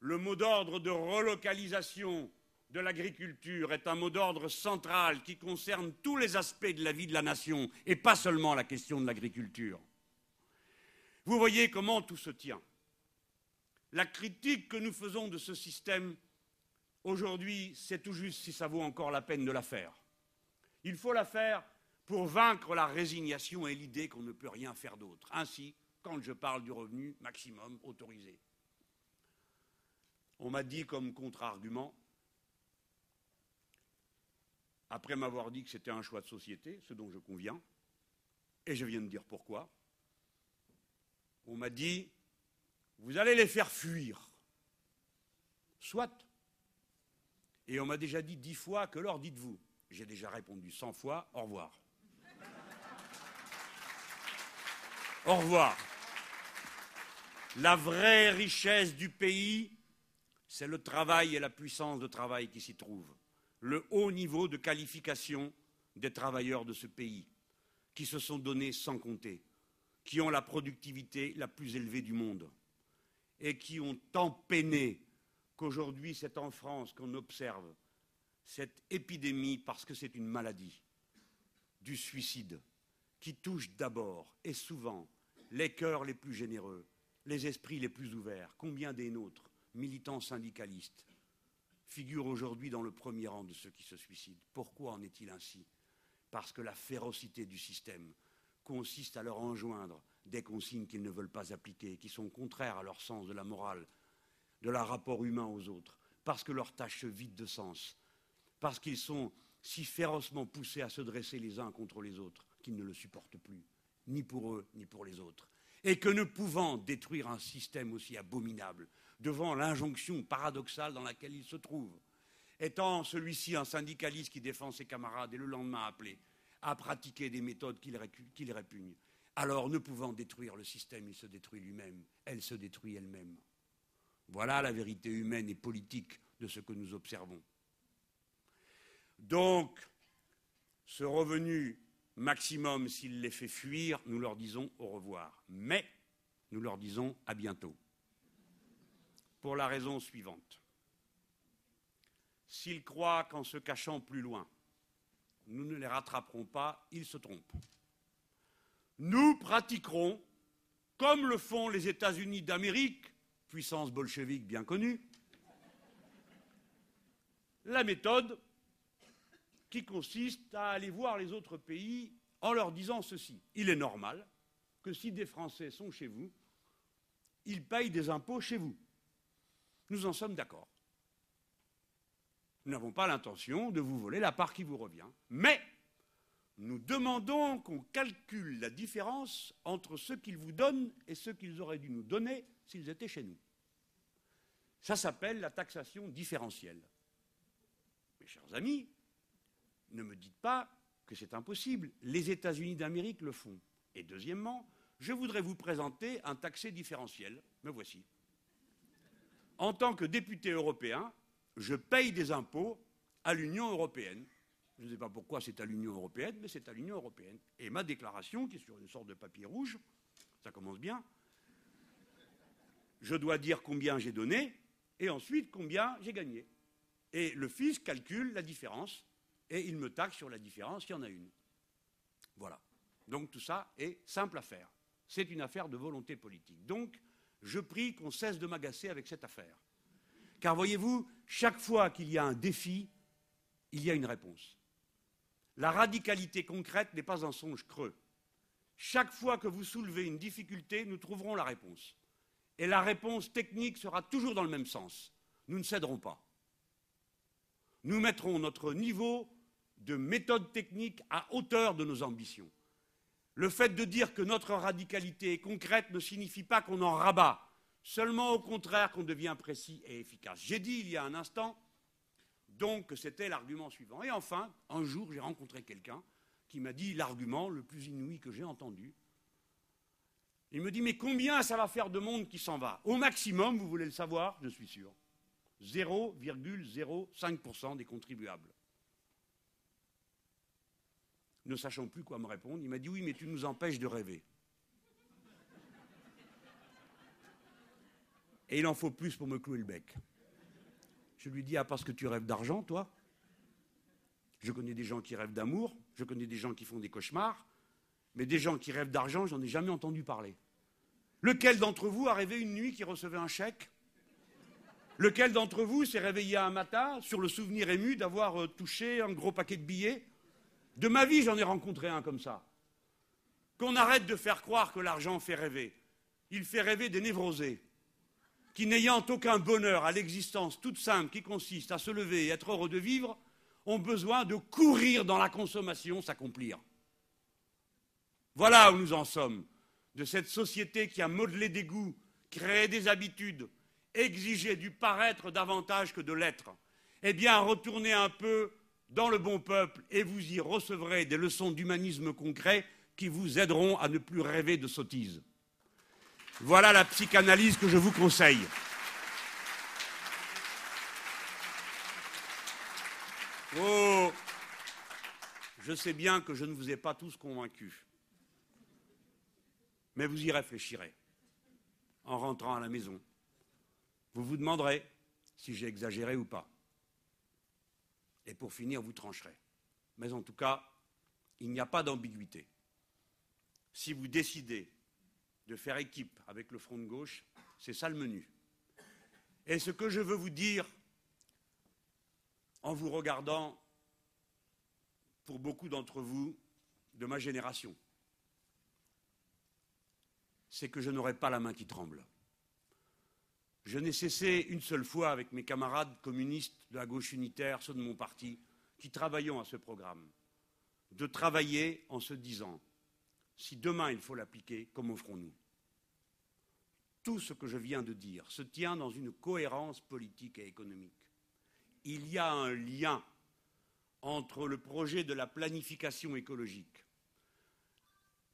le 0.00 0.18
mot 0.18 0.36
d'ordre 0.36 0.80
de 0.80 0.90
relocalisation 0.90 2.30
de 2.70 2.80
l'agriculture 2.80 3.72
est 3.72 3.86
un 3.86 3.94
mot 3.94 4.10
d'ordre 4.10 4.48
central 4.48 5.22
qui 5.22 5.36
concerne 5.36 5.92
tous 6.02 6.16
les 6.16 6.36
aspects 6.36 6.66
de 6.66 6.82
la 6.82 6.92
vie 6.92 7.06
de 7.06 7.12
la 7.12 7.22
nation 7.22 7.70
et 7.86 7.96
pas 7.96 8.16
seulement 8.16 8.54
la 8.54 8.64
question 8.64 9.00
de 9.00 9.06
l'agriculture. 9.06 9.80
Vous 11.24 11.38
voyez 11.38 11.70
comment 11.70 12.02
tout 12.02 12.16
se 12.16 12.30
tient. 12.30 12.60
La 13.92 14.06
critique 14.06 14.68
que 14.68 14.76
nous 14.76 14.92
faisons 14.92 15.28
de 15.28 15.38
ce 15.38 15.54
système 15.54 16.16
aujourd'hui, 17.04 17.72
c'est 17.76 18.02
tout 18.02 18.12
juste 18.12 18.42
si 18.42 18.52
ça 18.52 18.66
vaut 18.66 18.82
encore 18.82 19.12
la 19.12 19.22
peine 19.22 19.44
de 19.44 19.52
la 19.52 19.62
faire. 19.62 19.92
Il 20.82 20.96
faut 20.96 21.12
la 21.12 21.24
faire 21.24 21.62
pour 22.06 22.26
vaincre 22.26 22.74
la 22.74 22.86
résignation 22.86 23.66
et 23.66 23.74
l'idée 23.74 24.08
qu'on 24.08 24.22
ne 24.22 24.32
peut 24.32 24.48
rien 24.48 24.74
faire 24.74 24.96
d'autre. 24.96 25.28
Ainsi, 25.32 25.74
quand 26.02 26.20
je 26.20 26.32
parle 26.32 26.62
du 26.62 26.70
revenu 26.70 27.16
maximum 27.20 27.78
autorisé. 27.82 28.38
On 30.38 30.50
m'a 30.50 30.62
dit 30.62 30.84
comme 30.84 31.14
contre-argument, 31.14 31.94
après 34.90 35.16
m'avoir 35.16 35.50
dit 35.50 35.64
que 35.64 35.70
c'était 35.70 35.90
un 35.90 36.02
choix 36.02 36.20
de 36.20 36.28
société, 36.28 36.80
ce 36.82 36.92
dont 36.92 37.10
je 37.10 37.18
conviens, 37.18 37.60
et 38.66 38.76
je 38.76 38.84
viens 38.84 39.00
de 39.00 39.08
dire 39.08 39.24
pourquoi, 39.24 39.70
on 41.46 41.56
m'a 41.56 41.70
dit, 41.70 42.10
vous 42.98 43.18
allez 43.18 43.34
les 43.34 43.46
faire 43.46 43.70
fuir. 43.70 44.30
Soit. 45.78 46.12
Et 47.66 47.80
on 47.80 47.86
m'a 47.86 47.96
déjà 47.96 48.22
dit 48.22 48.36
dix 48.36 48.54
fois, 48.54 48.86
que 48.86 48.98
leur 48.98 49.18
dites-vous 49.18 49.58
J'ai 49.90 50.06
déjà 50.06 50.30
répondu 50.30 50.70
cent 50.70 50.92
fois, 50.92 51.28
au 51.32 51.42
revoir. 51.42 51.83
Au 55.26 55.36
revoir. 55.36 55.74
La 57.56 57.76
vraie 57.76 58.30
richesse 58.30 58.94
du 58.94 59.08
pays, 59.08 59.70
c'est 60.46 60.66
le 60.66 60.82
travail 60.82 61.34
et 61.34 61.40
la 61.40 61.48
puissance 61.48 61.98
de 61.98 62.06
travail 62.06 62.48
qui 62.48 62.60
s'y 62.60 62.74
trouvent. 62.74 63.14
Le 63.60 63.86
haut 63.90 64.12
niveau 64.12 64.48
de 64.48 64.58
qualification 64.58 65.50
des 65.96 66.12
travailleurs 66.12 66.66
de 66.66 66.74
ce 66.74 66.86
pays, 66.86 67.24
qui 67.94 68.04
se 68.04 68.18
sont 68.18 68.38
donnés 68.38 68.72
sans 68.72 68.98
compter, 68.98 69.42
qui 70.04 70.20
ont 70.20 70.28
la 70.28 70.42
productivité 70.42 71.32
la 71.38 71.48
plus 71.48 71.74
élevée 71.74 72.02
du 72.02 72.12
monde 72.12 72.50
et 73.40 73.56
qui 73.56 73.80
ont 73.80 73.98
tant 74.12 74.30
peiné 74.30 75.00
qu'aujourd'hui 75.56 76.14
c'est 76.14 76.36
en 76.36 76.50
France 76.50 76.92
qu'on 76.92 77.14
observe 77.14 77.72
cette 78.44 78.82
épidémie 78.90 79.56
parce 79.56 79.86
que 79.86 79.94
c'est 79.94 80.14
une 80.14 80.26
maladie 80.26 80.82
du 81.80 81.96
suicide 81.96 82.60
qui 83.24 83.34
touche 83.36 83.70
d'abord 83.70 84.36
et 84.44 84.52
souvent 84.52 85.08
les 85.50 85.74
cœurs 85.74 86.04
les 86.04 86.12
plus 86.12 86.34
généreux, 86.34 86.86
les 87.24 87.46
esprits 87.46 87.80
les 87.80 87.88
plus 87.88 88.14
ouverts. 88.14 88.54
Combien 88.58 88.92
des 88.92 89.10
nôtres, 89.10 89.50
militants 89.72 90.20
syndicalistes, 90.20 91.06
figurent 91.86 92.26
aujourd'hui 92.26 92.68
dans 92.68 92.82
le 92.82 92.92
premier 92.92 93.26
rang 93.26 93.42
de 93.42 93.54
ceux 93.54 93.70
qui 93.70 93.82
se 93.82 93.96
suicident? 93.96 94.42
Pourquoi 94.52 94.92
en 94.92 95.00
est-il 95.00 95.30
ainsi? 95.30 95.66
Parce 96.30 96.52
que 96.52 96.60
la 96.60 96.74
férocité 96.74 97.46
du 97.46 97.56
système 97.56 98.12
consiste 98.62 99.16
à 99.16 99.22
leur 99.22 99.38
enjoindre 99.38 100.02
des 100.26 100.42
consignes 100.42 100.86
qu'ils 100.86 101.00
ne 101.00 101.08
veulent 101.08 101.30
pas 101.30 101.50
appliquer, 101.50 101.96
qui 101.96 102.10
sont 102.10 102.28
contraires 102.28 102.76
à 102.76 102.82
leur 102.82 103.00
sens 103.00 103.26
de 103.26 103.32
la 103.32 103.44
morale, 103.44 103.88
de 104.60 104.68
leur 104.68 104.86
rapport 104.86 105.24
humain 105.24 105.46
aux 105.46 105.66
autres, 105.70 105.98
parce 106.24 106.44
que 106.44 106.52
leur 106.52 106.74
tâche 106.74 107.00
se 107.00 107.06
vide 107.06 107.34
de 107.34 107.46
sens, 107.46 107.96
parce 108.60 108.78
qu'ils 108.78 108.98
sont 108.98 109.32
si 109.62 109.86
férocement 109.86 110.44
poussés 110.44 110.82
à 110.82 110.90
se 110.90 111.00
dresser 111.00 111.38
les 111.38 111.58
uns 111.58 111.72
contre 111.72 112.02
les 112.02 112.18
autres 112.18 112.46
qu'ils 112.64 112.74
ne 112.74 112.82
le 112.82 112.94
supportent 112.94 113.36
plus, 113.36 113.64
ni 114.06 114.22
pour 114.22 114.54
eux, 114.54 114.66
ni 114.74 114.86
pour 114.86 115.04
les 115.04 115.20
autres. 115.20 115.48
Et 115.84 115.98
que 115.98 116.08
ne 116.08 116.24
pouvant 116.24 116.78
détruire 116.78 117.28
un 117.28 117.38
système 117.38 117.92
aussi 117.92 118.16
abominable, 118.16 118.88
devant 119.20 119.54
l'injonction 119.54 120.22
paradoxale 120.22 120.94
dans 120.94 121.02
laquelle 121.02 121.34
ils 121.34 121.44
se 121.44 121.56
trouvent, 121.56 122.00
étant 122.58 123.04
celui-ci 123.04 123.54
un 123.54 123.64
syndicaliste 123.64 124.32
qui 124.32 124.40
défend 124.40 124.72
ses 124.72 124.86
camarades 124.86 125.34
et 125.34 125.38
le 125.38 125.46
lendemain 125.46 125.84
appelé 125.84 126.18
à 126.62 126.74
pratiquer 126.74 127.28
des 127.28 127.42
méthodes 127.42 127.78
qu'il 127.78 128.52
répugne, 128.52 128.94
alors 129.36 129.68
ne 129.68 129.78
pouvant 129.78 130.12
détruire 130.12 130.56
le 130.56 130.64
système, 130.64 131.06
il 131.06 131.14
se 131.14 131.26
détruit 131.26 131.60
lui-même, 131.60 132.02
elle 132.24 132.40
se 132.40 132.54
détruit 132.54 132.96
elle-même. 132.96 133.36
Voilà 134.28 134.62
la 134.62 134.72
vérité 134.72 135.10
humaine 135.10 135.50
et 135.50 135.54
politique 135.54 136.18
de 136.40 136.46
ce 136.46 136.60
que 136.60 136.72
nous 136.72 136.94
observons. 136.94 137.42
Donc, 139.18 139.78
ce 140.86 141.04
revenu 141.04 141.78
maximum, 142.16 142.88
s'il 142.88 143.20
les 143.20 143.30
fait 143.30 143.48
fuir, 143.48 144.00
nous 144.06 144.18
leur 144.18 144.36
disons 144.36 144.70
au 144.78 144.88
revoir. 144.88 145.44
Mais 145.48 145.84
nous 146.50 146.60
leur 146.60 146.78
disons 146.78 147.16
à 147.26 147.34
bientôt. 147.34 147.76
Pour 149.40 149.56
la 149.56 149.66
raison 149.66 150.00
suivante. 150.00 150.60
S'ils 152.46 152.84
croient 152.84 153.24
qu'en 153.24 153.44
se 153.44 153.58
cachant 153.58 154.00
plus 154.00 154.20
loin, 154.20 154.48
nous 155.46 155.64
ne 155.64 155.74
les 155.74 155.86
rattraperons 155.86 156.44
pas, 156.44 156.86
ils 156.92 157.04
se 157.04 157.18
trompent. 157.18 157.52
Nous 158.98 159.36
pratiquerons, 159.38 160.22
comme 160.96 161.26
le 161.26 161.36
font 161.36 161.68
les 161.68 161.88
États-Unis 161.88 162.42
d'Amérique, 162.42 163.12
puissance 163.48 163.90
bolchevique 163.90 164.46
bien 164.46 164.64
connue, 164.64 165.00
la 167.64 167.82
méthode 167.82 168.38
qui 169.74 169.84
consiste 169.84 170.54
à 170.54 170.70
aller 170.70 170.90
voir 170.90 171.18
les 171.18 171.32
autres 171.32 171.56
pays 171.56 172.12
en 172.40 172.52
leur 172.52 172.70
disant 172.70 173.02
ceci. 173.02 173.42
Il 173.56 173.68
est 173.68 173.74
normal 173.74 174.24
que 174.82 174.92
si 174.92 175.10
des 175.10 175.26
Français 175.26 175.72
sont 175.72 175.90
chez 175.90 176.06
vous, 176.06 176.32
ils 177.44 177.60
payent 177.60 177.90
des 177.90 178.08
impôts 178.08 178.40
chez 178.40 178.56
vous. 178.56 178.78
Nous 179.90 180.06
en 180.06 180.12
sommes 180.12 180.36
d'accord. 180.36 180.68
Nous 182.64 182.70
n'avons 182.70 182.92
pas 182.92 183.08
l'intention 183.08 183.72
de 183.72 183.80
vous 183.80 183.98
voler 183.98 184.20
la 184.20 184.30
part 184.30 184.54
qui 184.54 184.62
vous 184.62 184.76
revient, 184.76 185.08
mais 185.28 185.60
nous 186.58 186.78
demandons 186.78 187.58
qu'on 187.58 187.80
calcule 187.80 188.60
la 188.60 188.70
différence 188.70 189.52
entre 189.64 189.96
ce 189.96 190.12
qu'ils 190.12 190.38
vous 190.38 190.52
donnent 190.52 190.92
et 191.08 191.16
ce 191.16 191.30
qu'ils 191.30 191.60
auraient 191.60 191.80
dû 191.80 191.90
nous 191.90 192.04
donner 192.04 192.46
s'ils 192.64 192.88
étaient 192.88 193.08
chez 193.08 193.24
nous. 193.24 193.36
Ça 194.82 194.94
s'appelle 194.94 195.40
la 195.40 195.50
taxation 195.50 196.06
différentielle. 196.06 196.80
Mes 198.20 198.26
chers 198.26 198.54
amis, 198.54 198.93
ne 199.94 200.02
me 200.02 200.16
dites 200.16 200.36
pas 200.36 200.70
que 201.06 201.14
c'est 201.14 201.34
impossible. 201.34 201.90
Les 202.02 202.30
États-Unis 202.30 202.76
d'Amérique 202.76 203.20
le 203.20 203.32
font. 203.32 203.58
Et 203.94 204.02
deuxièmement, 204.02 204.68
je 204.98 205.12
voudrais 205.12 205.40
vous 205.40 205.54
présenter 205.54 206.20
un 206.24 206.34
taxé 206.34 206.72
différentiel. 206.72 207.42
Me 207.62 207.70
voici. 207.70 208.04
En 209.58 209.72
tant 209.72 209.94
que 209.94 210.04
député 210.04 210.50
européen, 210.50 211.12
je 211.56 211.74
paye 211.74 212.12
des 212.12 212.32
impôts 212.32 212.84
à 213.22 213.34
l'Union 213.34 213.70
européenne. 213.70 214.24
Je 214.78 214.84
ne 214.84 214.90
sais 214.90 214.96
pas 214.96 215.08
pourquoi 215.08 215.40
c'est 215.40 215.60
à 215.60 215.64
l'Union 215.64 215.92
européenne, 215.92 216.36
mais 216.40 216.48
c'est 216.48 216.68
à 216.68 216.72
l'Union 216.72 216.96
européenne. 216.96 217.38
Et 217.58 217.70
ma 217.70 217.84
déclaration, 217.84 218.48
qui 218.48 218.56
est 218.56 218.60
sur 218.60 218.78
une 218.78 218.88
sorte 218.88 219.06
de 219.06 219.14
papier 219.14 219.46
rouge, 219.46 219.78
ça 220.42 220.50
commence 220.50 220.78
bien, 220.78 221.02
je 223.00 223.14
dois 223.14 223.38
dire 223.38 223.62
combien 223.62 223.98
j'ai 223.98 224.12
donné 224.12 224.54
et 224.98 225.10
ensuite 225.10 225.50
combien 225.50 225.96
j'ai 226.00 226.12
gagné. 226.12 226.46
Et 227.12 227.30
le 227.32 227.48
fisc 227.48 227.84
calcule 227.84 228.32
la 228.32 228.42
différence 228.42 229.06
et 229.50 229.66
il 229.66 229.76
me 229.76 229.92
taxe 229.92 230.16
sur 230.16 230.30
la 230.30 230.38
différence, 230.38 230.84
il 230.88 230.92
y 230.92 230.94
en 230.94 231.02
a 231.02 231.08
une. 231.08 231.30
Voilà. 232.36 232.60
Donc 233.06 233.30
tout 233.30 233.40
ça 233.40 233.72
est 233.78 234.00
simple 234.06 234.38
à 234.38 234.42
faire. 234.42 234.70
C'est 235.06 235.30
une 235.30 235.40
affaire 235.40 235.68
de 235.68 235.76
volonté 235.76 236.16
politique. 236.16 236.64
Donc, 236.64 237.00
je 237.42 237.60
prie 237.60 237.94
qu'on 237.94 238.10
cesse 238.10 238.38
de 238.38 238.46
m'agacer 238.46 238.88
avec 238.88 239.06
cette 239.06 239.22
affaire. 239.22 239.56
Car 240.40 240.54
voyez-vous, 240.54 241.06
chaque 241.26 241.58
fois 241.58 241.90
qu'il 241.90 242.10
y 242.10 242.18
a 242.18 242.24
un 242.24 242.32
défi, 242.32 242.90
il 243.72 243.84
y 243.84 243.90
a 243.90 243.94
une 243.94 244.06
réponse. 244.06 244.58
La 245.56 245.70
radicalité 245.70 246.44
concrète 246.44 246.94
n'est 246.94 247.02
pas 247.02 247.24
un 247.24 247.32
songe 247.32 247.66
creux. 247.66 247.94
Chaque 248.76 249.12
fois 249.12 249.38
que 249.38 249.46
vous 249.46 249.62
soulevez 249.62 250.04
une 250.04 250.18
difficulté, 250.18 250.84
nous 250.84 250.96
trouverons 250.96 251.34
la 251.34 251.44
réponse. 251.44 251.96
Et 252.58 252.66
la 252.66 252.80
réponse 252.80 253.32
technique 253.32 253.78
sera 253.78 254.02
toujours 254.02 254.34
dans 254.34 254.42
le 254.42 254.48
même 254.48 254.66
sens. 254.66 255.12
Nous 255.48 255.58
ne 255.58 255.62
céderons 255.62 255.98
pas. 255.98 256.24
Nous 257.84 258.00
mettrons 258.00 258.38
notre 258.38 258.72
niveau 258.72 259.28
de 259.78 259.96
méthode 259.96 260.52
technique 260.52 261.02
à 261.10 261.26
hauteur 261.32 261.74
de 261.74 261.84
nos 261.84 262.02
ambitions. 262.02 262.50
Le 263.34 263.50
fait 263.50 263.70
de 263.70 263.84
dire 263.84 264.14
que 264.14 264.22
notre 264.22 264.54
radicalité 264.54 265.32
est 265.32 265.40
concrète 265.40 265.90
ne 265.90 265.98
signifie 265.98 266.44
pas 266.44 266.62
qu'on 266.62 266.80
en 266.82 266.94
rabat, 266.94 267.40
seulement 267.82 268.32
au 268.32 268.38
contraire 268.38 268.92
qu'on 268.92 269.02
devient 269.02 269.36
précis 269.38 269.82
et 269.84 270.00
efficace. 270.00 270.40
J'ai 270.40 270.58
dit 270.58 270.80
il 270.80 270.88
y 270.88 270.96
a 270.96 271.04
un 271.04 271.14
instant 271.14 271.58
donc 272.48 272.86
que 272.86 272.96
c'était 272.96 273.28
l'argument 273.28 273.70
suivant. 273.70 274.02
Et 274.02 274.10
enfin, 274.10 274.52
un 274.68 274.84
jour, 274.84 275.12
j'ai 275.12 275.20
rencontré 275.20 275.62
quelqu'un 275.62 276.02
qui 276.48 276.60
m'a 276.60 276.72
dit 276.72 276.94
l'argument 276.94 277.48
le 277.48 277.62
plus 277.62 277.86
inouï 277.88 278.20
que 278.20 278.30
j'ai 278.30 278.44
entendu. 278.44 278.94
Il 280.52 280.60
me 280.60 280.70
dit 280.70 280.82
Mais 280.82 280.96
combien 280.96 281.42
ça 281.42 281.56
va 281.56 281.66
faire 281.66 281.90
de 281.90 281.98
monde 281.98 282.28
qui 282.28 282.38
s'en 282.38 282.58
va? 282.58 282.80
Au 282.84 282.96
maximum, 282.96 283.58
vous 283.58 283.68
voulez 283.68 283.84
le 283.84 283.90
savoir 283.90 284.38
Je 284.40 284.48
suis 284.48 284.68
sûr. 284.68 284.94
0,05% 285.62 287.76
des 287.76 287.84
contribuables. 287.84 288.53
Ne 291.46 291.56
sachant 291.56 291.86
plus 291.86 292.02
quoi 292.02 292.18
me 292.18 292.26
répondre, 292.26 292.62
il 292.62 292.68
m'a 292.68 292.78
dit 292.78 292.88
Oui, 292.88 293.02
mais 293.02 293.12
tu 293.12 293.26
nous 293.26 293.44
empêches 293.44 293.78
de 293.78 293.86
rêver. 293.86 294.22
Et 298.48 298.60
il 298.60 298.66
en 298.66 298.74
faut 298.74 298.90
plus 298.90 299.16
pour 299.16 299.26
me 299.26 299.38
clouer 299.38 299.58
le 299.58 299.64
bec. 299.64 299.94
Je 301.18 301.28
lui 301.28 301.42
dis 301.42 301.56
Ah, 301.56 301.64
parce 301.64 301.84
que 301.84 301.92
tu 301.92 302.06
rêves 302.06 302.24
d'argent, 302.24 302.62
toi 302.62 302.90
Je 304.40 304.52
connais 304.52 304.74
des 304.74 304.84
gens 304.84 305.00
qui 305.00 305.16
rêvent 305.16 305.32
d'amour, 305.32 305.76
je 305.96 306.04
connais 306.04 306.26
des 306.26 306.36
gens 306.36 306.54
qui 306.54 306.64
font 306.64 306.78
des 306.78 306.88
cauchemars, 306.88 307.46
mais 308.14 308.26
des 308.26 308.38
gens 308.38 308.58
qui 308.58 308.72
rêvent 308.72 308.90
d'argent, 308.90 309.26
j'en 309.26 309.42
ai 309.42 309.48
jamais 309.48 309.70
entendu 309.70 310.02
parler. 310.02 310.36
Lequel 311.20 311.58
d'entre 311.58 311.88
vous 311.88 312.06
a 312.06 312.14
rêvé 312.14 312.38
une 312.38 312.54
nuit 312.54 312.72
qui 312.72 312.84
recevait 312.84 313.16
un 313.16 313.28
chèque? 313.28 313.70
Lequel 314.98 315.32
d'entre 315.32 315.64
vous 315.64 315.84
s'est 315.84 315.98
réveillé 315.98 316.36
un 316.36 316.50
matin 316.50 317.00
sur 317.00 317.20
le 317.20 317.28
souvenir 317.28 317.68
ému 317.68 317.96
d'avoir 317.96 318.42
euh, 318.42 318.46
touché 318.46 319.00
un 319.00 319.12
gros 319.12 319.32
paquet 319.32 319.56
de 319.56 319.64
billets? 319.64 320.06
De 320.76 320.88
ma 320.88 321.04
vie, 321.04 321.22
j'en 321.22 321.36
ai 321.36 321.42
rencontré 321.42 321.88
un 321.88 322.02
comme 322.02 322.20
ça. 322.20 322.44
Qu'on 323.58 323.76
arrête 323.76 324.06
de 324.06 324.16
faire 324.16 324.42
croire 324.42 324.72
que 324.72 324.80
l'argent 324.80 325.20
fait 325.20 325.34
rêver. 325.34 325.72
Il 326.30 326.44
fait 326.44 326.62
rêver 326.62 326.88
des 326.88 327.00
névrosés, 327.00 327.62
qui 328.54 328.66
n'ayant 328.66 329.04
aucun 329.08 329.38
bonheur 329.38 329.84
à 329.84 329.92
l'existence 329.92 330.60
toute 330.60 330.78
simple 330.78 331.10
qui 331.10 331.22
consiste 331.22 331.70
à 331.70 331.78
se 331.78 331.90
lever 331.90 332.26
et 332.26 332.28
être 332.30 332.52
heureux 332.52 332.68
de 332.68 332.78
vivre, 332.78 333.18
ont 333.66 333.78
besoin 333.78 334.24
de 334.24 334.36
courir 334.36 335.04
dans 335.04 335.18
la 335.18 335.28
consommation 335.28 336.02
s'accomplir. 336.02 336.58
Voilà 338.34 338.72
où 338.72 338.76
nous 338.76 338.92
en 338.92 339.04
sommes, 339.04 339.44
de 339.94 340.04
cette 340.04 340.28
société 340.28 340.88
qui 340.88 341.02
a 341.02 341.08
modelé 341.08 341.48
des 341.48 341.64
goûts, 341.64 341.94
créé 342.30 342.66
des 342.66 342.88
habitudes, 342.88 343.48
exigé 343.94 344.56
du 344.56 344.70
paraître 344.70 345.30
davantage 345.30 345.92
que 345.92 346.00
de 346.00 346.12
l'être. 346.12 346.54
Eh 347.02 347.12
bien, 347.12 347.38
retournez 347.38 347.92
un 347.92 348.10
peu 348.10 348.52
dans 348.94 349.08
le 349.08 349.18
bon 349.18 349.40
peuple 349.40 349.82
et 349.90 350.04
vous 350.04 350.20
y 350.20 350.40
recevrez 350.40 351.04
des 351.04 351.16
leçons 351.16 351.50
d'humanisme 351.50 352.12
concret 352.12 352.64
qui 352.96 353.08
vous 353.08 353.38
aideront 353.38 353.76
à 353.78 353.88
ne 353.88 353.98
plus 353.98 354.20
rêver 354.20 354.56
de 354.56 354.68
sottises. 354.68 355.20
Voilà 356.40 356.72
la 356.72 356.84
psychanalyse 356.84 357.56
que 357.56 357.68
je 357.68 357.76
vous 357.76 357.90
conseille. 357.90 358.46
Oh, 363.58 364.12
je 365.60 365.74
sais 365.74 365.92
bien 365.92 366.20
que 366.20 366.34
je 366.34 366.44
ne 366.44 366.52
vous 366.52 366.70
ai 366.70 366.76
pas 366.76 366.94
tous 366.94 367.16
convaincus, 367.16 367.72
mais 369.96 370.06
vous 370.06 370.24
y 370.24 370.32
réfléchirez 370.32 370.92
en 372.04 372.18
rentrant 372.18 372.54
à 372.54 372.60
la 372.60 372.68
maison. 372.68 373.00
Vous 374.14 374.24
vous 374.24 374.36
demanderez 374.36 374.84
si 375.36 375.54
j'ai 375.54 375.66
exagéré 375.66 376.16
ou 376.16 376.24
pas. 376.24 376.48
Et 378.26 378.34
pour 378.34 378.52
finir, 378.52 378.82
vous 378.82 378.92
trancherez. 378.92 379.36
Mais 379.98 380.12
en 380.12 380.22
tout 380.22 380.32
cas, 380.32 380.64
il 381.40 381.50
n'y 381.50 381.60
a 381.60 381.66
pas 381.66 381.82
d'ambiguïté. 381.82 382.46
Si 383.72 383.92
vous 383.92 384.08
décidez 384.08 384.70
de 385.46 385.56
faire 385.56 385.76
équipe 385.76 386.18
avec 386.26 386.50
le 386.50 386.58
front 386.58 386.78
de 386.78 386.86
gauche, 386.86 387.24
c'est 387.58 387.74
ça 387.74 387.88
le 387.88 387.96
menu. 387.96 388.28
Et 389.46 389.58
ce 389.58 389.70
que 389.70 389.88
je 389.88 390.00
veux 390.00 390.14
vous 390.14 390.30
dire 390.30 390.66
en 392.62 392.72
vous 392.72 392.88
regardant, 392.90 393.60
pour 395.26 395.38
beaucoup 395.38 395.68
d'entre 395.68 396.00
vous, 396.00 396.38
de 396.94 397.06
ma 397.06 397.18
génération, 397.18 397.74
c'est 400.48 400.68
que 400.68 400.80
je 400.80 400.90
n'aurai 400.90 401.14
pas 401.14 401.30
la 401.30 401.40
main 401.40 401.52
qui 401.52 401.66
tremble. 401.66 402.04
Je 403.64 403.78
n'ai 403.78 403.92
cessé 403.92 404.46
une 404.50 404.60
seule 404.60 404.84
fois 404.84 405.10
avec 405.10 405.32
mes 405.32 405.44
camarades 405.44 405.98
communistes 406.02 406.66
de 406.70 406.76
la 406.76 406.86
gauche 406.86 407.12
unitaire, 407.12 407.62
ceux 407.62 407.72
de 407.72 407.80
mon 407.80 407.94
parti, 407.94 408.38
qui 408.76 408.90
travaillons 408.90 409.40
à 409.40 409.44
ce 409.44 409.56
programme, 409.56 410.06
de 410.92 411.06
travailler 411.06 411.86
en 411.88 411.98
se 411.98 412.12
disant 412.12 412.60
si 413.36 413.56
demain 413.56 413.90
il 413.90 413.98
faut 413.98 414.14
l'appliquer, 414.14 414.68
comment 414.74 414.96
ferons-nous 414.96 415.32
Tout 417.02 417.18
ce 417.18 417.32
que 417.32 417.46
je 417.46 417.56
viens 417.56 417.82
de 417.82 417.94
dire 417.94 418.30
se 418.30 418.42
tient 418.42 418.76
dans 418.76 418.90
une 418.90 419.12
cohérence 419.12 419.80
politique 419.80 420.38
et 420.38 420.46
économique. 420.46 421.08
Il 421.84 422.06
y 422.08 422.18
a 422.18 422.32
un 422.32 422.52
lien 422.52 423.02
entre 424.02 424.46
le 424.46 424.58
projet 424.58 425.04
de 425.04 425.14
la 425.14 425.26
planification 425.26 426.14
écologique 426.16 426.84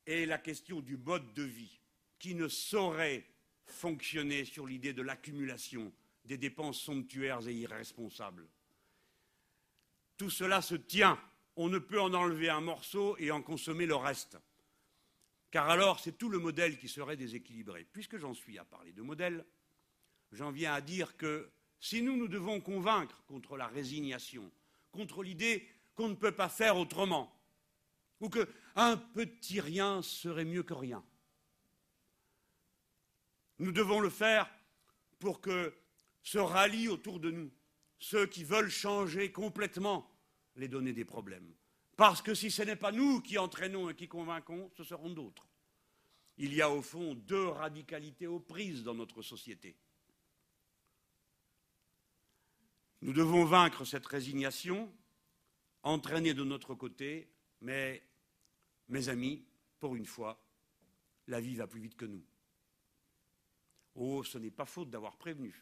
et 0.06 0.26
la 0.26 0.38
question 0.38 0.80
du 0.80 0.96
mode 0.96 1.32
de 1.34 1.44
vie 1.44 1.80
qui 2.18 2.34
ne 2.34 2.48
saurait 2.48 3.29
fonctionner 3.72 4.44
sur 4.44 4.66
l'idée 4.66 4.92
de 4.92 5.02
l'accumulation 5.02 5.92
des 6.24 6.36
dépenses 6.36 6.80
somptuaires 6.80 7.46
et 7.48 7.54
irresponsables. 7.54 8.46
Tout 10.16 10.30
cela 10.30 10.62
se 10.62 10.74
tient. 10.74 11.18
On 11.56 11.68
ne 11.68 11.78
peut 11.78 12.00
en 12.00 12.14
enlever 12.14 12.48
un 12.50 12.60
morceau 12.60 13.16
et 13.18 13.30
en 13.30 13.42
consommer 13.42 13.86
le 13.86 13.96
reste. 13.96 14.38
Car 15.50 15.68
alors, 15.68 15.98
c'est 15.98 16.16
tout 16.16 16.28
le 16.28 16.38
modèle 16.38 16.78
qui 16.78 16.88
serait 16.88 17.16
déséquilibré. 17.16 17.86
Puisque 17.92 18.18
j'en 18.18 18.34
suis 18.34 18.58
à 18.58 18.64
parler 18.64 18.92
de 18.92 19.02
modèle, 19.02 19.44
j'en 20.32 20.50
viens 20.50 20.74
à 20.74 20.80
dire 20.80 21.16
que 21.16 21.50
si 21.80 22.02
nous 22.02 22.16
nous 22.16 22.28
devons 22.28 22.60
convaincre 22.60 23.22
contre 23.26 23.56
la 23.56 23.66
résignation, 23.66 24.50
contre 24.92 25.22
l'idée 25.22 25.66
qu'on 25.94 26.08
ne 26.08 26.14
peut 26.14 26.32
pas 26.32 26.48
faire 26.48 26.76
autrement, 26.76 27.34
ou 28.20 28.28
qu'un 28.28 28.96
petit 29.14 29.60
rien 29.60 30.02
serait 30.02 30.44
mieux 30.44 30.62
que 30.62 30.74
rien, 30.74 31.02
nous 33.60 33.72
devons 33.72 34.00
le 34.00 34.10
faire 34.10 34.50
pour 35.18 35.40
que 35.40 35.74
se 36.22 36.38
rallient 36.38 36.88
autour 36.88 37.20
de 37.20 37.30
nous 37.30 37.50
ceux 37.98 38.26
qui 38.26 38.42
veulent 38.42 38.70
changer 38.70 39.30
complètement 39.30 40.10
les 40.56 40.68
données 40.68 40.94
des 40.94 41.04
problèmes. 41.04 41.54
Parce 41.96 42.22
que 42.22 42.34
si 42.34 42.50
ce 42.50 42.62
n'est 42.62 42.76
pas 42.76 42.92
nous 42.92 43.20
qui 43.20 43.36
entraînons 43.36 43.90
et 43.90 43.94
qui 43.94 44.08
convainquons, 44.08 44.70
ce 44.74 44.82
seront 44.82 45.10
d'autres. 45.10 45.46
Il 46.38 46.54
y 46.54 46.62
a 46.62 46.70
au 46.70 46.80
fond 46.80 47.14
deux 47.14 47.48
radicalités 47.48 48.26
aux 48.26 48.40
prises 48.40 48.82
dans 48.82 48.94
notre 48.94 49.20
société. 49.20 49.76
Nous 53.02 53.12
devons 53.12 53.44
vaincre 53.44 53.84
cette 53.84 54.06
résignation, 54.06 54.90
entraîner 55.82 56.32
de 56.32 56.44
notre 56.44 56.74
côté, 56.74 57.30
mais, 57.60 58.02
mes 58.88 59.10
amis, 59.10 59.44
pour 59.78 59.96
une 59.96 60.06
fois, 60.06 60.42
la 61.26 61.40
vie 61.40 61.56
va 61.56 61.66
plus 61.66 61.80
vite 61.80 61.96
que 61.96 62.06
nous. 62.06 62.24
Oh, 64.02 64.24
ce 64.24 64.38
n'est 64.38 64.50
pas 64.50 64.64
faute 64.64 64.88
d'avoir 64.88 65.18
prévenu. 65.18 65.54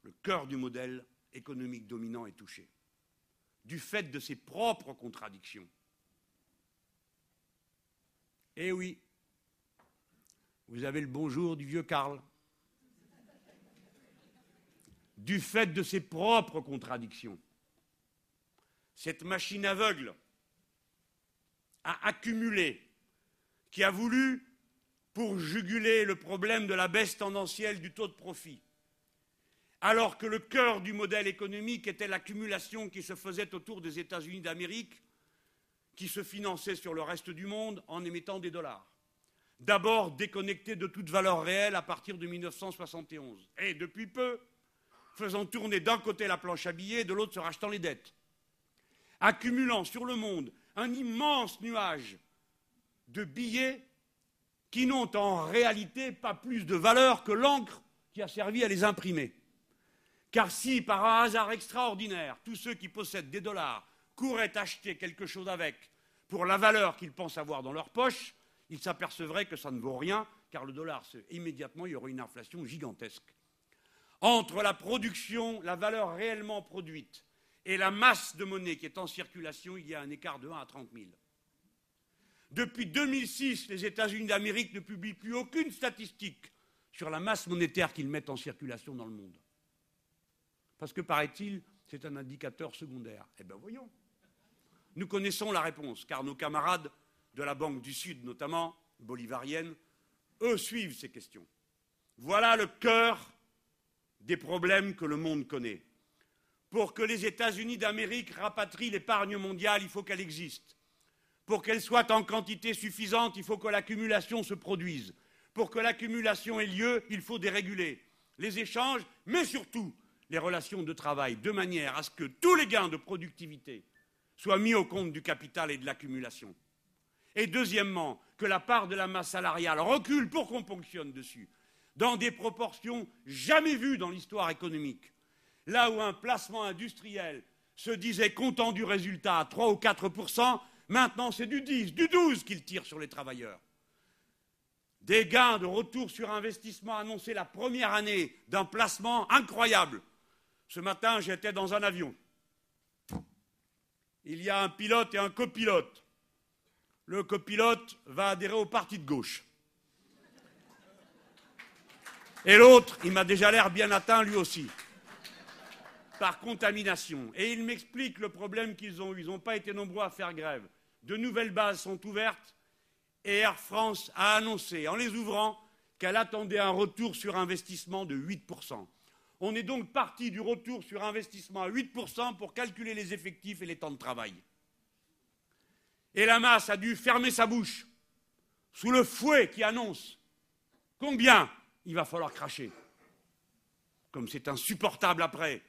Le 0.00 0.12
cœur 0.22 0.46
du 0.46 0.56
modèle 0.56 1.04
économique 1.34 1.86
dominant 1.86 2.24
est 2.24 2.32
touché, 2.32 2.66
du 3.66 3.78
fait 3.78 4.04
de 4.04 4.18
ses 4.18 4.34
propres 4.34 4.94
contradictions. 4.94 5.68
Eh 8.56 8.72
oui, 8.72 8.98
vous 10.68 10.84
avez 10.84 11.02
le 11.02 11.06
bonjour 11.06 11.54
du 11.54 11.66
vieux 11.66 11.82
Karl. 11.82 12.22
Du 15.18 15.40
fait 15.40 15.66
de 15.66 15.82
ses 15.82 16.00
propres 16.00 16.62
contradictions. 16.62 17.38
Cette 18.94 19.22
machine 19.22 19.66
aveugle 19.66 20.14
a 21.82 22.06
accumulé, 22.06 22.80
qui 23.70 23.84
a 23.84 23.90
voulu 23.90 24.53
pour 25.14 25.38
juguler 25.38 26.04
le 26.04 26.16
problème 26.16 26.66
de 26.66 26.74
la 26.74 26.88
baisse 26.88 27.16
tendancielle 27.16 27.80
du 27.80 27.92
taux 27.92 28.08
de 28.08 28.12
profit, 28.12 28.60
alors 29.80 30.18
que 30.18 30.26
le 30.26 30.40
cœur 30.40 30.80
du 30.80 30.92
modèle 30.92 31.28
économique 31.28 31.86
était 31.86 32.08
l'accumulation 32.08 32.90
qui 32.90 33.02
se 33.02 33.14
faisait 33.14 33.54
autour 33.54 33.80
des 33.80 34.00
États-Unis 34.00 34.40
d'Amérique, 34.40 35.00
qui 35.94 36.08
se 36.08 36.24
finançait 36.24 36.74
sur 36.74 36.94
le 36.94 37.02
reste 37.02 37.30
du 37.30 37.46
monde 37.46 37.82
en 37.86 38.04
émettant 38.04 38.40
des 38.40 38.50
dollars. 38.50 38.90
D'abord 39.60 40.10
déconnecté 40.10 40.74
de 40.74 40.88
toute 40.88 41.10
valeur 41.10 41.44
réelle 41.44 41.76
à 41.76 41.82
partir 41.82 42.18
de 42.18 42.26
1971, 42.26 43.48
et 43.58 43.74
depuis 43.74 44.08
peu, 44.08 44.40
faisant 45.14 45.46
tourner 45.46 45.78
d'un 45.78 45.98
côté 45.98 46.26
la 46.26 46.38
planche 46.38 46.66
à 46.66 46.72
billets 46.72 47.02
et 47.02 47.04
de 47.04 47.14
l'autre 47.14 47.34
se 47.34 47.38
rachetant 47.38 47.68
les 47.68 47.78
dettes, 47.78 48.14
accumulant 49.20 49.84
sur 49.84 50.04
le 50.04 50.16
monde 50.16 50.52
un 50.74 50.92
immense 50.92 51.60
nuage 51.60 52.18
de 53.06 53.22
billets 53.22 53.86
qui 54.74 54.88
n'ont 54.88 55.16
en 55.16 55.44
réalité 55.44 56.10
pas 56.10 56.34
plus 56.34 56.66
de 56.66 56.74
valeur 56.74 57.22
que 57.22 57.30
l'encre 57.30 57.80
qui 58.12 58.22
a 58.22 58.26
servi 58.26 58.64
à 58.64 58.66
les 58.66 58.82
imprimer. 58.82 59.32
Car 60.32 60.50
si, 60.50 60.82
par 60.82 61.04
un 61.04 61.22
hasard 61.22 61.52
extraordinaire, 61.52 62.36
tous 62.42 62.56
ceux 62.56 62.74
qui 62.74 62.88
possèdent 62.88 63.30
des 63.30 63.40
dollars 63.40 63.86
couraient 64.16 64.58
acheter 64.58 64.96
quelque 64.96 65.26
chose 65.26 65.48
avec 65.48 65.76
pour 66.26 66.44
la 66.44 66.56
valeur 66.56 66.96
qu'ils 66.96 67.12
pensent 67.12 67.38
avoir 67.38 67.62
dans 67.62 67.70
leur 67.70 67.90
poche, 67.90 68.34
ils 68.68 68.80
s'apercevraient 68.80 69.46
que 69.46 69.54
ça 69.54 69.70
ne 69.70 69.78
vaut 69.78 69.96
rien, 69.96 70.26
car 70.50 70.64
le 70.64 70.72
dollar, 70.72 71.04
immédiatement, 71.30 71.86
il 71.86 71.92
y 71.92 71.94
aurait 71.94 72.10
une 72.10 72.18
inflation 72.18 72.64
gigantesque. 72.64 73.32
Entre 74.22 74.60
la 74.60 74.74
production, 74.74 75.60
la 75.62 75.76
valeur 75.76 76.16
réellement 76.16 76.62
produite, 76.62 77.24
et 77.64 77.76
la 77.76 77.92
masse 77.92 78.34
de 78.34 78.44
monnaie 78.44 78.76
qui 78.76 78.86
est 78.86 78.98
en 78.98 79.06
circulation, 79.06 79.76
il 79.76 79.86
y 79.86 79.94
a 79.94 80.00
un 80.00 80.10
écart 80.10 80.40
de 80.40 80.48
1 80.48 80.58
à 80.58 80.66
30 80.66 80.88
000. 80.92 81.04
Depuis 82.50 82.86
2006, 82.86 83.68
les 83.68 83.84
États-Unis 83.84 84.26
d'Amérique 84.26 84.74
ne 84.74 84.80
publient 84.80 85.14
plus 85.14 85.34
aucune 85.34 85.70
statistique 85.70 86.52
sur 86.92 87.10
la 87.10 87.20
masse 87.20 87.46
monétaire 87.46 87.92
qu'ils 87.92 88.08
mettent 88.08 88.30
en 88.30 88.36
circulation 88.36 88.94
dans 88.94 89.06
le 89.06 89.12
monde. 89.12 89.36
Parce 90.78 90.92
que, 90.92 91.00
paraît-il, 91.00 91.62
c'est 91.86 92.04
un 92.04 92.16
indicateur 92.16 92.74
secondaire. 92.74 93.26
Eh 93.38 93.44
bien, 93.44 93.56
voyons. 93.56 93.90
Nous 94.96 95.08
connaissons 95.08 95.50
la 95.50 95.60
réponse, 95.60 96.04
car 96.04 96.22
nos 96.22 96.36
camarades 96.36 96.90
de 97.34 97.42
la 97.42 97.54
Banque 97.54 97.82
du 97.82 97.92
Sud, 97.92 98.24
notamment 98.24 98.76
bolivarienne, 99.00 99.74
eux 100.42 100.56
suivent 100.56 100.96
ces 100.96 101.10
questions. 101.10 101.46
Voilà 102.18 102.56
le 102.56 102.66
cœur 102.66 103.32
des 104.20 104.36
problèmes 104.36 104.94
que 104.94 105.04
le 105.04 105.16
monde 105.16 105.46
connaît. 105.46 105.82
Pour 106.70 106.94
que 106.94 107.02
les 107.02 107.26
États-Unis 107.26 107.78
d'Amérique 107.78 108.30
rapatrient 108.30 108.90
l'épargne 108.90 109.36
mondiale, 109.36 109.82
il 109.82 109.88
faut 109.88 110.02
qu'elle 110.02 110.20
existe. 110.20 110.76
Pour 111.46 111.62
qu'elle 111.62 111.80
soit 111.80 112.10
en 112.10 112.22
quantité 112.22 112.74
suffisante, 112.74 113.36
il 113.36 113.44
faut 113.44 113.58
que 113.58 113.68
l'accumulation 113.68 114.42
se 114.42 114.54
produise. 114.54 115.14
Pour 115.52 115.70
que 115.70 115.78
l'accumulation 115.78 116.58
ait 116.58 116.66
lieu, 116.66 117.04
il 117.10 117.20
faut 117.20 117.38
déréguler 117.38 118.02
les 118.38 118.58
échanges, 118.58 119.02
mais 119.26 119.44
surtout 119.44 119.94
les 120.30 120.38
relations 120.38 120.82
de 120.82 120.92
travail, 120.92 121.36
de 121.36 121.50
manière 121.50 121.96
à 121.96 122.02
ce 122.02 122.10
que 122.10 122.24
tous 122.24 122.54
les 122.54 122.66
gains 122.66 122.88
de 122.88 122.96
productivité 122.96 123.84
soit 124.36 124.58
mis 124.58 124.74
au 124.74 124.84
compte 124.84 125.12
du 125.12 125.22
capital 125.22 125.70
et 125.70 125.78
de 125.78 125.86
l'accumulation. 125.86 126.54
Et 127.36 127.46
deuxièmement, 127.46 128.20
que 128.36 128.46
la 128.46 128.60
part 128.60 128.88
de 128.88 128.96
la 128.96 129.06
masse 129.06 129.30
salariale 129.30 129.80
recule 129.80 130.28
pour 130.28 130.48
qu'on 130.48 130.62
ponctionne 130.62 131.12
dessus, 131.12 131.48
dans 131.96 132.16
des 132.16 132.30
proportions 132.30 133.06
jamais 133.26 133.76
vues 133.76 133.98
dans 133.98 134.10
l'histoire 134.10 134.50
économique. 134.50 135.12
Là 135.66 135.90
où 135.90 136.00
un 136.00 136.12
placement 136.12 136.64
industriel 136.64 137.44
se 137.76 137.90
disait 137.90 138.34
content 138.34 138.72
du 138.72 138.84
résultat 138.84 139.38
à 139.38 139.44
3 139.44 139.70
ou 139.70 139.76
4 139.76 140.10
maintenant 140.88 141.30
c'est 141.30 141.46
du 141.46 141.62
10, 141.62 141.92
du 141.92 142.08
12 142.08 142.44
qu'il 142.44 142.64
tire 142.64 142.84
sur 142.84 142.98
les 142.98 143.08
travailleurs. 143.08 143.60
Des 145.00 145.26
gains 145.26 145.58
de 145.58 145.66
retour 145.66 146.10
sur 146.10 146.30
investissement 146.30 146.96
annoncés 146.96 147.34
la 147.34 147.44
première 147.44 147.92
année 147.92 148.42
d'un 148.48 148.64
placement 148.64 149.30
incroyable. 149.30 150.00
Ce 150.68 150.80
matin, 150.80 151.20
j'étais 151.20 151.52
dans 151.52 151.74
un 151.74 151.82
avion. 151.82 152.14
Il 154.24 154.42
y 154.42 154.48
a 154.48 154.62
un 154.62 154.70
pilote 154.70 155.14
et 155.14 155.18
un 155.18 155.28
copilote. 155.28 156.04
Le 157.04 157.22
copilote 157.22 157.98
va 158.06 158.30
adhérer 158.30 158.54
au 158.54 158.64
parti 158.64 158.98
de 158.98 159.04
gauche. 159.04 159.44
Et 162.46 162.56
l'autre, 162.56 162.98
il 163.04 163.12
m'a 163.12 163.24
déjà 163.24 163.50
l'air 163.50 163.70
bien 163.70 163.90
atteint 163.90 164.22
lui 164.22 164.36
aussi, 164.36 164.66
par 166.24 166.40
contamination. 166.40 167.30
Et 167.34 167.52
il 167.52 167.64
m'explique 167.64 168.18
le 168.18 168.30
problème 168.30 168.76
qu'ils 168.76 169.02
ont 169.02 169.12
eu. 169.12 169.20
Ils 169.20 169.26
n'ont 169.26 169.38
pas 169.38 169.56
été 169.56 169.74
nombreux 169.74 170.02
à 170.02 170.08
faire 170.08 170.32
grève. 170.32 170.66
De 171.02 171.18
nouvelles 171.18 171.50
bases 171.50 171.82
sont 171.82 172.00
ouvertes 172.06 172.56
et 173.24 173.40
Air 173.40 173.60
France 173.60 174.10
a 174.14 174.36
annoncé, 174.36 174.88
en 174.88 174.96
les 174.96 175.10
ouvrant, 175.10 175.60
qu'elle 175.98 176.16
attendait 176.16 176.58
un 176.58 176.70
retour 176.70 177.14
sur 177.14 177.36
investissement 177.36 178.06
de 178.06 178.16
8%. 178.16 178.86
On 179.40 179.54
est 179.54 179.64
donc 179.64 179.92
parti 179.92 180.30
du 180.30 180.40
retour 180.40 180.82
sur 180.82 181.04
investissement 181.04 181.64
à 181.64 181.68
8% 181.68 182.38
pour 182.38 182.54
calculer 182.54 182.94
les 182.94 183.12
effectifs 183.12 183.60
et 183.60 183.66
les 183.66 183.76
temps 183.76 183.90
de 183.90 183.98
travail. 183.98 184.32
Et 186.14 186.24
la 186.24 186.40
masse 186.40 186.70
a 186.70 186.78
dû 186.78 186.96
fermer 186.96 187.32
sa 187.32 187.46
bouche 187.46 187.86
sous 188.72 188.90
le 188.90 189.04
fouet 189.04 189.50
qui 189.50 189.62
annonce 189.62 190.18
combien 190.98 191.50
il 191.84 191.94
va 191.94 192.06
falloir 192.06 192.32
cracher. 192.32 192.72
Comme 194.10 194.26
c'est 194.26 194.48
insupportable 194.48 195.22
après 195.22 195.60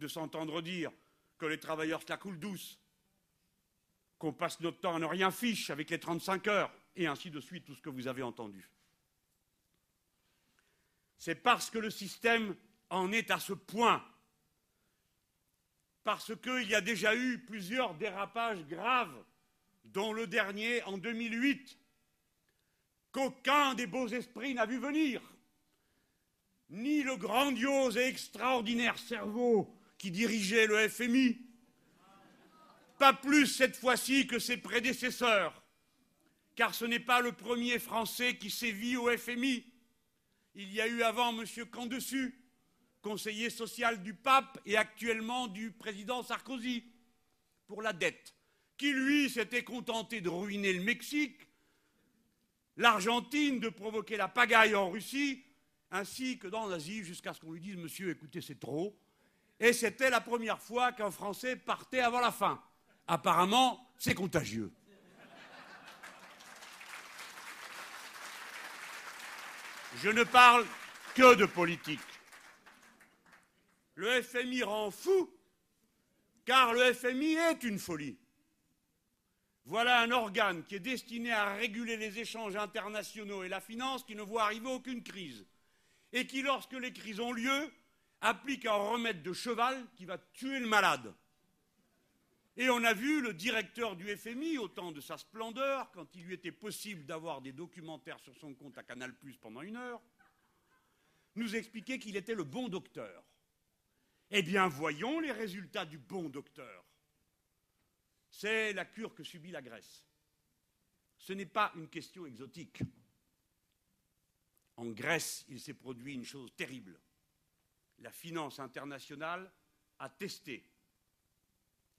de 0.00 0.08
s'entendre 0.08 0.62
dire 0.62 0.90
que 1.38 1.46
les 1.46 1.60
travailleurs 1.60 2.02
se 2.02 2.08
la 2.08 2.16
coulent 2.16 2.40
douce, 2.40 2.80
qu'on 4.18 4.32
passe 4.32 4.60
notre 4.60 4.80
temps 4.80 4.96
à 4.96 4.98
ne 4.98 5.04
rien 5.04 5.30
fiche 5.30 5.70
avec 5.70 5.90
les 5.90 6.00
35 6.00 6.48
heures, 6.48 6.72
et 6.96 7.06
ainsi 7.06 7.30
de 7.30 7.40
suite, 7.40 7.64
tout 7.64 7.74
ce 7.74 7.82
que 7.82 7.90
vous 7.90 8.08
avez 8.08 8.22
entendu. 8.22 8.68
C'est 11.18 11.36
parce 11.36 11.70
que 11.70 11.78
le 11.78 11.90
système 11.90 12.56
en 12.88 13.12
est 13.12 13.30
à 13.30 13.38
ce 13.38 13.52
point, 13.52 14.04
parce 16.02 16.34
qu'il 16.40 16.68
y 16.68 16.74
a 16.74 16.80
déjà 16.80 17.14
eu 17.14 17.38
plusieurs 17.38 17.94
dérapages 17.94 18.66
graves, 18.66 19.24
dont 19.84 20.12
le 20.12 20.26
dernier 20.26 20.82
en 20.84 20.98
2008, 20.98 21.78
qu'aucun 23.12 23.74
des 23.74 23.86
beaux 23.86 24.08
esprits 24.08 24.54
n'a 24.54 24.66
vu 24.66 24.78
venir, 24.78 25.20
ni 26.70 27.02
le 27.02 27.16
grandiose 27.16 27.96
et 27.96 28.06
extraordinaire 28.06 28.98
cerveau 28.98 29.79
qui 30.00 30.10
dirigeait 30.10 30.66
le 30.66 30.88
FMI, 30.88 31.38
pas 32.98 33.12
plus 33.12 33.46
cette 33.46 33.76
fois-ci 33.76 34.26
que 34.26 34.38
ses 34.38 34.56
prédécesseurs, 34.56 35.62
car 36.56 36.74
ce 36.74 36.86
n'est 36.86 37.00
pas 37.00 37.20
le 37.20 37.32
premier 37.32 37.78
Français 37.78 38.38
qui 38.38 38.48
sévit 38.48 38.96
au 38.96 39.14
FMI. 39.14 39.62
Il 40.54 40.72
y 40.72 40.80
a 40.80 40.88
eu 40.88 41.02
avant 41.02 41.38
M. 41.38 41.44
Candessu, 41.70 42.42
conseiller 43.02 43.50
social 43.50 44.02
du 44.02 44.14
pape 44.14 44.58
et 44.64 44.78
actuellement 44.78 45.48
du 45.48 45.70
président 45.70 46.22
Sarkozy, 46.22 46.82
pour 47.66 47.82
la 47.82 47.92
dette, 47.92 48.34
qui 48.78 48.94
lui 48.94 49.28
s'était 49.28 49.64
contenté 49.64 50.22
de 50.22 50.30
ruiner 50.30 50.72
le 50.72 50.82
Mexique, 50.82 51.46
l'Argentine, 52.78 53.60
de 53.60 53.68
provoquer 53.68 54.16
la 54.16 54.28
pagaille 54.28 54.74
en 54.74 54.88
Russie, 54.88 55.44
ainsi 55.90 56.38
que 56.38 56.48
dans 56.48 56.68
l'Asie, 56.68 57.04
jusqu'à 57.04 57.34
ce 57.34 57.40
qu'on 57.40 57.52
lui 57.52 57.60
dise 57.60 57.76
Monsieur, 57.76 58.08
écoutez, 58.08 58.40
c'est 58.40 58.58
trop. 58.58 58.98
Et 59.60 59.74
c'était 59.74 60.08
la 60.08 60.22
première 60.22 60.58
fois 60.58 60.92
qu'un 60.92 61.10
Français 61.10 61.54
partait 61.54 62.00
avant 62.00 62.20
la 62.20 62.32
fin. 62.32 62.62
Apparemment, 63.06 63.86
c'est 63.98 64.14
contagieux. 64.14 64.72
Je 69.96 70.08
ne 70.08 70.24
parle 70.24 70.64
que 71.14 71.34
de 71.34 71.44
politique. 71.44 72.00
Le 73.96 74.22
FMI 74.22 74.62
rend 74.62 74.90
fou, 74.90 75.30
car 76.46 76.72
le 76.72 76.94
FMI 76.94 77.34
est 77.34 77.62
une 77.64 77.78
folie. 77.78 78.16
Voilà 79.66 80.00
un 80.00 80.10
organe 80.10 80.64
qui 80.64 80.76
est 80.76 80.80
destiné 80.80 81.32
à 81.32 81.52
réguler 81.52 81.98
les 81.98 82.18
échanges 82.18 82.56
internationaux 82.56 83.42
et 83.42 83.48
la 83.48 83.60
finance 83.60 84.04
qui 84.04 84.14
ne 84.14 84.22
voit 84.22 84.44
arriver 84.44 84.68
aucune 84.68 85.02
crise, 85.02 85.44
et 86.12 86.26
qui, 86.26 86.40
lorsque 86.40 86.72
les 86.72 86.94
crises 86.94 87.20
ont 87.20 87.32
lieu, 87.32 87.70
applique 88.20 88.66
un 88.66 88.74
remède 88.74 89.22
de 89.22 89.32
cheval 89.32 89.86
qui 89.96 90.04
va 90.04 90.18
tuer 90.18 90.58
le 90.58 90.66
malade. 90.66 91.14
Et 92.56 92.68
on 92.68 92.84
a 92.84 92.92
vu 92.92 93.22
le 93.22 93.32
directeur 93.32 93.96
du 93.96 94.14
FMI, 94.16 94.58
au 94.58 94.68
temps 94.68 94.92
de 94.92 95.00
sa 95.00 95.16
splendeur, 95.16 95.90
quand 95.92 96.14
il 96.14 96.24
lui 96.24 96.34
était 96.34 96.52
possible 96.52 97.06
d'avoir 97.06 97.40
des 97.40 97.52
documentaires 97.52 98.18
sur 98.20 98.36
son 98.36 98.54
compte 98.54 98.76
à 98.76 98.82
Canal 98.82 99.14
pendant 99.40 99.62
une 99.62 99.76
heure, 99.76 100.02
nous 101.36 101.56
expliquer 101.56 101.98
qu'il 101.98 102.16
était 102.16 102.34
le 102.34 102.44
bon 102.44 102.68
docteur. 102.68 103.24
Eh 104.30 104.42
bien, 104.42 104.68
voyons 104.68 105.20
les 105.20 105.32
résultats 105.32 105.86
du 105.86 105.98
bon 105.98 106.28
docteur. 106.28 106.84
C'est 108.28 108.72
la 108.72 108.84
cure 108.84 109.14
que 109.14 109.24
subit 109.24 109.50
la 109.50 109.62
Grèce. 109.62 110.04
Ce 111.16 111.32
n'est 111.32 111.46
pas 111.46 111.72
une 111.76 111.88
question 111.88 112.26
exotique. 112.26 112.82
En 114.76 114.86
Grèce, 114.86 115.44
il 115.48 115.60
s'est 115.60 115.74
produit 115.74 116.14
une 116.14 116.24
chose 116.24 116.54
terrible. 116.56 116.98
La 118.00 118.10
finance 118.10 118.58
internationale 118.58 119.52
a 119.98 120.08
testé 120.08 120.64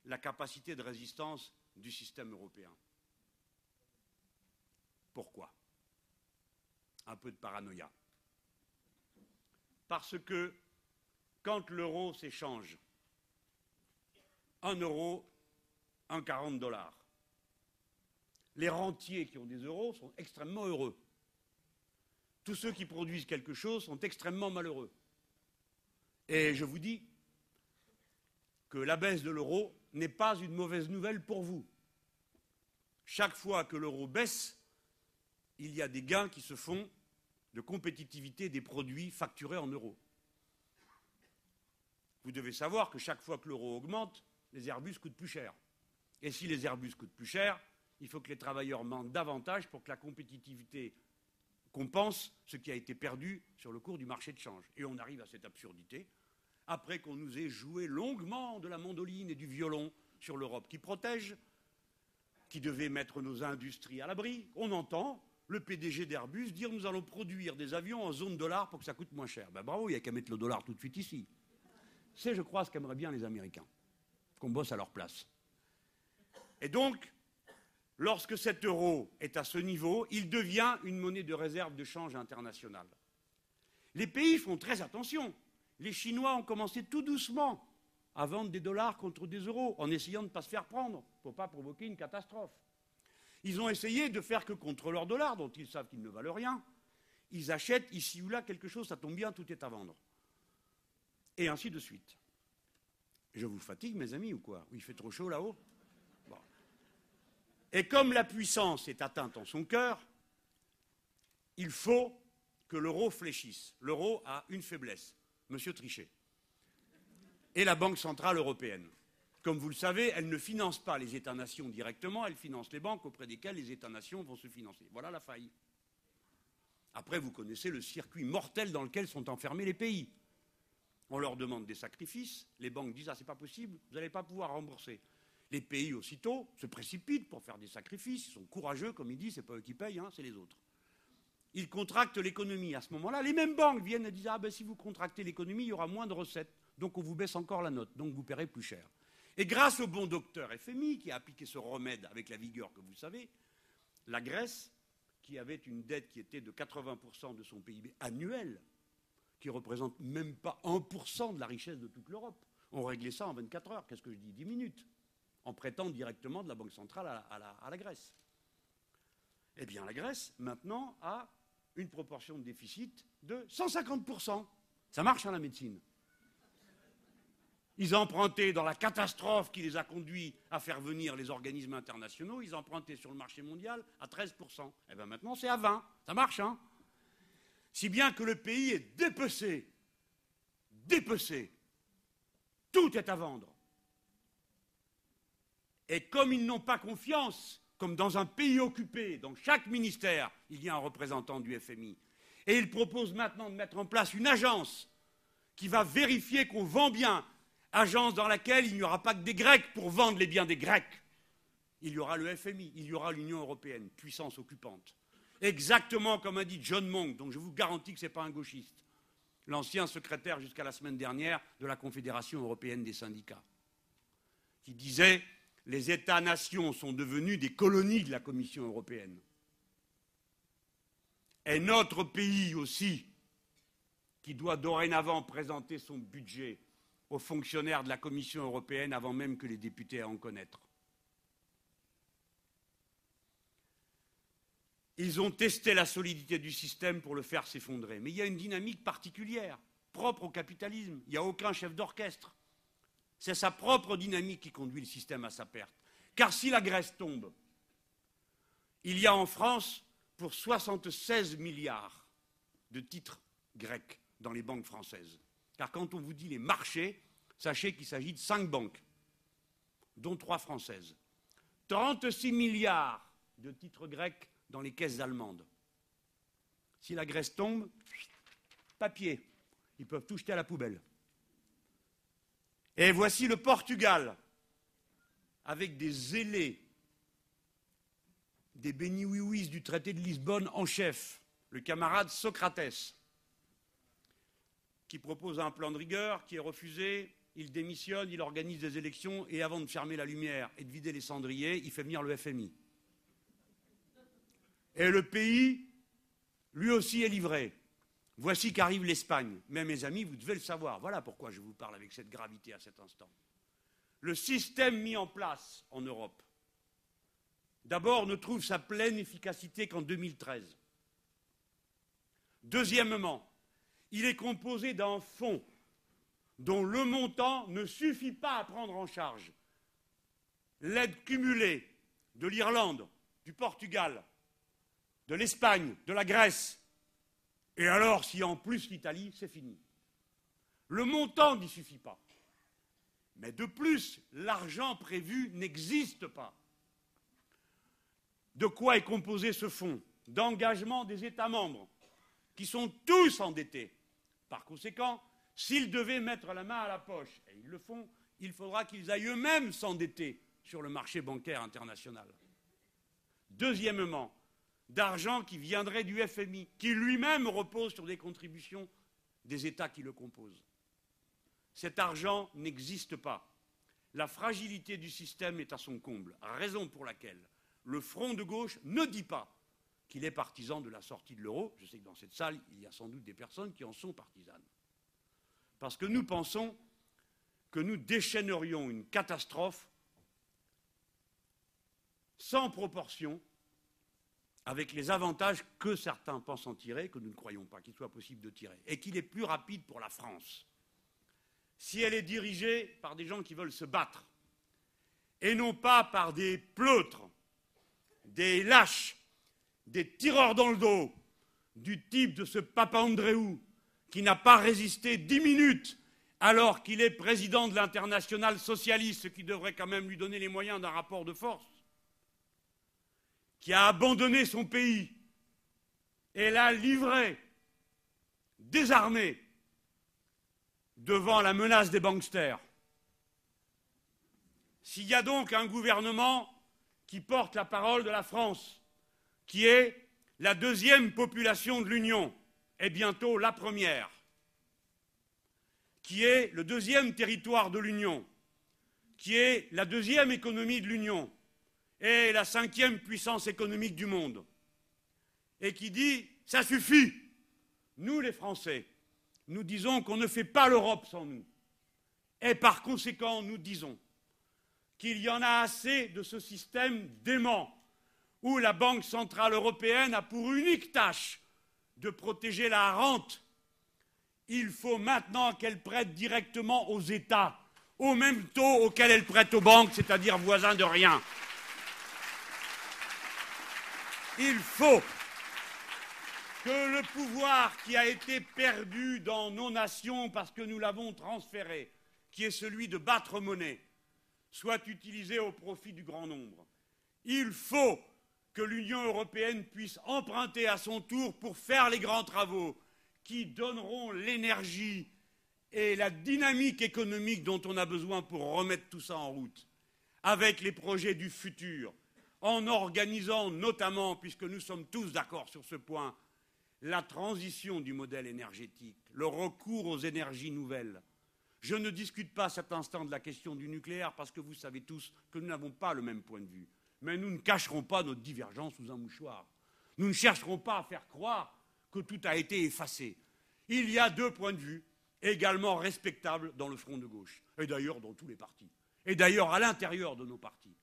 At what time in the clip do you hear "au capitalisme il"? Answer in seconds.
250.23-251.11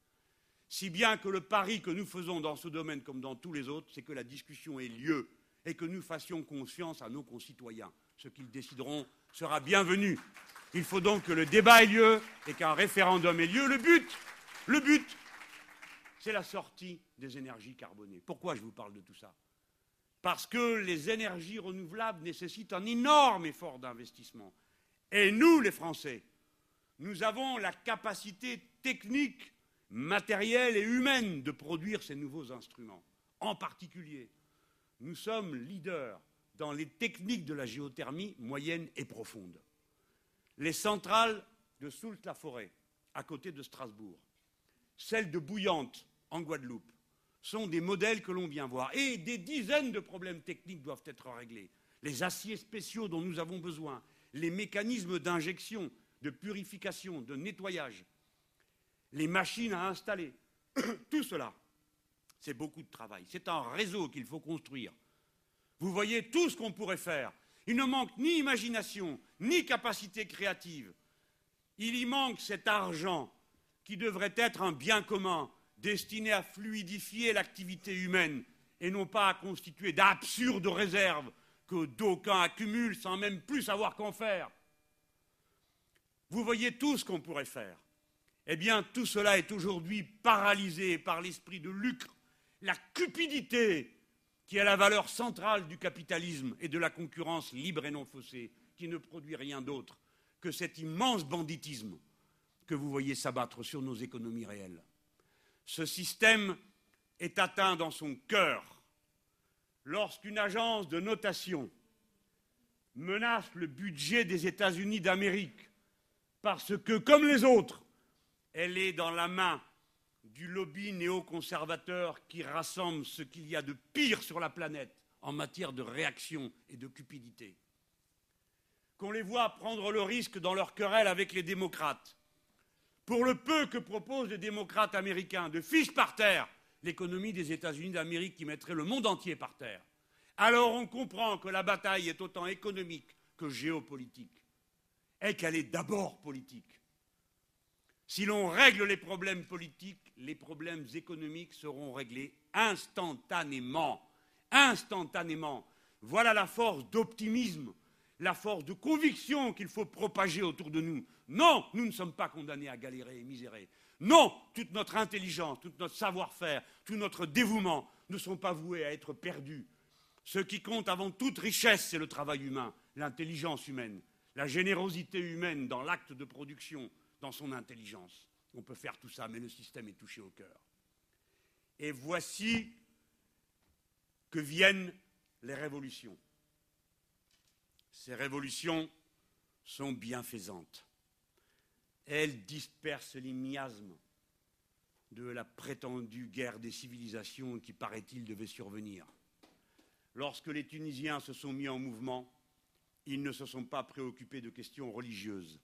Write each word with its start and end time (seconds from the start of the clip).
Si 0.68 0.90
bien 0.90 1.16
que 1.16 1.28
le 1.28 1.40
pari 1.40 1.80
que 1.80 1.90
nous 1.90 2.06
faisons 2.06 2.40
dans 2.40 2.56
ce 2.56 2.68
domaine 2.68 3.02
comme 3.02 3.20
dans 3.20 3.34
tous 3.34 3.52
les 3.52 3.68
autres, 3.68 3.90
c'est 3.92 4.02
que 4.02 4.12
la 4.12 4.24
discussion 4.24 4.78
ait 4.78 4.88
lieu 4.88 5.28
et 5.64 5.74
que 5.74 5.84
nous 5.84 6.02
fassions 6.02 6.42
confiance 6.42 7.02
à 7.02 7.08
nos 7.08 7.22
concitoyens. 7.22 7.92
Ce 8.16 8.28
qu'ils 8.28 8.50
décideront 8.50 9.06
sera 9.32 9.60
bienvenu. 9.60 10.18
Il 10.74 10.84
faut 10.84 11.00
donc 11.00 11.24
que 11.24 11.32
le 11.32 11.46
débat 11.46 11.82
ait 11.82 11.86
lieu 11.86 12.20
et 12.46 12.54
qu'un 12.54 12.74
référendum 12.74 13.40
ait 13.40 13.46
lieu. 13.46 13.66
Le 13.66 13.78
but, 13.78 14.16
le 14.66 14.80
but, 14.80 15.16
c'est 16.18 16.32
la 16.32 16.42
sortie 16.42 17.00
des 17.16 17.38
énergies 17.38 17.74
carbonées. 17.74 18.20
Pourquoi 18.24 18.54
je 18.54 18.60
vous 18.60 18.72
parle 18.72 18.92
de 18.92 19.00
tout 19.00 19.14
ça? 19.14 19.34
Parce 20.20 20.46
que 20.46 20.74
les 20.74 21.10
énergies 21.10 21.58
renouvelables 21.58 22.22
nécessitent 22.22 22.72
un 22.72 22.84
énorme 22.84 23.46
effort 23.46 23.78
d'investissement. 23.78 24.52
Et 25.10 25.30
nous, 25.30 25.60
les 25.60 25.70
Français, 25.70 26.22
nous 26.98 27.22
avons 27.22 27.56
la 27.56 27.72
capacité 27.72 28.60
technique, 28.82 29.52
matérielle 29.91 30.76
et 30.76 30.82
humaine 30.82 31.43
de 31.43 31.51
produire 31.51 32.03
ces 32.03 32.14
nouveaux 32.14 32.53
instruments. 32.53 33.03
En 33.41 33.55
particulier, 33.55 34.30
nous 35.01 35.14
sommes 35.14 35.55
leaders 35.55 36.20
dans 36.57 36.72
les 36.72 36.86
techniques 36.86 37.45
de 37.45 37.55
la 37.55 37.66
géothermie 37.66 38.34
moyenne 38.39 38.89
et 38.97 39.05
profonde. 39.05 39.61
Les 40.59 40.72
centrales 40.72 41.45
de 41.80 41.89
Soult-la-Forêt, 41.89 42.72
à 43.14 43.22
côté 43.22 43.53
de 43.53 43.62
Strasbourg, 43.62 44.18
celles 44.97 45.30
de 45.30 45.39
Bouillante, 45.39 46.07
en 46.30 46.41
Guadeloupe, 46.43 46.93
sont 47.41 47.68
des 47.68 47.80
modèles 47.80 48.22
que 48.22 48.32
l'on 48.32 48.49
vient 48.49 48.66
voir. 48.66 48.95
Et 48.95 49.16
des 49.16 49.39
dizaines 49.39 49.93
de 49.93 50.01
problèmes 50.01 50.43
techniques 50.43 50.82
doivent 50.82 51.05
être 51.07 51.30
réglés. 51.30 51.70
Les 52.03 52.22
aciers 52.22 52.57
spéciaux 52.57 53.09
dont 53.09 53.20
nous 53.20 53.39
avons 53.39 53.59
besoin, 53.59 54.03
les 54.32 54.51
mécanismes 54.51 55.18
d'injection, 55.18 55.91
de 56.22 56.30
purification, 56.30 57.20
de 57.20 57.36
nettoyage, 57.36 58.05
les 59.12 59.28
machines 59.28 59.72
à 59.72 59.88
installer, 59.88 60.34
tout 61.11 61.22
cela, 61.22 61.52
c'est 62.40 62.54
beaucoup 62.54 62.82
de 62.82 62.90
travail. 62.90 63.24
C'est 63.28 63.48
un 63.48 63.62
réseau 63.70 64.09
qu'il 64.09 64.24
faut 64.24 64.40
construire. 64.40 64.92
Vous 65.80 65.92
voyez 65.92 66.30
tout 66.30 66.50
ce 66.50 66.56
qu'on 66.56 66.72
pourrait 66.72 66.96
faire. 66.96 67.32
Il 67.66 67.76
ne 67.76 67.84
manque 67.84 68.16
ni 68.16 68.38
imagination, 68.38 69.20
ni 69.40 69.64
capacité 69.64 70.26
créative. 70.26 70.92
Il 71.78 71.94
y 71.94 72.06
manque 72.06 72.40
cet 72.40 72.66
argent 72.66 73.32
qui 73.84 73.96
devrait 73.96 74.34
être 74.36 74.62
un 74.62 74.72
bien 74.72 75.02
commun, 75.02 75.50
destiné 75.76 76.32
à 76.32 76.42
fluidifier 76.42 77.32
l'activité 77.32 77.94
humaine 77.94 78.44
et 78.80 78.90
non 78.90 79.06
pas 79.06 79.28
à 79.28 79.34
constituer 79.34 79.92
d'absurdes 79.92 80.66
réserves 80.66 81.30
que 81.66 81.86
d'aucuns 81.86 82.42
accumulent 82.42 82.96
sans 82.96 83.16
même 83.16 83.40
plus 83.42 83.62
savoir 83.62 83.94
qu'en 83.94 84.12
faire. 84.12 84.50
Vous 86.30 86.44
voyez 86.44 86.76
tout 86.76 86.96
ce 86.98 87.04
qu'on 87.04 87.20
pourrait 87.20 87.44
faire. 87.44 87.78
Eh 88.51 88.57
bien, 88.57 88.82
tout 88.82 89.05
cela 89.05 89.36
est 89.36 89.53
aujourd'hui 89.53 90.03
paralysé 90.03 90.96
par 90.99 91.20
l'esprit 91.20 91.61
de 91.61 91.68
lucre, 91.68 92.16
la 92.62 92.74
cupidité 92.94 93.94
qui 94.46 94.57
est 94.57 94.64
la 94.64 94.76
valeur 94.76 95.11
centrale 95.11 95.68
du 95.68 95.76
capitalisme 95.76 96.57
et 96.59 96.68
de 96.68 96.78
la 96.78 96.88
concurrence 96.88 97.53
libre 97.53 97.84
et 97.84 97.90
non 97.90 98.07
faussée, 98.07 98.51
qui 98.74 98.88
ne 98.88 98.96
produit 98.96 99.36
rien 99.36 99.61
d'autre 99.61 99.99
que 100.40 100.51
cet 100.51 100.78
immense 100.78 101.24
banditisme 101.26 101.99
que 102.66 102.74
vous 102.74 102.90
voyez 102.90 103.14
s'abattre 103.14 103.62
sur 103.62 103.82
nos 103.82 103.94
économies 103.94 104.46
réelles. 104.46 104.82
Ce 105.66 105.84
système 105.84 106.57
est 107.20 107.38
atteint 107.38 107.76
dans 107.76 107.90
son 107.90 108.14
cœur 108.28 108.82
lorsqu'une 109.84 110.38
agence 110.38 110.88
de 110.88 111.01
notation 111.01 111.70
menace 112.94 113.51
le 113.55 113.66
budget 113.66 114.24
des 114.24 114.46
États-Unis 114.46 115.01
d'Amérique 115.03 115.68
parce 116.40 116.78
que, 116.78 116.96
comme 116.96 117.26
les 117.26 117.44
autres, 117.44 117.82
elle 118.59 118.76
est 118.76 118.92
dans 118.92 119.12
la 119.12 119.28
main 119.28 119.62
du 120.24 120.48
lobby 120.48 120.92
néoconservateur 120.92 122.26
qui 122.26 122.42
rassemble 122.42 123.06
ce 123.06 123.22
qu'il 123.22 123.46
y 123.46 123.54
a 123.54 123.62
de 123.62 123.72
pire 123.92 124.20
sur 124.20 124.40
la 124.40 124.50
planète 124.50 124.96
en 125.22 125.30
matière 125.30 125.72
de 125.72 125.82
réaction 125.82 126.52
et 126.68 126.76
de 126.76 126.88
cupidité. 126.88 127.56
Qu'on 128.96 129.12
les 129.12 129.22
voit 129.22 129.50
prendre 129.50 129.92
le 129.92 130.02
risque 130.02 130.40
dans 130.40 130.54
leur 130.54 130.74
querelle 130.74 131.06
avec 131.06 131.32
les 131.34 131.44
démocrates 131.44 132.16
pour 133.06 133.24
le 133.24 133.36
peu 133.36 133.66
que 133.66 133.78
proposent 133.78 134.28
les 134.28 134.38
démocrates 134.38 134.96
américains 134.96 135.48
de 135.48 135.61
fiche 135.61 135.94
par 135.94 136.16
terre 136.16 136.48
l'économie 136.82 137.32
des 137.32 137.52
États-Unis 137.52 137.92
d'Amérique 137.92 138.34
qui 138.34 138.44
mettrait 138.44 138.74
le 138.74 138.84
monde 138.84 139.06
entier 139.06 139.36
par 139.36 139.56
terre, 139.56 139.82
alors 140.36 140.74
on 140.74 140.88
comprend 140.88 141.38
que 141.38 141.48
la 141.48 141.62
bataille 141.62 142.09
est 142.09 142.20
autant 142.20 142.46
économique 142.46 143.16
que 143.36 143.48
géopolitique, 143.48 144.42
et 145.22 145.34
qu'elle 145.34 145.54
est 145.54 145.70
d'abord 145.70 146.20
politique. 146.20 146.77
Si 148.09 148.24
l'on 148.24 148.48
règle 148.48 148.84
les 148.84 148.96
problèmes 148.96 149.44
politiques, 149.44 150.14
les 150.16 150.34
problèmes 150.34 150.86
économiques 150.94 151.52
seront 151.52 151.92
réglés 151.92 152.34
instantanément. 152.54 154.00
Instantanément. 154.50 155.66
Voilà 156.00 156.32
la 156.32 156.46
force 156.46 156.88
d'optimisme, 156.90 157.74
la 158.18 158.32
force 158.32 158.64
de 158.64 158.72
conviction 158.72 159.52
qu'il 159.52 159.68
faut 159.68 159.84
propager 159.84 160.40
autour 160.40 160.70
de 160.70 160.80
nous. 160.80 161.04
Non, 161.28 161.66
nous 161.74 161.84
ne 161.84 161.90
sommes 161.90 162.14
pas 162.14 162.30
condamnés 162.30 162.70
à 162.70 162.78
galérer 162.78 163.18
et 163.18 163.24
misérer. 163.24 163.68
Non, 164.00 164.32
toute 164.54 164.72
notre 164.72 164.96
intelligence, 164.96 165.61
tout 165.61 165.72
notre 165.78 165.94
savoir-faire, 165.94 166.62
tout 166.86 166.96
notre 166.96 167.26
dévouement 167.26 167.90
ne 168.09 168.16
sont 168.16 168.38
pas 168.38 168.54
voués 168.54 168.86
à 168.86 168.92
être 168.92 169.12
perdus. 169.12 169.66
Ce 170.24 170.38
qui 170.38 170.62
compte 170.62 170.88
avant 170.88 171.11
toute 171.11 171.38
richesse, 171.38 171.88
c'est 171.90 171.98
le 171.98 172.06
travail 172.06 172.40
humain, 172.44 172.72
l'intelligence 172.96 173.68
humaine, 173.68 174.00
la 174.34 174.46
générosité 174.46 175.18
humaine 175.18 175.68
dans 175.68 175.82
l'acte 175.82 176.14
de 176.14 176.24
production, 176.24 176.88
dans 177.20 177.32
son 177.32 177.52
intelligence. 177.52 178.28
On 178.54 178.62
peut 178.62 178.74
faire 178.74 178.98
tout 178.98 179.08
ça, 179.08 179.28
mais 179.28 179.40
le 179.40 179.48
système 179.48 179.88
est 179.88 179.98
touché 179.98 180.20
au 180.20 180.30
cœur. 180.30 180.60
Et 181.78 181.92
voici 181.92 182.72
que 184.30 184.38
viennent 184.38 184.92
les 185.42 185.54
révolutions. 185.54 186.18
Ces 187.90 188.14
révolutions 188.14 188.90
sont 189.64 189.92
bienfaisantes. 189.92 190.86
Elles 192.06 192.44
dispersent 192.44 193.16
les 193.16 193.32
miasmes 193.32 193.96
de 195.12 195.24
la 195.24 195.44
prétendue 195.44 196.28
guerre 196.28 196.58
des 196.58 196.70
civilisations 196.70 197.58
qui, 197.60 197.72
paraît-il, 197.72 198.24
devait 198.24 198.46
survenir. 198.46 199.06
Lorsque 200.14 200.48
les 200.48 200.66
Tunisiens 200.66 201.20
se 201.20 201.32
sont 201.32 201.52
mis 201.52 201.68
en 201.68 201.78
mouvement, 201.78 202.32
ils 203.06 203.22
ne 203.22 203.32
se 203.32 203.46
sont 203.46 203.64
pas 203.64 203.82
préoccupés 203.82 204.40
de 204.40 204.50
questions 204.50 204.92
religieuses. 204.92 205.60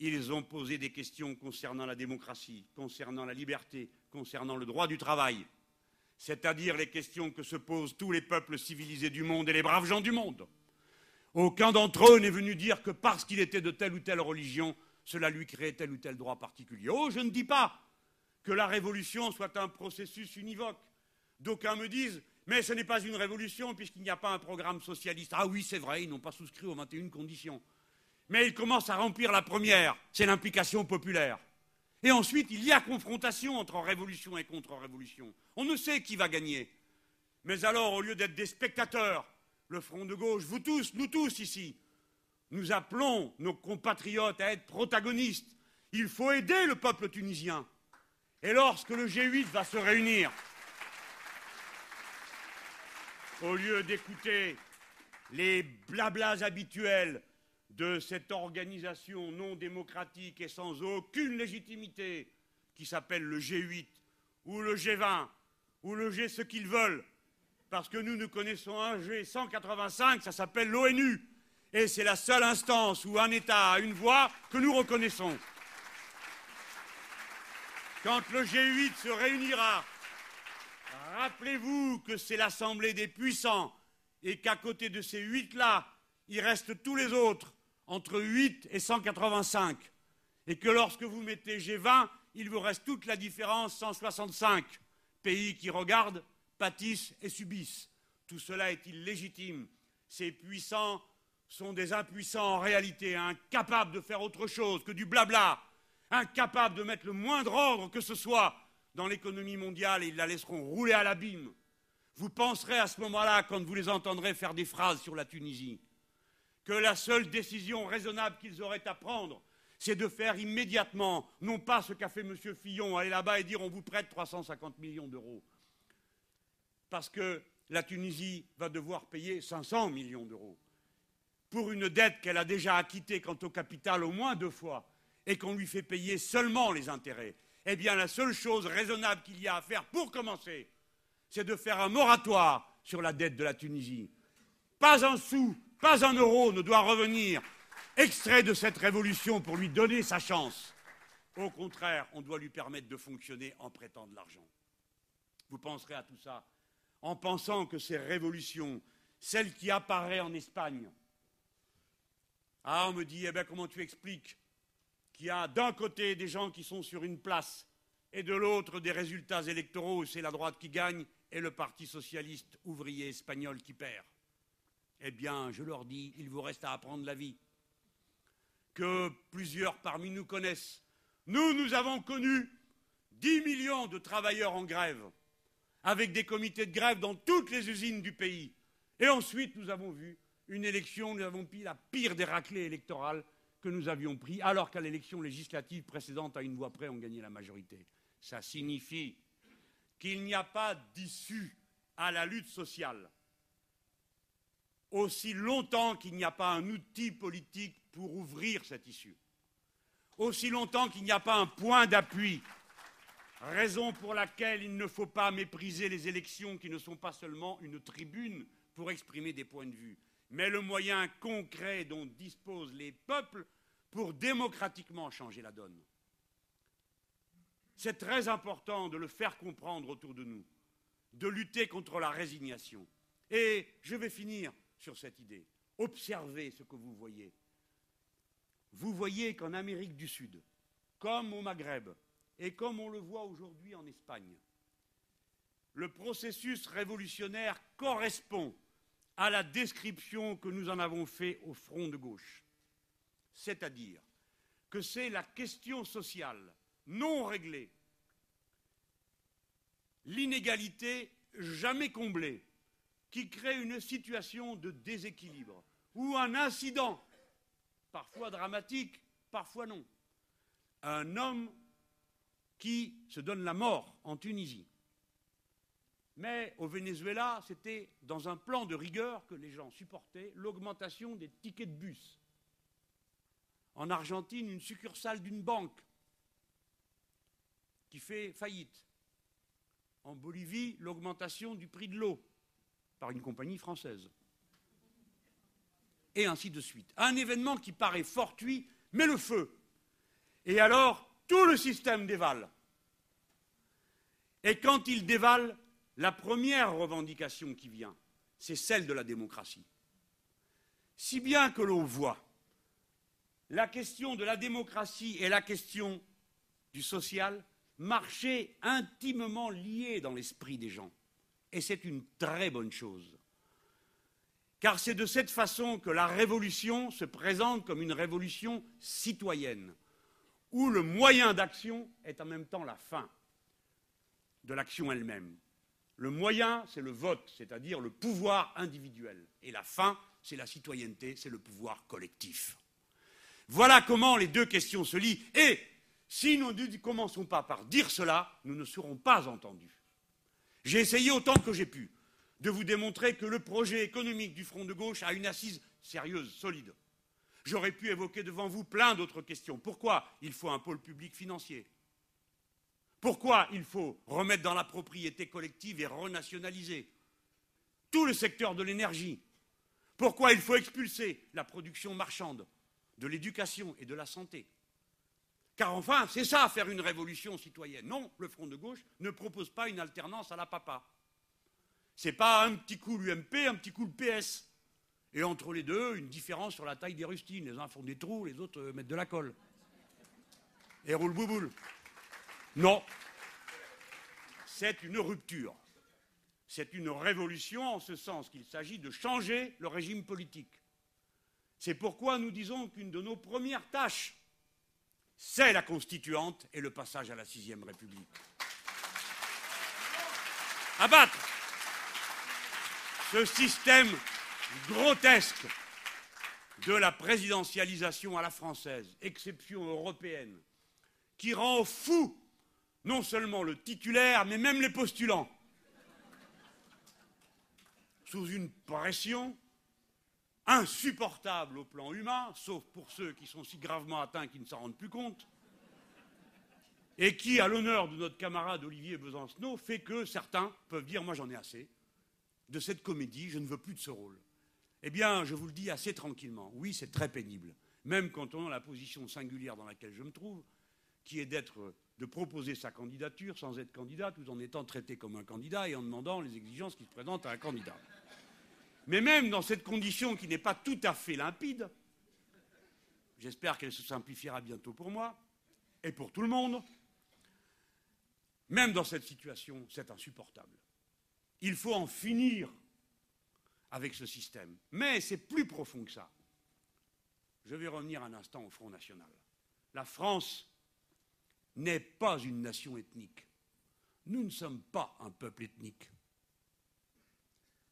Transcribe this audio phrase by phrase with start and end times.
[0.00, 4.98] Ils ont posé des questions concernant la démocratie, concernant la liberté, concernant le droit du
[4.98, 5.46] travail,
[6.18, 9.86] c'est-à-dire les questions que se posent tous les peuples civilisés du monde et les braves
[9.86, 10.46] gens du monde.
[11.34, 14.76] Aucun d'entre eux n'est venu dire que parce qu'il était de telle ou telle religion,
[15.04, 16.88] cela lui créait tel ou tel droit particulier.
[16.88, 17.80] Oh, je ne dis pas
[18.42, 20.78] que la révolution soit un processus univoque.
[21.40, 24.80] D'aucuns me disent, mais ce n'est pas une révolution puisqu'il n'y a pas un programme
[24.80, 25.32] socialiste.
[25.34, 27.60] Ah oui, c'est vrai, ils n'ont pas souscrit aux 21 conditions.
[28.28, 31.38] Mais ils commencent à remplir la première, c'est l'implication populaire.
[32.02, 35.32] Et ensuite, il y a confrontation entre révolution et contre-révolution.
[35.56, 36.70] On ne sait qui va gagner.
[37.44, 39.26] Mais alors, au lieu d'être des spectateurs,
[39.68, 41.76] le Front de gauche, vous tous, nous tous ici,
[42.50, 45.48] nous appelons nos compatriotes à être protagonistes.
[45.92, 47.66] Il faut aider le peuple tunisien.
[48.42, 50.30] Et lorsque le G8 va se réunir,
[53.42, 54.56] au lieu d'écouter
[55.32, 57.22] les blablas habituels
[57.76, 62.32] de cette organisation non démocratique et sans aucune légitimité
[62.74, 63.86] qui s'appelle le G8
[64.44, 65.28] ou le G20
[65.82, 67.04] ou le G ce qu'ils veulent,
[67.70, 71.20] parce que nous, nous connaissons un G185, ça s'appelle l'ONU,
[71.72, 75.36] et c'est la seule instance où un État a une voix que nous reconnaissons.
[78.02, 79.84] Quand le G8 se réunira,
[81.16, 83.74] rappelez-vous que c'est l'Assemblée des puissants
[84.22, 85.86] et qu'à côté de ces huit-là,
[86.28, 87.54] il reste tous les autres
[87.86, 89.78] entre 8 et 185,
[90.46, 94.64] et que lorsque vous mettez G20, il vous reste toute la différence 165
[95.22, 96.24] pays qui regardent,
[96.58, 97.90] pâtissent et subissent.
[98.26, 99.66] Tout cela est illégitime.
[100.08, 101.02] Ces puissants
[101.48, 105.62] sont des impuissants en réalité, incapables de faire autre chose que du blabla,
[106.10, 108.54] incapables de mettre le moindre ordre que ce soit
[108.94, 111.52] dans l'économie mondiale et ils la laisseront rouler à l'abîme.
[112.16, 115.80] Vous penserez à ce moment-là, quand vous les entendrez faire des phrases sur la Tunisie,
[116.64, 119.42] que la seule décision raisonnable qu'ils auraient à prendre,
[119.78, 122.36] c'est de faire immédiatement, non pas ce qu'a fait M.
[122.36, 125.42] Fillon, aller là-bas et dire on vous prête 350 millions d'euros,
[126.88, 130.58] parce que la Tunisie va devoir payer 500 millions d'euros
[131.50, 134.88] pour une dette qu'elle a déjà acquittée quant au capital au moins deux fois
[135.26, 137.34] et qu'on lui fait payer seulement les intérêts.
[137.66, 140.68] Eh bien, la seule chose raisonnable qu'il y a à faire pour commencer,
[141.28, 144.10] c'est de faire un moratoire sur la dette de la Tunisie.
[144.78, 147.42] Pas un sou pas un euro ne doit revenir
[147.98, 150.72] extrait de cette révolution pour lui donner sa chance.
[151.36, 154.48] Au contraire, on doit lui permettre de fonctionner en prêtant de l'argent.
[155.50, 156.42] Vous penserez à tout ça
[157.02, 158.80] en pensant que ces révolutions,
[159.18, 160.90] celle qui apparaît en Espagne,
[162.62, 164.38] ah, on me dit, eh bien, comment tu expliques
[165.12, 167.68] qu'il y a d'un côté des gens qui sont sur une place
[168.10, 171.86] et de l'autre des résultats électoraux où c'est la droite qui gagne et le Parti
[171.86, 174.06] socialiste ouvrier espagnol qui perd
[175.06, 177.36] eh bien, je leur dis, il vous reste à apprendre la vie.
[178.72, 180.82] Que plusieurs parmi nous connaissent.
[181.26, 182.48] Nous, nous avons connu
[183.12, 185.04] 10 millions de travailleurs en grève,
[185.82, 188.54] avec des comités de grève dans toutes les usines du pays.
[188.98, 193.22] Et ensuite, nous avons vu une élection, nous avons pris la pire des raclées électorales
[193.60, 197.20] que nous avions pris, alors qu'à l'élection législative précédente, à une voix près, on gagnait
[197.20, 197.86] la majorité.
[198.20, 199.18] Ça signifie
[199.98, 201.58] qu'il n'y a pas d'issue
[201.98, 203.10] à la lutte sociale
[204.94, 209.16] aussi longtemps qu'il n'y a pas un outil politique pour ouvrir cette issue,
[210.18, 212.40] aussi longtemps qu'il n'y a pas un point d'appui,
[213.40, 217.58] raison pour laquelle il ne faut pas mépriser les élections qui ne sont pas seulement
[217.60, 219.98] une tribune pour exprimer des points de vue,
[220.30, 223.46] mais le moyen concret dont disposent les peuples
[223.90, 225.82] pour démocratiquement changer la donne.
[227.76, 230.46] C'est très important de le faire comprendre autour de nous,
[231.12, 232.86] de lutter contre la résignation.
[233.30, 234.52] Et je vais finir
[234.84, 235.46] sur cette idée.
[235.78, 237.32] Observez ce que vous voyez.
[238.72, 240.42] Vous voyez qu'en Amérique du Sud,
[240.98, 241.88] comme au Maghreb,
[242.38, 244.36] et comme on le voit aujourd'hui en Espagne,
[245.72, 248.54] le processus révolutionnaire correspond
[249.16, 252.44] à la description que nous en avons fait au front de gauche.
[253.32, 254.02] C'est-à-dire
[254.68, 256.52] que c'est la question sociale
[256.86, 257.70] non réglée,
[260.04, 262.44] l'inégalité jamais comblée,
[263.14, 265.62] qui crée une situation de déséquilibre,
[265.94, 267.00] ou un incident,
[267.92, 269.00] parfois dramatique,
[269.30, 269.86] parfois non.
[270.82, 271.48] Un homme
[272.58, 274.66] qui se donne la mort en Tunisie.
[276.16, 281.30] Mais au Venezuela, c'était dans un plan de rigueur que les gens supportaient l'augmentation des
[281.30, 282.20] tickets de bus.
[283.76, 285.80] En Argentine, une succursale d'une banque
[287.90, 288.84] qui fait faillite.
[290.02, 292.20] En Bolivie, l'augmentation du prix de l'eau
[293.04, 294.08] par une compagnie française.
[296.14, 296.90] Et ainsi de suite.
[296.96, 299.54] Un événement qui paraît fortuit, mais le feu.
[300.46, 302.48] Et alors, tout le système dévale.
[304.42, 305.54] Et quand il dévale,
[305.98, 307.94] la première revendication qui vient,
[308.38, 309.66] c'est celle de la démocratie.
[310.96, 312.16] Si bien que l'on voit
[313.50, 316.00] la question de la démocratie et la question
[316.72, 317.44] du social
[317.76, 320.90] marcher intimement liées dans l'esprit des gens.
[321.54, 323.16] Et c'est une très bonne chose.
[324.58, 329.72] Car c'est de cette façon que la révolution se présente comme une révolution citoyenne,
[330.50, 333.08] où le moyen d'action est en même temps la fin
[334.42, 335.36] de l'action elle-même.
[335.96, 339.24] Le moyen, c'est le vote, c'est-à-dire le pouvoir individuel.
[339.40, 342.58] Et la fin, c'est la citoyenneté, c'est le pouvoir collectif.
[343.46, 345.22] Voilà comment les deux questions se lient.
[345.36, 345.60] Et
[346.08, 349.83] si nous ne commençons pas par dire cela, nous ne serons pas entendus.
[350.64, 351.90] J'ai essayé autant que j'ai pu
[352.40, 356.32] de vous démontrer que le projet économique du Front de gauche a une assise sérieuse,
[356.34, 356.74] solide.
[357.44, 359.58] J'aurais pu évoquer devant vous plein d'autres questions.
[359.58, 361.66] Pourquoi il faut un pôle public financier?
[363.00, 366.88] Pourquoi il faut remettre dans la propriété collective et renationaliser
[367.90, 369.20] tout le secteur de l'énergie?
[369.98, 372.46] Pourquoi il faut expulser la production marchande
[372.96, 374.46] de l'éducation et de la santé?
[375.56, 377.86] Car enfin, c'est ça, faire une révolution citoyenne.
[377.86, 380.82] Non, le Front de gauche ne propose pas une alternance à la papa.
[381.94, 384.48] C'est pas un petit coup l'UMP, un petit coup le PS.
[385.12, 387.44] Et entre les deux, une différence sur la taille des rustines.
[387.44, 389.32] Les uns font des trous, les autres euh, mettent de la colle.
[390.86, 391.50] Et roule bouboule.
[392.56, 392.82] Non.
[394.46, 395.54] C'est une rupture.
[396.48, 400.60] C'est une révolution en ce sens qu'il s'agit de changer le régime politique.
[401.58, 404.16] C'est pourquoi nous disons qu'une de nos premières tâches,
[405.16, 408.08] c'est la constituante et le passage à la sixième République.
[410.80, 411.28] Abattre
[413.12, 413.88] ce système
[414.68, 415.46] grotesque
[416.66, 420.36] de la présidentialisation à la française, exception européenne,
[421.16, 422.20] qui rend fou
[422.84, 425.28] non seulement le titulaire, mais même les postulants,
[428.04, 429.36] sous une pression
[430.46, 434.60] insupportable au plan humain, sauf pour ceux qui sont si gravement atteints qu'ils ne s'en
[434.60, 435.26] rendent plus compte,
[436.96, 441.14] et qui, à l'honneur de notre camarade Olivier Besancenot, fait que certains peuvent dire Moi
[441.14, 441.68] j'en ai assez
[442.48, 444.18] de cette comédie, je ne veux plus de ce rôle.
[444.82, 447.54] Eh bien, je vous le dis assez tranquillement, oui, c'est très pénible,
[447.84, 450.42] même quand on a la position singulière dans laquelle je me trouve,
[451.04, 455.16] qui est d'être de proposer sa candidature sans être candidat, tout en étant traité comme
[455.16, 457.76] un candidat et en demandant les exigences qui se présentent à un candidat.
[458.86, 461.70] Mais même dans cette condition qui n'est pas tout à fait limpide,
[463.18, 465.18] j'espère qu'elle se simplifiera bientôt pour moi
[465.82, 466.62] et pour tout le monde,
[468.50, 470.56] même dans cette situation, c'est insupportable.
[471.40, 472.52] Il faut en finir
[473.70, 474.56] avec ce système.
[474.70, 476.08] Mais c'est plus profond que ça.
[477.44, 479.10] Je vais revenir un instant au Front National.
[479.74, 480.48] La France
[481.56, 483.26] n'est pas une nation ethnique.
[484.06, 485.90] Nous ne sommes pas un peuple ethnique.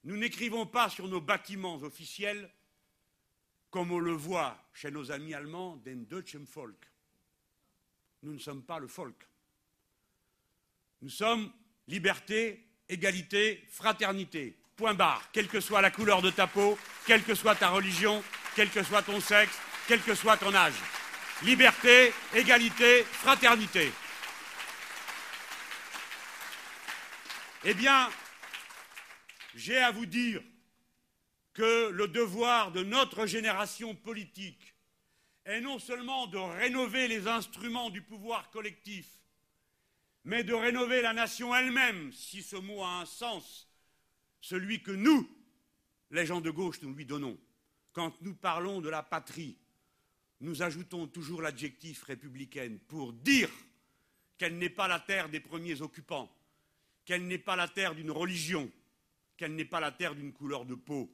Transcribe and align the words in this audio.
Nous 0.04 0.16
n'écrivons 0.16 0.66
pas 0.66 0.88
sur 0.88 1.06
nos 1.08 1.20
bâtiments 1.20 1.76
officiels, 1.76 2.50
comme 3.70 3.92
on 3.92 3.98
le 3.98 4.12
voit 4.12 4.58
chez 4.74 4.90
nos 4.90 5.12
amis 5.12 5.34
allemands, 5.34 5.76
den 5.76 6.06
Deutschen 6.06 6.44
Volk. 6.44 6.90
Nous 8.22 8.32
ne 8.32 8.38
sommes 8.38 8.62
pas 8.62 8.78
le 8.78 8.88
folk. 8.88 9.28
Nous 11.00 11.08
sommes 11.08 11.52
liberté, 11.88 12.68
égalité, 12.88 13.64
fraternité. 13.70 14.56
Point 14.76 14.94
barre. 14.94 15.30
Quelle 15.32 15.48
que 15.48 15.60
soit 15.60 15.80
la 15.80 15.90
couleur 15.90 16.22
de 16.22 16.30
ta 16.30 16.46
peau, 16.46 16.78
quelle 17.06 17.22
que 17.22 17.34
soit 17.34 17.54
ta 17.54 17.70
religion, 17.70 18.22
quel 18.54 18.70
que 18.70 18.82
soit 18.82 19.02
ton 19.02 19.20
sexe, 19.20 19.58
quel 19.86 20.00
que 20.02 20.14
soit 20.14 20.36
ton 20.36 20.54
âge. 20.54 20.74
Liberté, 21.42 22.12
égalité, 22.34 23.04
fraternité. 23.04 23.92
Eh 27.64 27.74
bien, 27.74 28.08
j'ai 29.54 29.78
à 29.78 29.90
vous 29.90 30.06
dire 30.06 30.42
que 31.52 31.90
le 31.90 32.08
devoir 32.08 32.72
de 32.72 32.82
notre 32.82 33.26
génération 33.26 33.94
politique 33.94 34.74
est 35.44 35.60
non 35.60 35.78
seulement 35.78 36.26
de 36.26 36.38
rénover 36.38 37.08
les 37.08 37.28
instruments 37.28 37.90
du 37.90 38.02
pouvoir 38.02 38.50
collectif, 38.50 39.06
mais 40.24 40.44
de 40.44 40.54
rénover 40.54 41.02
la 41.02 41.12
nation 41.12 41.54
elle-même, 41.54 42.12
si 42.12 42.42
ce 42.42 42.56
mot 42.56 42.82
a 42.82 43.00
un 43.00 43.06
sens, 43.06 43.68
celui 44.40 44.82
que 44.82 44.92
nous, 44.92 45.28
les 46.10 46.26
gens 46.26 46.40
de 46.40 46.50
gauche, 46.50 46.80
nous 46.82 46.94
lui 46.94 47.04
donnons. 47.04 47.38
Quand 47.92 48.20
nous 48.22 48.34
parlons 48.34 48.80
de 48.80 48.88
la 48.88 49.02
patrie, 49.02 49.58
nous 50.40 50.62
ajoutons 50.62 51.06
toujours 51.06 51.42
l'adjectif 51.42 52.02
républicaine 52.04 52.78
pour 52.80 53.12
dire 53.12 53.50
qu'elle 54.38 54.58
n'est 54.58 54.70
pas 54.70 54.88
la 54.88 55.00
terre 55.00 55.28
des 55.28 55.40
premiers 55.40 55.82
occupants, 55.82 56.34
qu'elle 57.04 57.26
n'est 57.26 57.38
pas 57.38 57.56
la 57.56 57.68
terre 57.68 57.94
d'une 57.94 58.10
religion, 58.10 58.70
qu'elle 59.36 59.54
n'est 59.54 59.64
pas 59.64 59.80
la 59.80 59.92
terre 59.92 60.14
d'une 60.14 60.32
couleur 60.32 60.64
de 60.64 60.74
peau, 60.74 61.12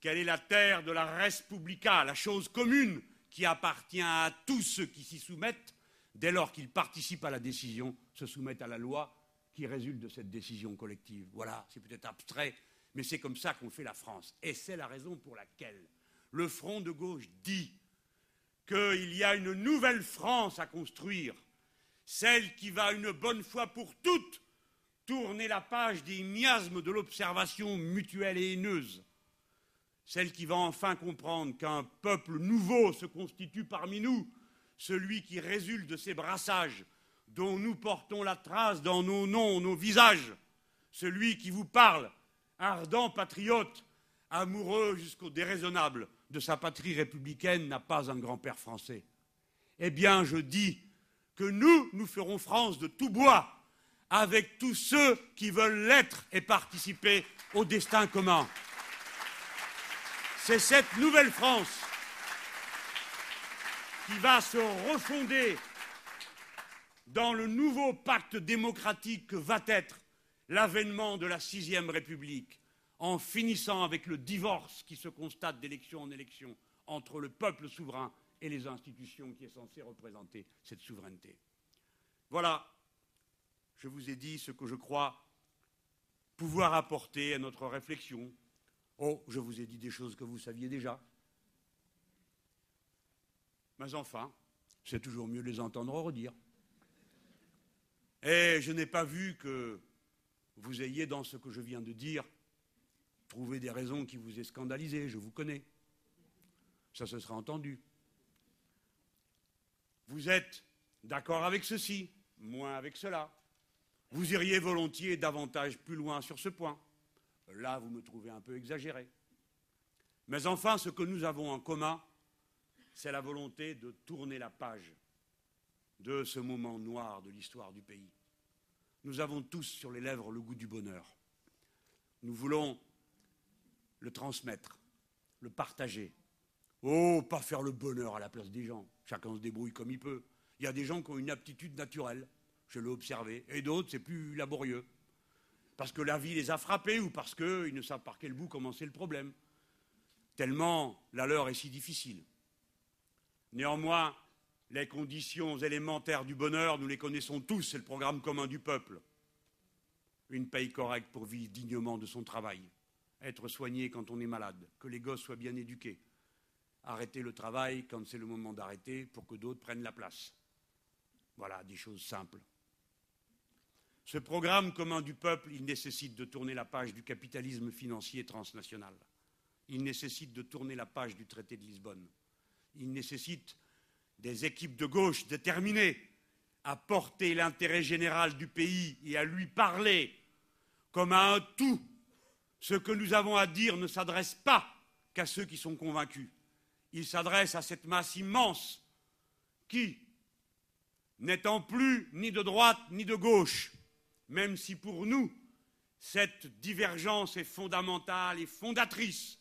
qu'elle 0.00 0.18
est 0.18 0.24
la 0.24 0.38
terre 0.38 0.82
de 0.82 0.92
la 0.92 1.04
res 1.04 1.42
publica, 1.48 2.04
la 2.04 2.14
chose 2.14 2.48
commune 2.48 3.00
qui 3.30 3.44
appartient 3.44 4.02
à 4.02 4.34
tous 4.46 4.62
ceux 4.62 4.86
qui 4.86 5.02
s'y 5.02 5.18
soumettent, 5.18 5.74
dès 6.14 6.32
lors 6.32 6.52
qu'ils 6.52 6.70
participent 6.70 7.24
à 7.24 7.30
la 7.30 7.40
décision, 7.40 7.96
se 8.14 8.26
soumettent 8.26 8.62
à 8.62 8.66
la 8.66 8.78
loi 8.78 9.14
qui 9.52 9.66
résulte 9.66 10.00
de 10.00 10.08
cette 10.08 10.30
décision 10.30 10.76
collective. 10.76 11.26
Voilà, 11.32 11.66
c'est 11.68 11.80
peut-être 11.80 12.06
abstrait, 12.06 12.54
mais 12.94 13.02
c'est 13.02 13.18
comme 13.18 13.36
ça 13.36 13.54
qu'on 13.54 13.70
fait 13.70 13.84
la 13.84 13.94
France. 13.94 14.34
Et 14.42 14.54
c'est 14.54 14.76
la 14.76 14.86
raison 14.86 15.16
pour 15.16 15.36
laquelle 15.36 15.88
le 16.30 16.48
Front 16.48 16.80
de 16.80 16.90
gauche 16.90 17.28
dit 17.42 17.72
qu'il 18.66 19.14
y 19.14 19.24
a 19.24 19.34
une 19.34 19.52
nouvelle 19.52 20.02
France 20.02 20.58
à 20.58 20.66
construire, 20.66 21.34
celle 22.04 22.54
qui 22.56 22.70
va 22.70 22.92
une 22.92 23.10
bonne 23.12 23.42
fois 23.42 23.66
pour 23.66 23.94
toutes 23.96 24.40
tourner 25.08 25.48
la 25.48 25.62
page 25.62 26.04
des 26.04 26.22
miasmes 26.22 26.82
de 26.82 26.90
l'observation 26.90 27.78
mutuelle 27.78 28.36
et 28.36 28.52
haineuse, 28.52 29.02
celle 30.04 30.32
qui 30.32 30.44
va 30.44 30.56
enfin 30.56 30.96
comprendre 30.96 31.56
qu'un 31.56 31.82
peuple 32.02 32.38
nouveau 32.38 32.92
se 32.92 33.06
constitue 33.06 33.64
parmi 33.64 34.00
nous, 34.00 34.30
celui 34.76 35.22
qui 35.22 35.40
résulte 35.40 35.86
de 35.86 35.96
ces 35.96 36.12
brassages 36.12 36.84
dont 37.28 37.58
nous 37.58 37.74
portons 37.74 38.22
la 38.22 38.36
trace 38.36 38.82
dans 38.82 39.02
nos 39.02 39.26
noms, 39.26 39.62
nos 39.62 39.74
visages, 39.74 40.34
celui 40.90 41.38
qui 41.38 41.48
vous 41.48 41.64
parle, 41.64 42.10
ardent 42.58 43.08
patriote, 43.08 43.86
amoureux 44.28 44.96
jusqu'au 44.96 45.30
déraisonnable 45.30 46.06
de 46.28 46.38
sa 46.38 46.58
patrie 46.58 46.92
républicaine, 46.92 47.66
n'a 47.66 47.80
pas 47.80 48.10
un 48.10 48.18
grand-père 48.18 48.58
français. 48.58 49.04
Eh 49.78 49.90
bien, 49.90 50.24
je 50.24 50.36
dis 50.36 50.78
que 51.34 51.44
nous, 51.44 51.88
nous 51.94 52.06
ferons 52.06 52.36
France 52.36 52.78
de 52.78 52.88
tout 52.88 53.08
bois, 53.08 53.57
avec 54.10 54.58
tous 54.58 54.74
ceux 54.74 55.16
qui 55.36 55.50
veulent 55.50 55.86
l'être 55.86 56.24
et 56.32 56.40
participer 56.40 57.24
au 57.54 57.64
destin 57.64 58.06
commun. 58.06 58.48
C'est 60.38 60.58
cette 60.58 60.96
nouvelle 60.96 61.30
France 61.30 61.80
qui 64.06 64.18
va 64.18 64.40
se 64.40 64.58
refonder 64.90 65.56
dans 67.08 67.34
le 67.34 67.46
nouveau 67.46 67.92
pacte 67.92 68.36
démocratique 68.36 69.26
que 69.26 69.36
va 69.36 69.62
être 69.66 70.00
l'avènement 70.48 71.18
de 71.18 71.26
la 71.26 71.40
sixième 71.40 71.90
République, 71.90 72.60
en 72.98 73.18
finissant 73.18 73.84
avec 73.84 74.06
le 74.06 74.18
divorce 74.18 74.82
qui 74.84 74.96
se 74.96 75.08
constate 75.08 75.60
d'élection 75.60 76.02
en 76.02 76.10
élection 76.10 76.56
entre 76.86 77.20
le 77.20 77.28
peuple 77.28 77.68
souverain 77.68 78.12
et 78.40 78.48
les 78.48 78.66
institutions 78.66 79.32
qui 79.34 79.44
est 79.44 79.54
censées 79.54 79.82
représenter 79.82 80.46
cette 80.62 80.80
souveraineté. 80.80 81.38
Voilà 82.30 82.66
je 83.78 83.88
vous 83.88 84.10
ai 84.10 84.16
dit 84.16 84.38
ce 84.38 84.50
que 84.50 84.66
je 84.66 84.74
crois 84.74 85.24
pouvoir 86.36 86.74
apporter 86.74 87.34
à 87.34 87.38
notre 87.38 87.66
réflexion. 87.66 88.32
Oh, 88.98 89.24
je 89.28 89.40
vous 89.40 89.60
ai 89.60 89.66
dit 89.66 89.78
des 89.78 89.90
choses 89.90 90.16
que 90.16 90.24
vous 90.24 90.38
saviez 90.38 90.68
déjà. 90.68 91.00
Mais 93.78 93.94
enfin, 93.94 94.32
c'est 94.84 95.00
toujours 95.00 95.28
mieux 95.28 95.42
de 95.42 95.50
les 95.50 95.60
entendre 95.60 95.92
redire. 95.94 96.32
Et 98.22 98.60
je 98.60 98.72
n'ai 98.72 98.86
pas 98.86 99.04
vu 99.04 99.36
que 99.36 99.80
vous 100.56 100.82
ayez, 100.82 101.06
dans 101.06 101.22
ce 101.22 101.36
que 101.36 101.50
je 101.50 101.60
viens 101.60 101.80
de 101.80 101.92
dire, 101.92 102.24
trouvé 103.28 103.60
des 103.60 103.70
raisons 103.70 104.04
qui 104.04 104.16
vous 104.16 104.40
aient 104.40 104.44
scandalisé. 104.44 105.08
Je 105.08 105.18
vous 105.18 105.30
connais. 105.30 105.64
Ça 106.92 107.06
se 107.06 107.18
sera 107.20 107.34
entendu. 107.34 107.80
Vous 110.08 110.28
êtes 110.28 110.64
d'accord 111.04 111.44
avec 111.44 111.64
ceci, 111.64 112.10
moins 112.38 112.76
avec 112.76 112.96
cela. 112.96 113.32
Vous 114.10 114.32
iriez 114.32 114.58
volontiers 114.58 115.16
davantage 115.16 115.78
plus 115.78 115.96
loin 115.96 116.20
sur 116.20 116.38
ce 116.38 116.48
point. 116.48 116.78
Là, 117.54 117.78
vous 117.78 117.90
me 117.90 118.02
trouvez 118.02 118.30
un 118.30 118.40
peu 118.40 118.56
exagéré. 118.56 119.08
Mais 120.28 120.46
enfin, 120.46 120.78
ce 120.78 120.88
que 120.88 121.02
nous 121.02 121.24
avons 121.24 121.50
en 121.50 121.60
commun, 121.60 122.02
c'est 122.94 123.12
la 123.12 123.20
volonté 123.20 123.74
de 123.74 123.90
tourner 124.06 124.38
la 124.38 124.50
page 124.50 124.94
de 126.00 126.24
ce 126.24 126.40
moment 126.40 126.78
noir 126.78 127.22
de 127.22 127.30
l'histoire 127.30 127.72
du 127.72 127.82
pays. 127.82 128.10
Nous 129.04 129.20
avons 129.20 129.42
tous 129.42 129.62
sur 129.62 129.90
les 129.90 130.00
lèvres 130.00 130.30
le 130.30 130.40
goût 130.40 130.54
du 130.54 130.66
bonheur. 130.66 131.16
Nous 132.22 132.34
voulons 132.34 132.78
le 134.00 134.10
transmettre, 134.10 134.78
le 135.40 135.50
partager. 135.50 136.12
Oh, 136.82 137.22
pas 137.22 137.40
faire 137.40 137.62
le 137.62 137.72
bonheur 137.72 138.16
à 138.16 138.20
la 138.20 138.28
place 138.28 138.50
des 138.50 138.64
gens. 138.64 138.86
Chacun 139.04 139.34
se 139.34 139.40
débrouille 139.40 139.72
comme 139.72 139.90
il 139.90 139.98
peut. 139.98 140.24
Il 140.58 140.64
y 140.64 140.66
a 140.66 140.72
des 140.72 140.84
gens 140.84 141.02
qui 141.02 141.10
ont 141.10 141.18
une 141.18 141.30
aptitude 141.30 141.76
naturelle 141.76 142.28
je 142.68 142.80
l'ai 142.80 142.88
observé, 142.88 143.44
et 143.48 143.62
d'autres, 143.62 143.90
c'est 143.90 143.98
plus 143.98 144.34
laborieux. 144.34 144.84
Parce 145.76 145.92
que 145.92 146.02
la 146.02 146.18
vie 146.18 146.34
les 146.34 146.50
a 146.50 146.58
frappés 146.58 146.98
ou 146.98 147.10
parce 147.10 147.34
qu'ils 147.34 147.74
ne 147.74 147.82
savent 147.82 148.02
par 148.02 148.18
quel 148.18 148.32
bout 148.32 148.48
commencer 148.48 148.84
le 148.84 148.90
problème. 148.90 149.32
Tellement 150.36 151.02
la 151.12 151.26
leur 151.26 151.48
est 151.48 151.54
si 151.54 151.70
difficile. 151.70 152.24
Néanmoins, 153.52 154.14
les 154.70 154.86
conditions 154.86 155.56
élémentaires 155.58 156.24
du 156.24 156.34
bonheur, 156.34 156.78
nous 156.78 156.88
les 156.88 156.98
connaissons 156.98 157.40
tous, 157.40 157.62
c'est 157.62 157.78
le 157.78 157.84
programme 157.84 158.20
commun 158.20 158.46
du 158.46 158.58
peuple. 158.58 159.00
Une 160.30 160.48
paye 160.48 160.70
correcte 160.70 161.10
pour 161.10 161.24
vivre 161.24 161.50
dignement 161.50 161.96
de 161.96 162.04
son 162.04 162.22
travail, 162.22 162.60
être 163.22 163.48
soigné 163.48 163.88
quand 163.88 164.10
on 164.10 164.20
est 164.20 164.26
malade, 164.26 164.68
que 164.78 164.88
les 164.88 165.00
gosses 165.00 165.22
soient 165.22 165.36
bien 165.36 165.56
éduqués, 165.56 165.98
arrêter 166.82 167.22
le 167.22 167.32
travail 167.32 167.86
quand 167.86 168.06
c'est 168.06 168.18
le 168.18 168.26
moment 168.26 168.52
d'arrêter 168.52 169.06
pour 169.06 169.26
que 169.26 169.36
d'autres 169.36 169.60
prennent 169.60 169.82
la 169.82 169.92
place. 169.92 170.34
Voilà, 171.36 171.64
des 171.64 171.76
choses 171.76 172.02
simples. 172.02 172.40
Ce 174.08 174.16
programme 174.16 174.72
commun 174.72 175.02
du 175.02 175.12
peuple, 175.12 175.50
il 175.52 175.66
nécessite 175.66 176.14
de 176.14 176.24
tourner 176.24 176.54
la 176.54 176.64
page 176.64 176.94
du 176.94 177.02
capitalisme 177.02 177.70
financier 177.70 178.24
transnational. 178.24 178.94
Il 179.68 179.84
nécessite 179.84 180.32
de 180.32 180.40
tourner 180.40 180.74
la 180.74 180.86
page 180.86 181.14
du 181.14 181.26
traité 181.26 181.58
de 181.58 181.66
Lisbonne. 181.66 182.08
Il 182.76 182.90
nécessite 182.90 183.54
des 184.18 184.46
équipes 184.46 184.76
de 184.76 184.86
gauche 184.86 185.26
déterminées 185.26 185.94
à 186.64 186.74
porter 186.74 187.34
l'intérêt 187.34 187.82
général 187.82 188.34
du 188.38 188.46
pays 188.46 188.96
et 189.04 189.18
à 189.18 189.24
lui 189.24 189.46
parler 189.46 190.14
comme 190.90 191.12
à 191.12 191.34
un 191.34 191.40
tout. 191.40 191.86
Ce 192.60 192.76
que 192.76 192.92
nous 192.92 193.12
avons 193.12 193.36
à 193.36 193.46
dire 193.46 193.76
ne 193.76 193.86
s'adresse 193.86 194.36
pas 194.36 194.66
qu'à 195.12 195.26
ceux 195.26 195.44
qui 195.44 195.58
sont 195.58 195.76
convaincus. 195.76 196.30
Il 196.94 197.04
s'adresse 197.04 197.54
à 197.54 197.60
cette 197.60 197.84
masse 197.84 198.16
immense 198.16 198.82
qui, 199.68 199.98
n'étant 201.18 201.60
plus 201.60 202.08
ni 202.14 202.32
de 202.32 202.40
droite 202.40 202.80
ni 202.90 203.04
de 203.04 203.14
gauche, 203.14 203.70
même 204.28 204.56
si 204.56 204.76
pour 204.76 205.06
nous, 205.06 205.32
cette 205.98 206.46
divergence 206.60 207.36
est 207.36 207.44
fondamentale 207.44 208.40
et 208.40 208.46
fondatrice, 208.46 209.38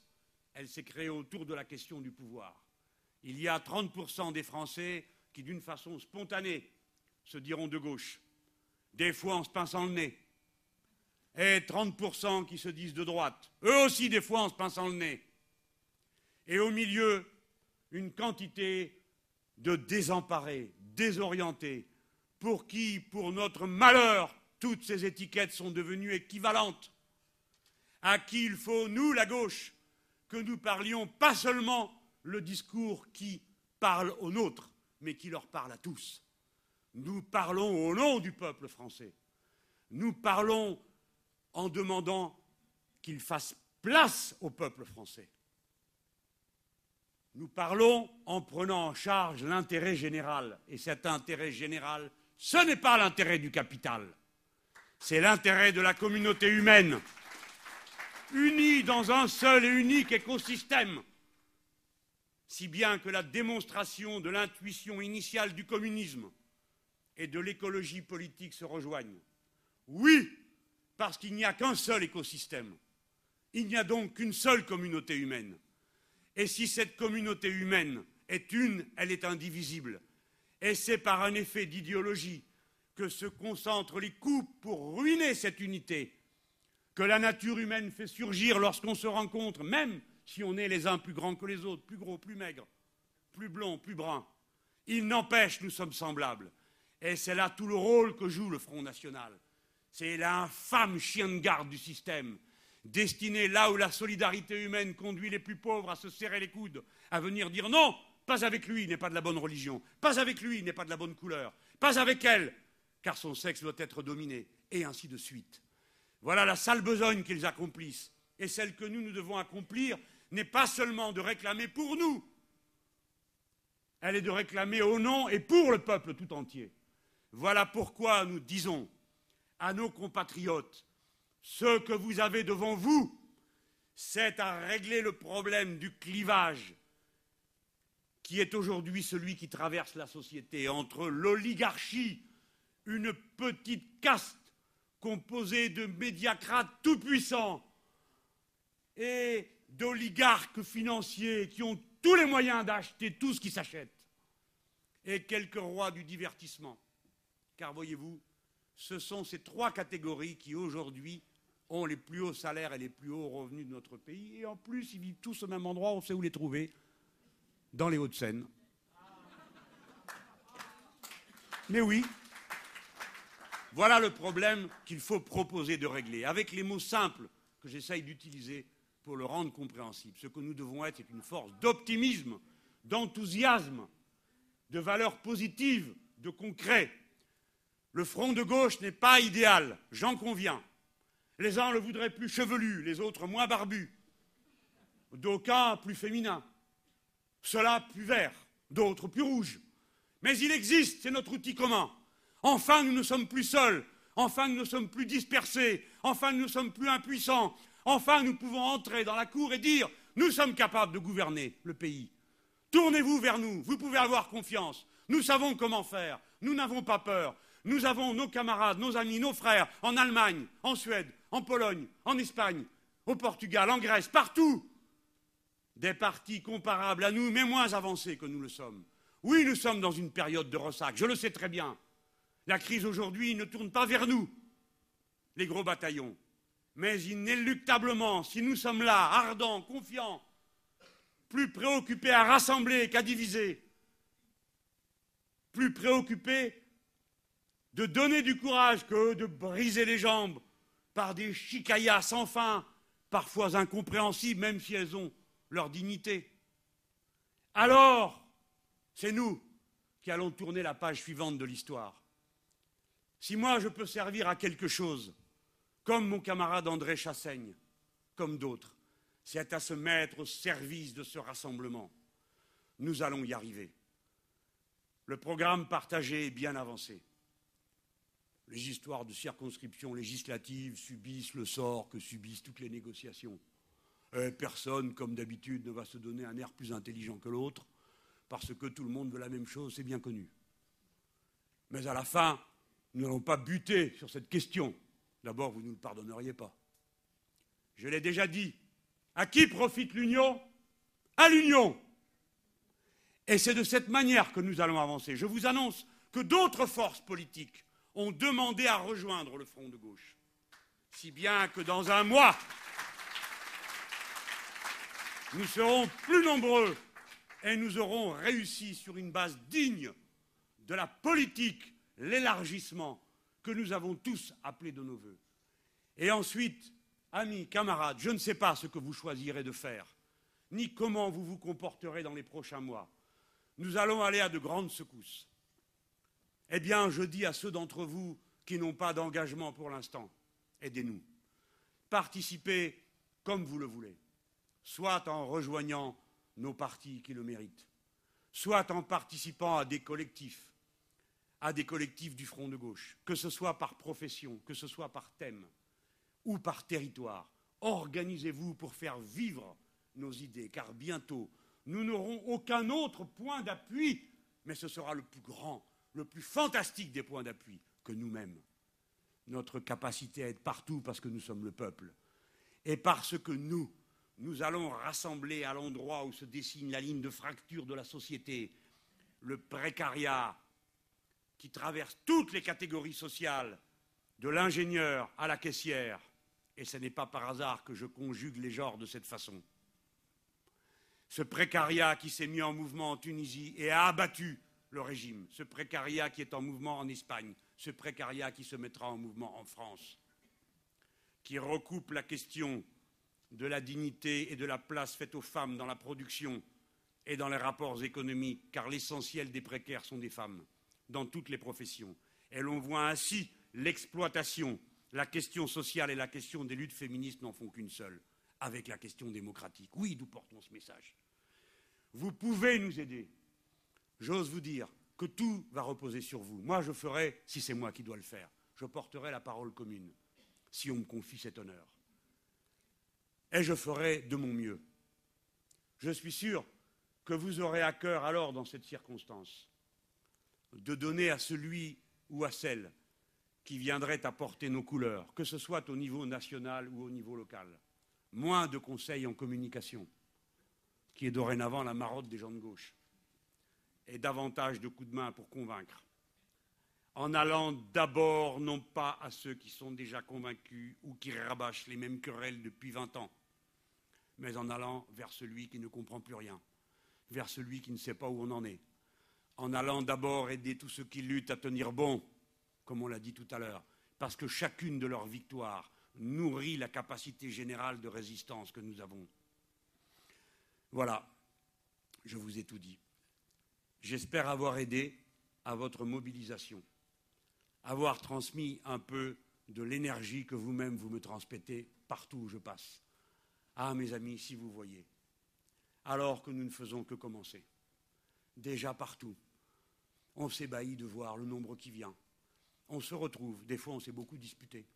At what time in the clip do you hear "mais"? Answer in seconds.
35.02-35.16, 171.70-171.82, 200.24-200.36, 227.30-227.44, 236.76-237.00, 291.72-291.86, 364.46-364.56, 464.18-464.36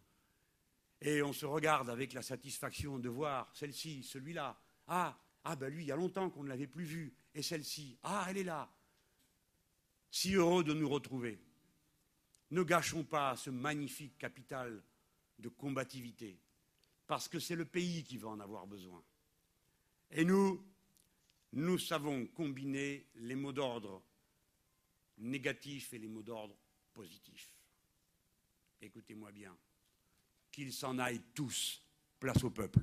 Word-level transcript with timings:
et 1.01 1.23
on 1.23 1.33
se 1.33 1.45
regarde 1.45 1.89
avec 1.89 2.13
la 2.13 2.21
satisfaction 2.21 2.99
de 2.99 3.09
voir 3.09 3.49
celle-ci, 3.55 4.03
celui-là. 4.03 4.57
Ah, 4.87 5.19
ah 5.43 5.55
ben 5.55 5.69
lui, 5.69 5.83
il 5.83 5.87
y 5.87 5.91
a 5.91 5.95
longtemps 5.95 6.29
qu'on 6.29 6.43
ne 6.43 6.49
l'avait 6.49 6.67
plus 6.67 6.83
vu. 6.83 7.15
Et 7.33 7.41
celle-ci, 7.41 7.97
ah, 8.03 8.27
elle 8.29 8.37
est 8.37 8.43
là. 8.43 8.71
Si 10.11 10.35
heureux 10.35 10.63
de 10.63 10.73
nous 10.73 10.87
retrouver. 10.87 11.39
Ne 12.51 12.61
gâchons 12.61 13.03
pas 13.03 13.35
ce 13.35 13.49
magnifique 13.49 14.17
capital 14.19 14.83
de 15.39 15.49
combativité, 15.49 16.39
parce 17.07 17.27
que 17.27 17.39
c'est 17.39 17.55
le 17.55 17.65
pays 17.65 18.03
qui 18.03 18.17
va 18.17 18.29
en 18.29 18.39
avoir 18.39 18.67
besoin. 18.67 19.03
Et 20.11 20.23
nous, 20.23 20.63
nous 21.53 21.79
savons 21.79 22.27
combiner 22.27 23.07
les 23.15 23.35
mots 23.35 23.53
d'ordre 23.53 24.03
négatifs 25.21 25.93
et 25.93 25.99
les 25.99 26.07
mots 26.07 26.23
d'ordre 26.23 26.57
positifs. 26.93 27.55
Écoutez-moi 28.81 29.31
bien 29.31 29.57
qu'ils 30.51 30.73
s'en 30.73 30.99
aillent 30.99 31.23
tous, 31.33 31.81
place 32.19 32.43
au 32.43 32.49
peuple. 32.49 32.81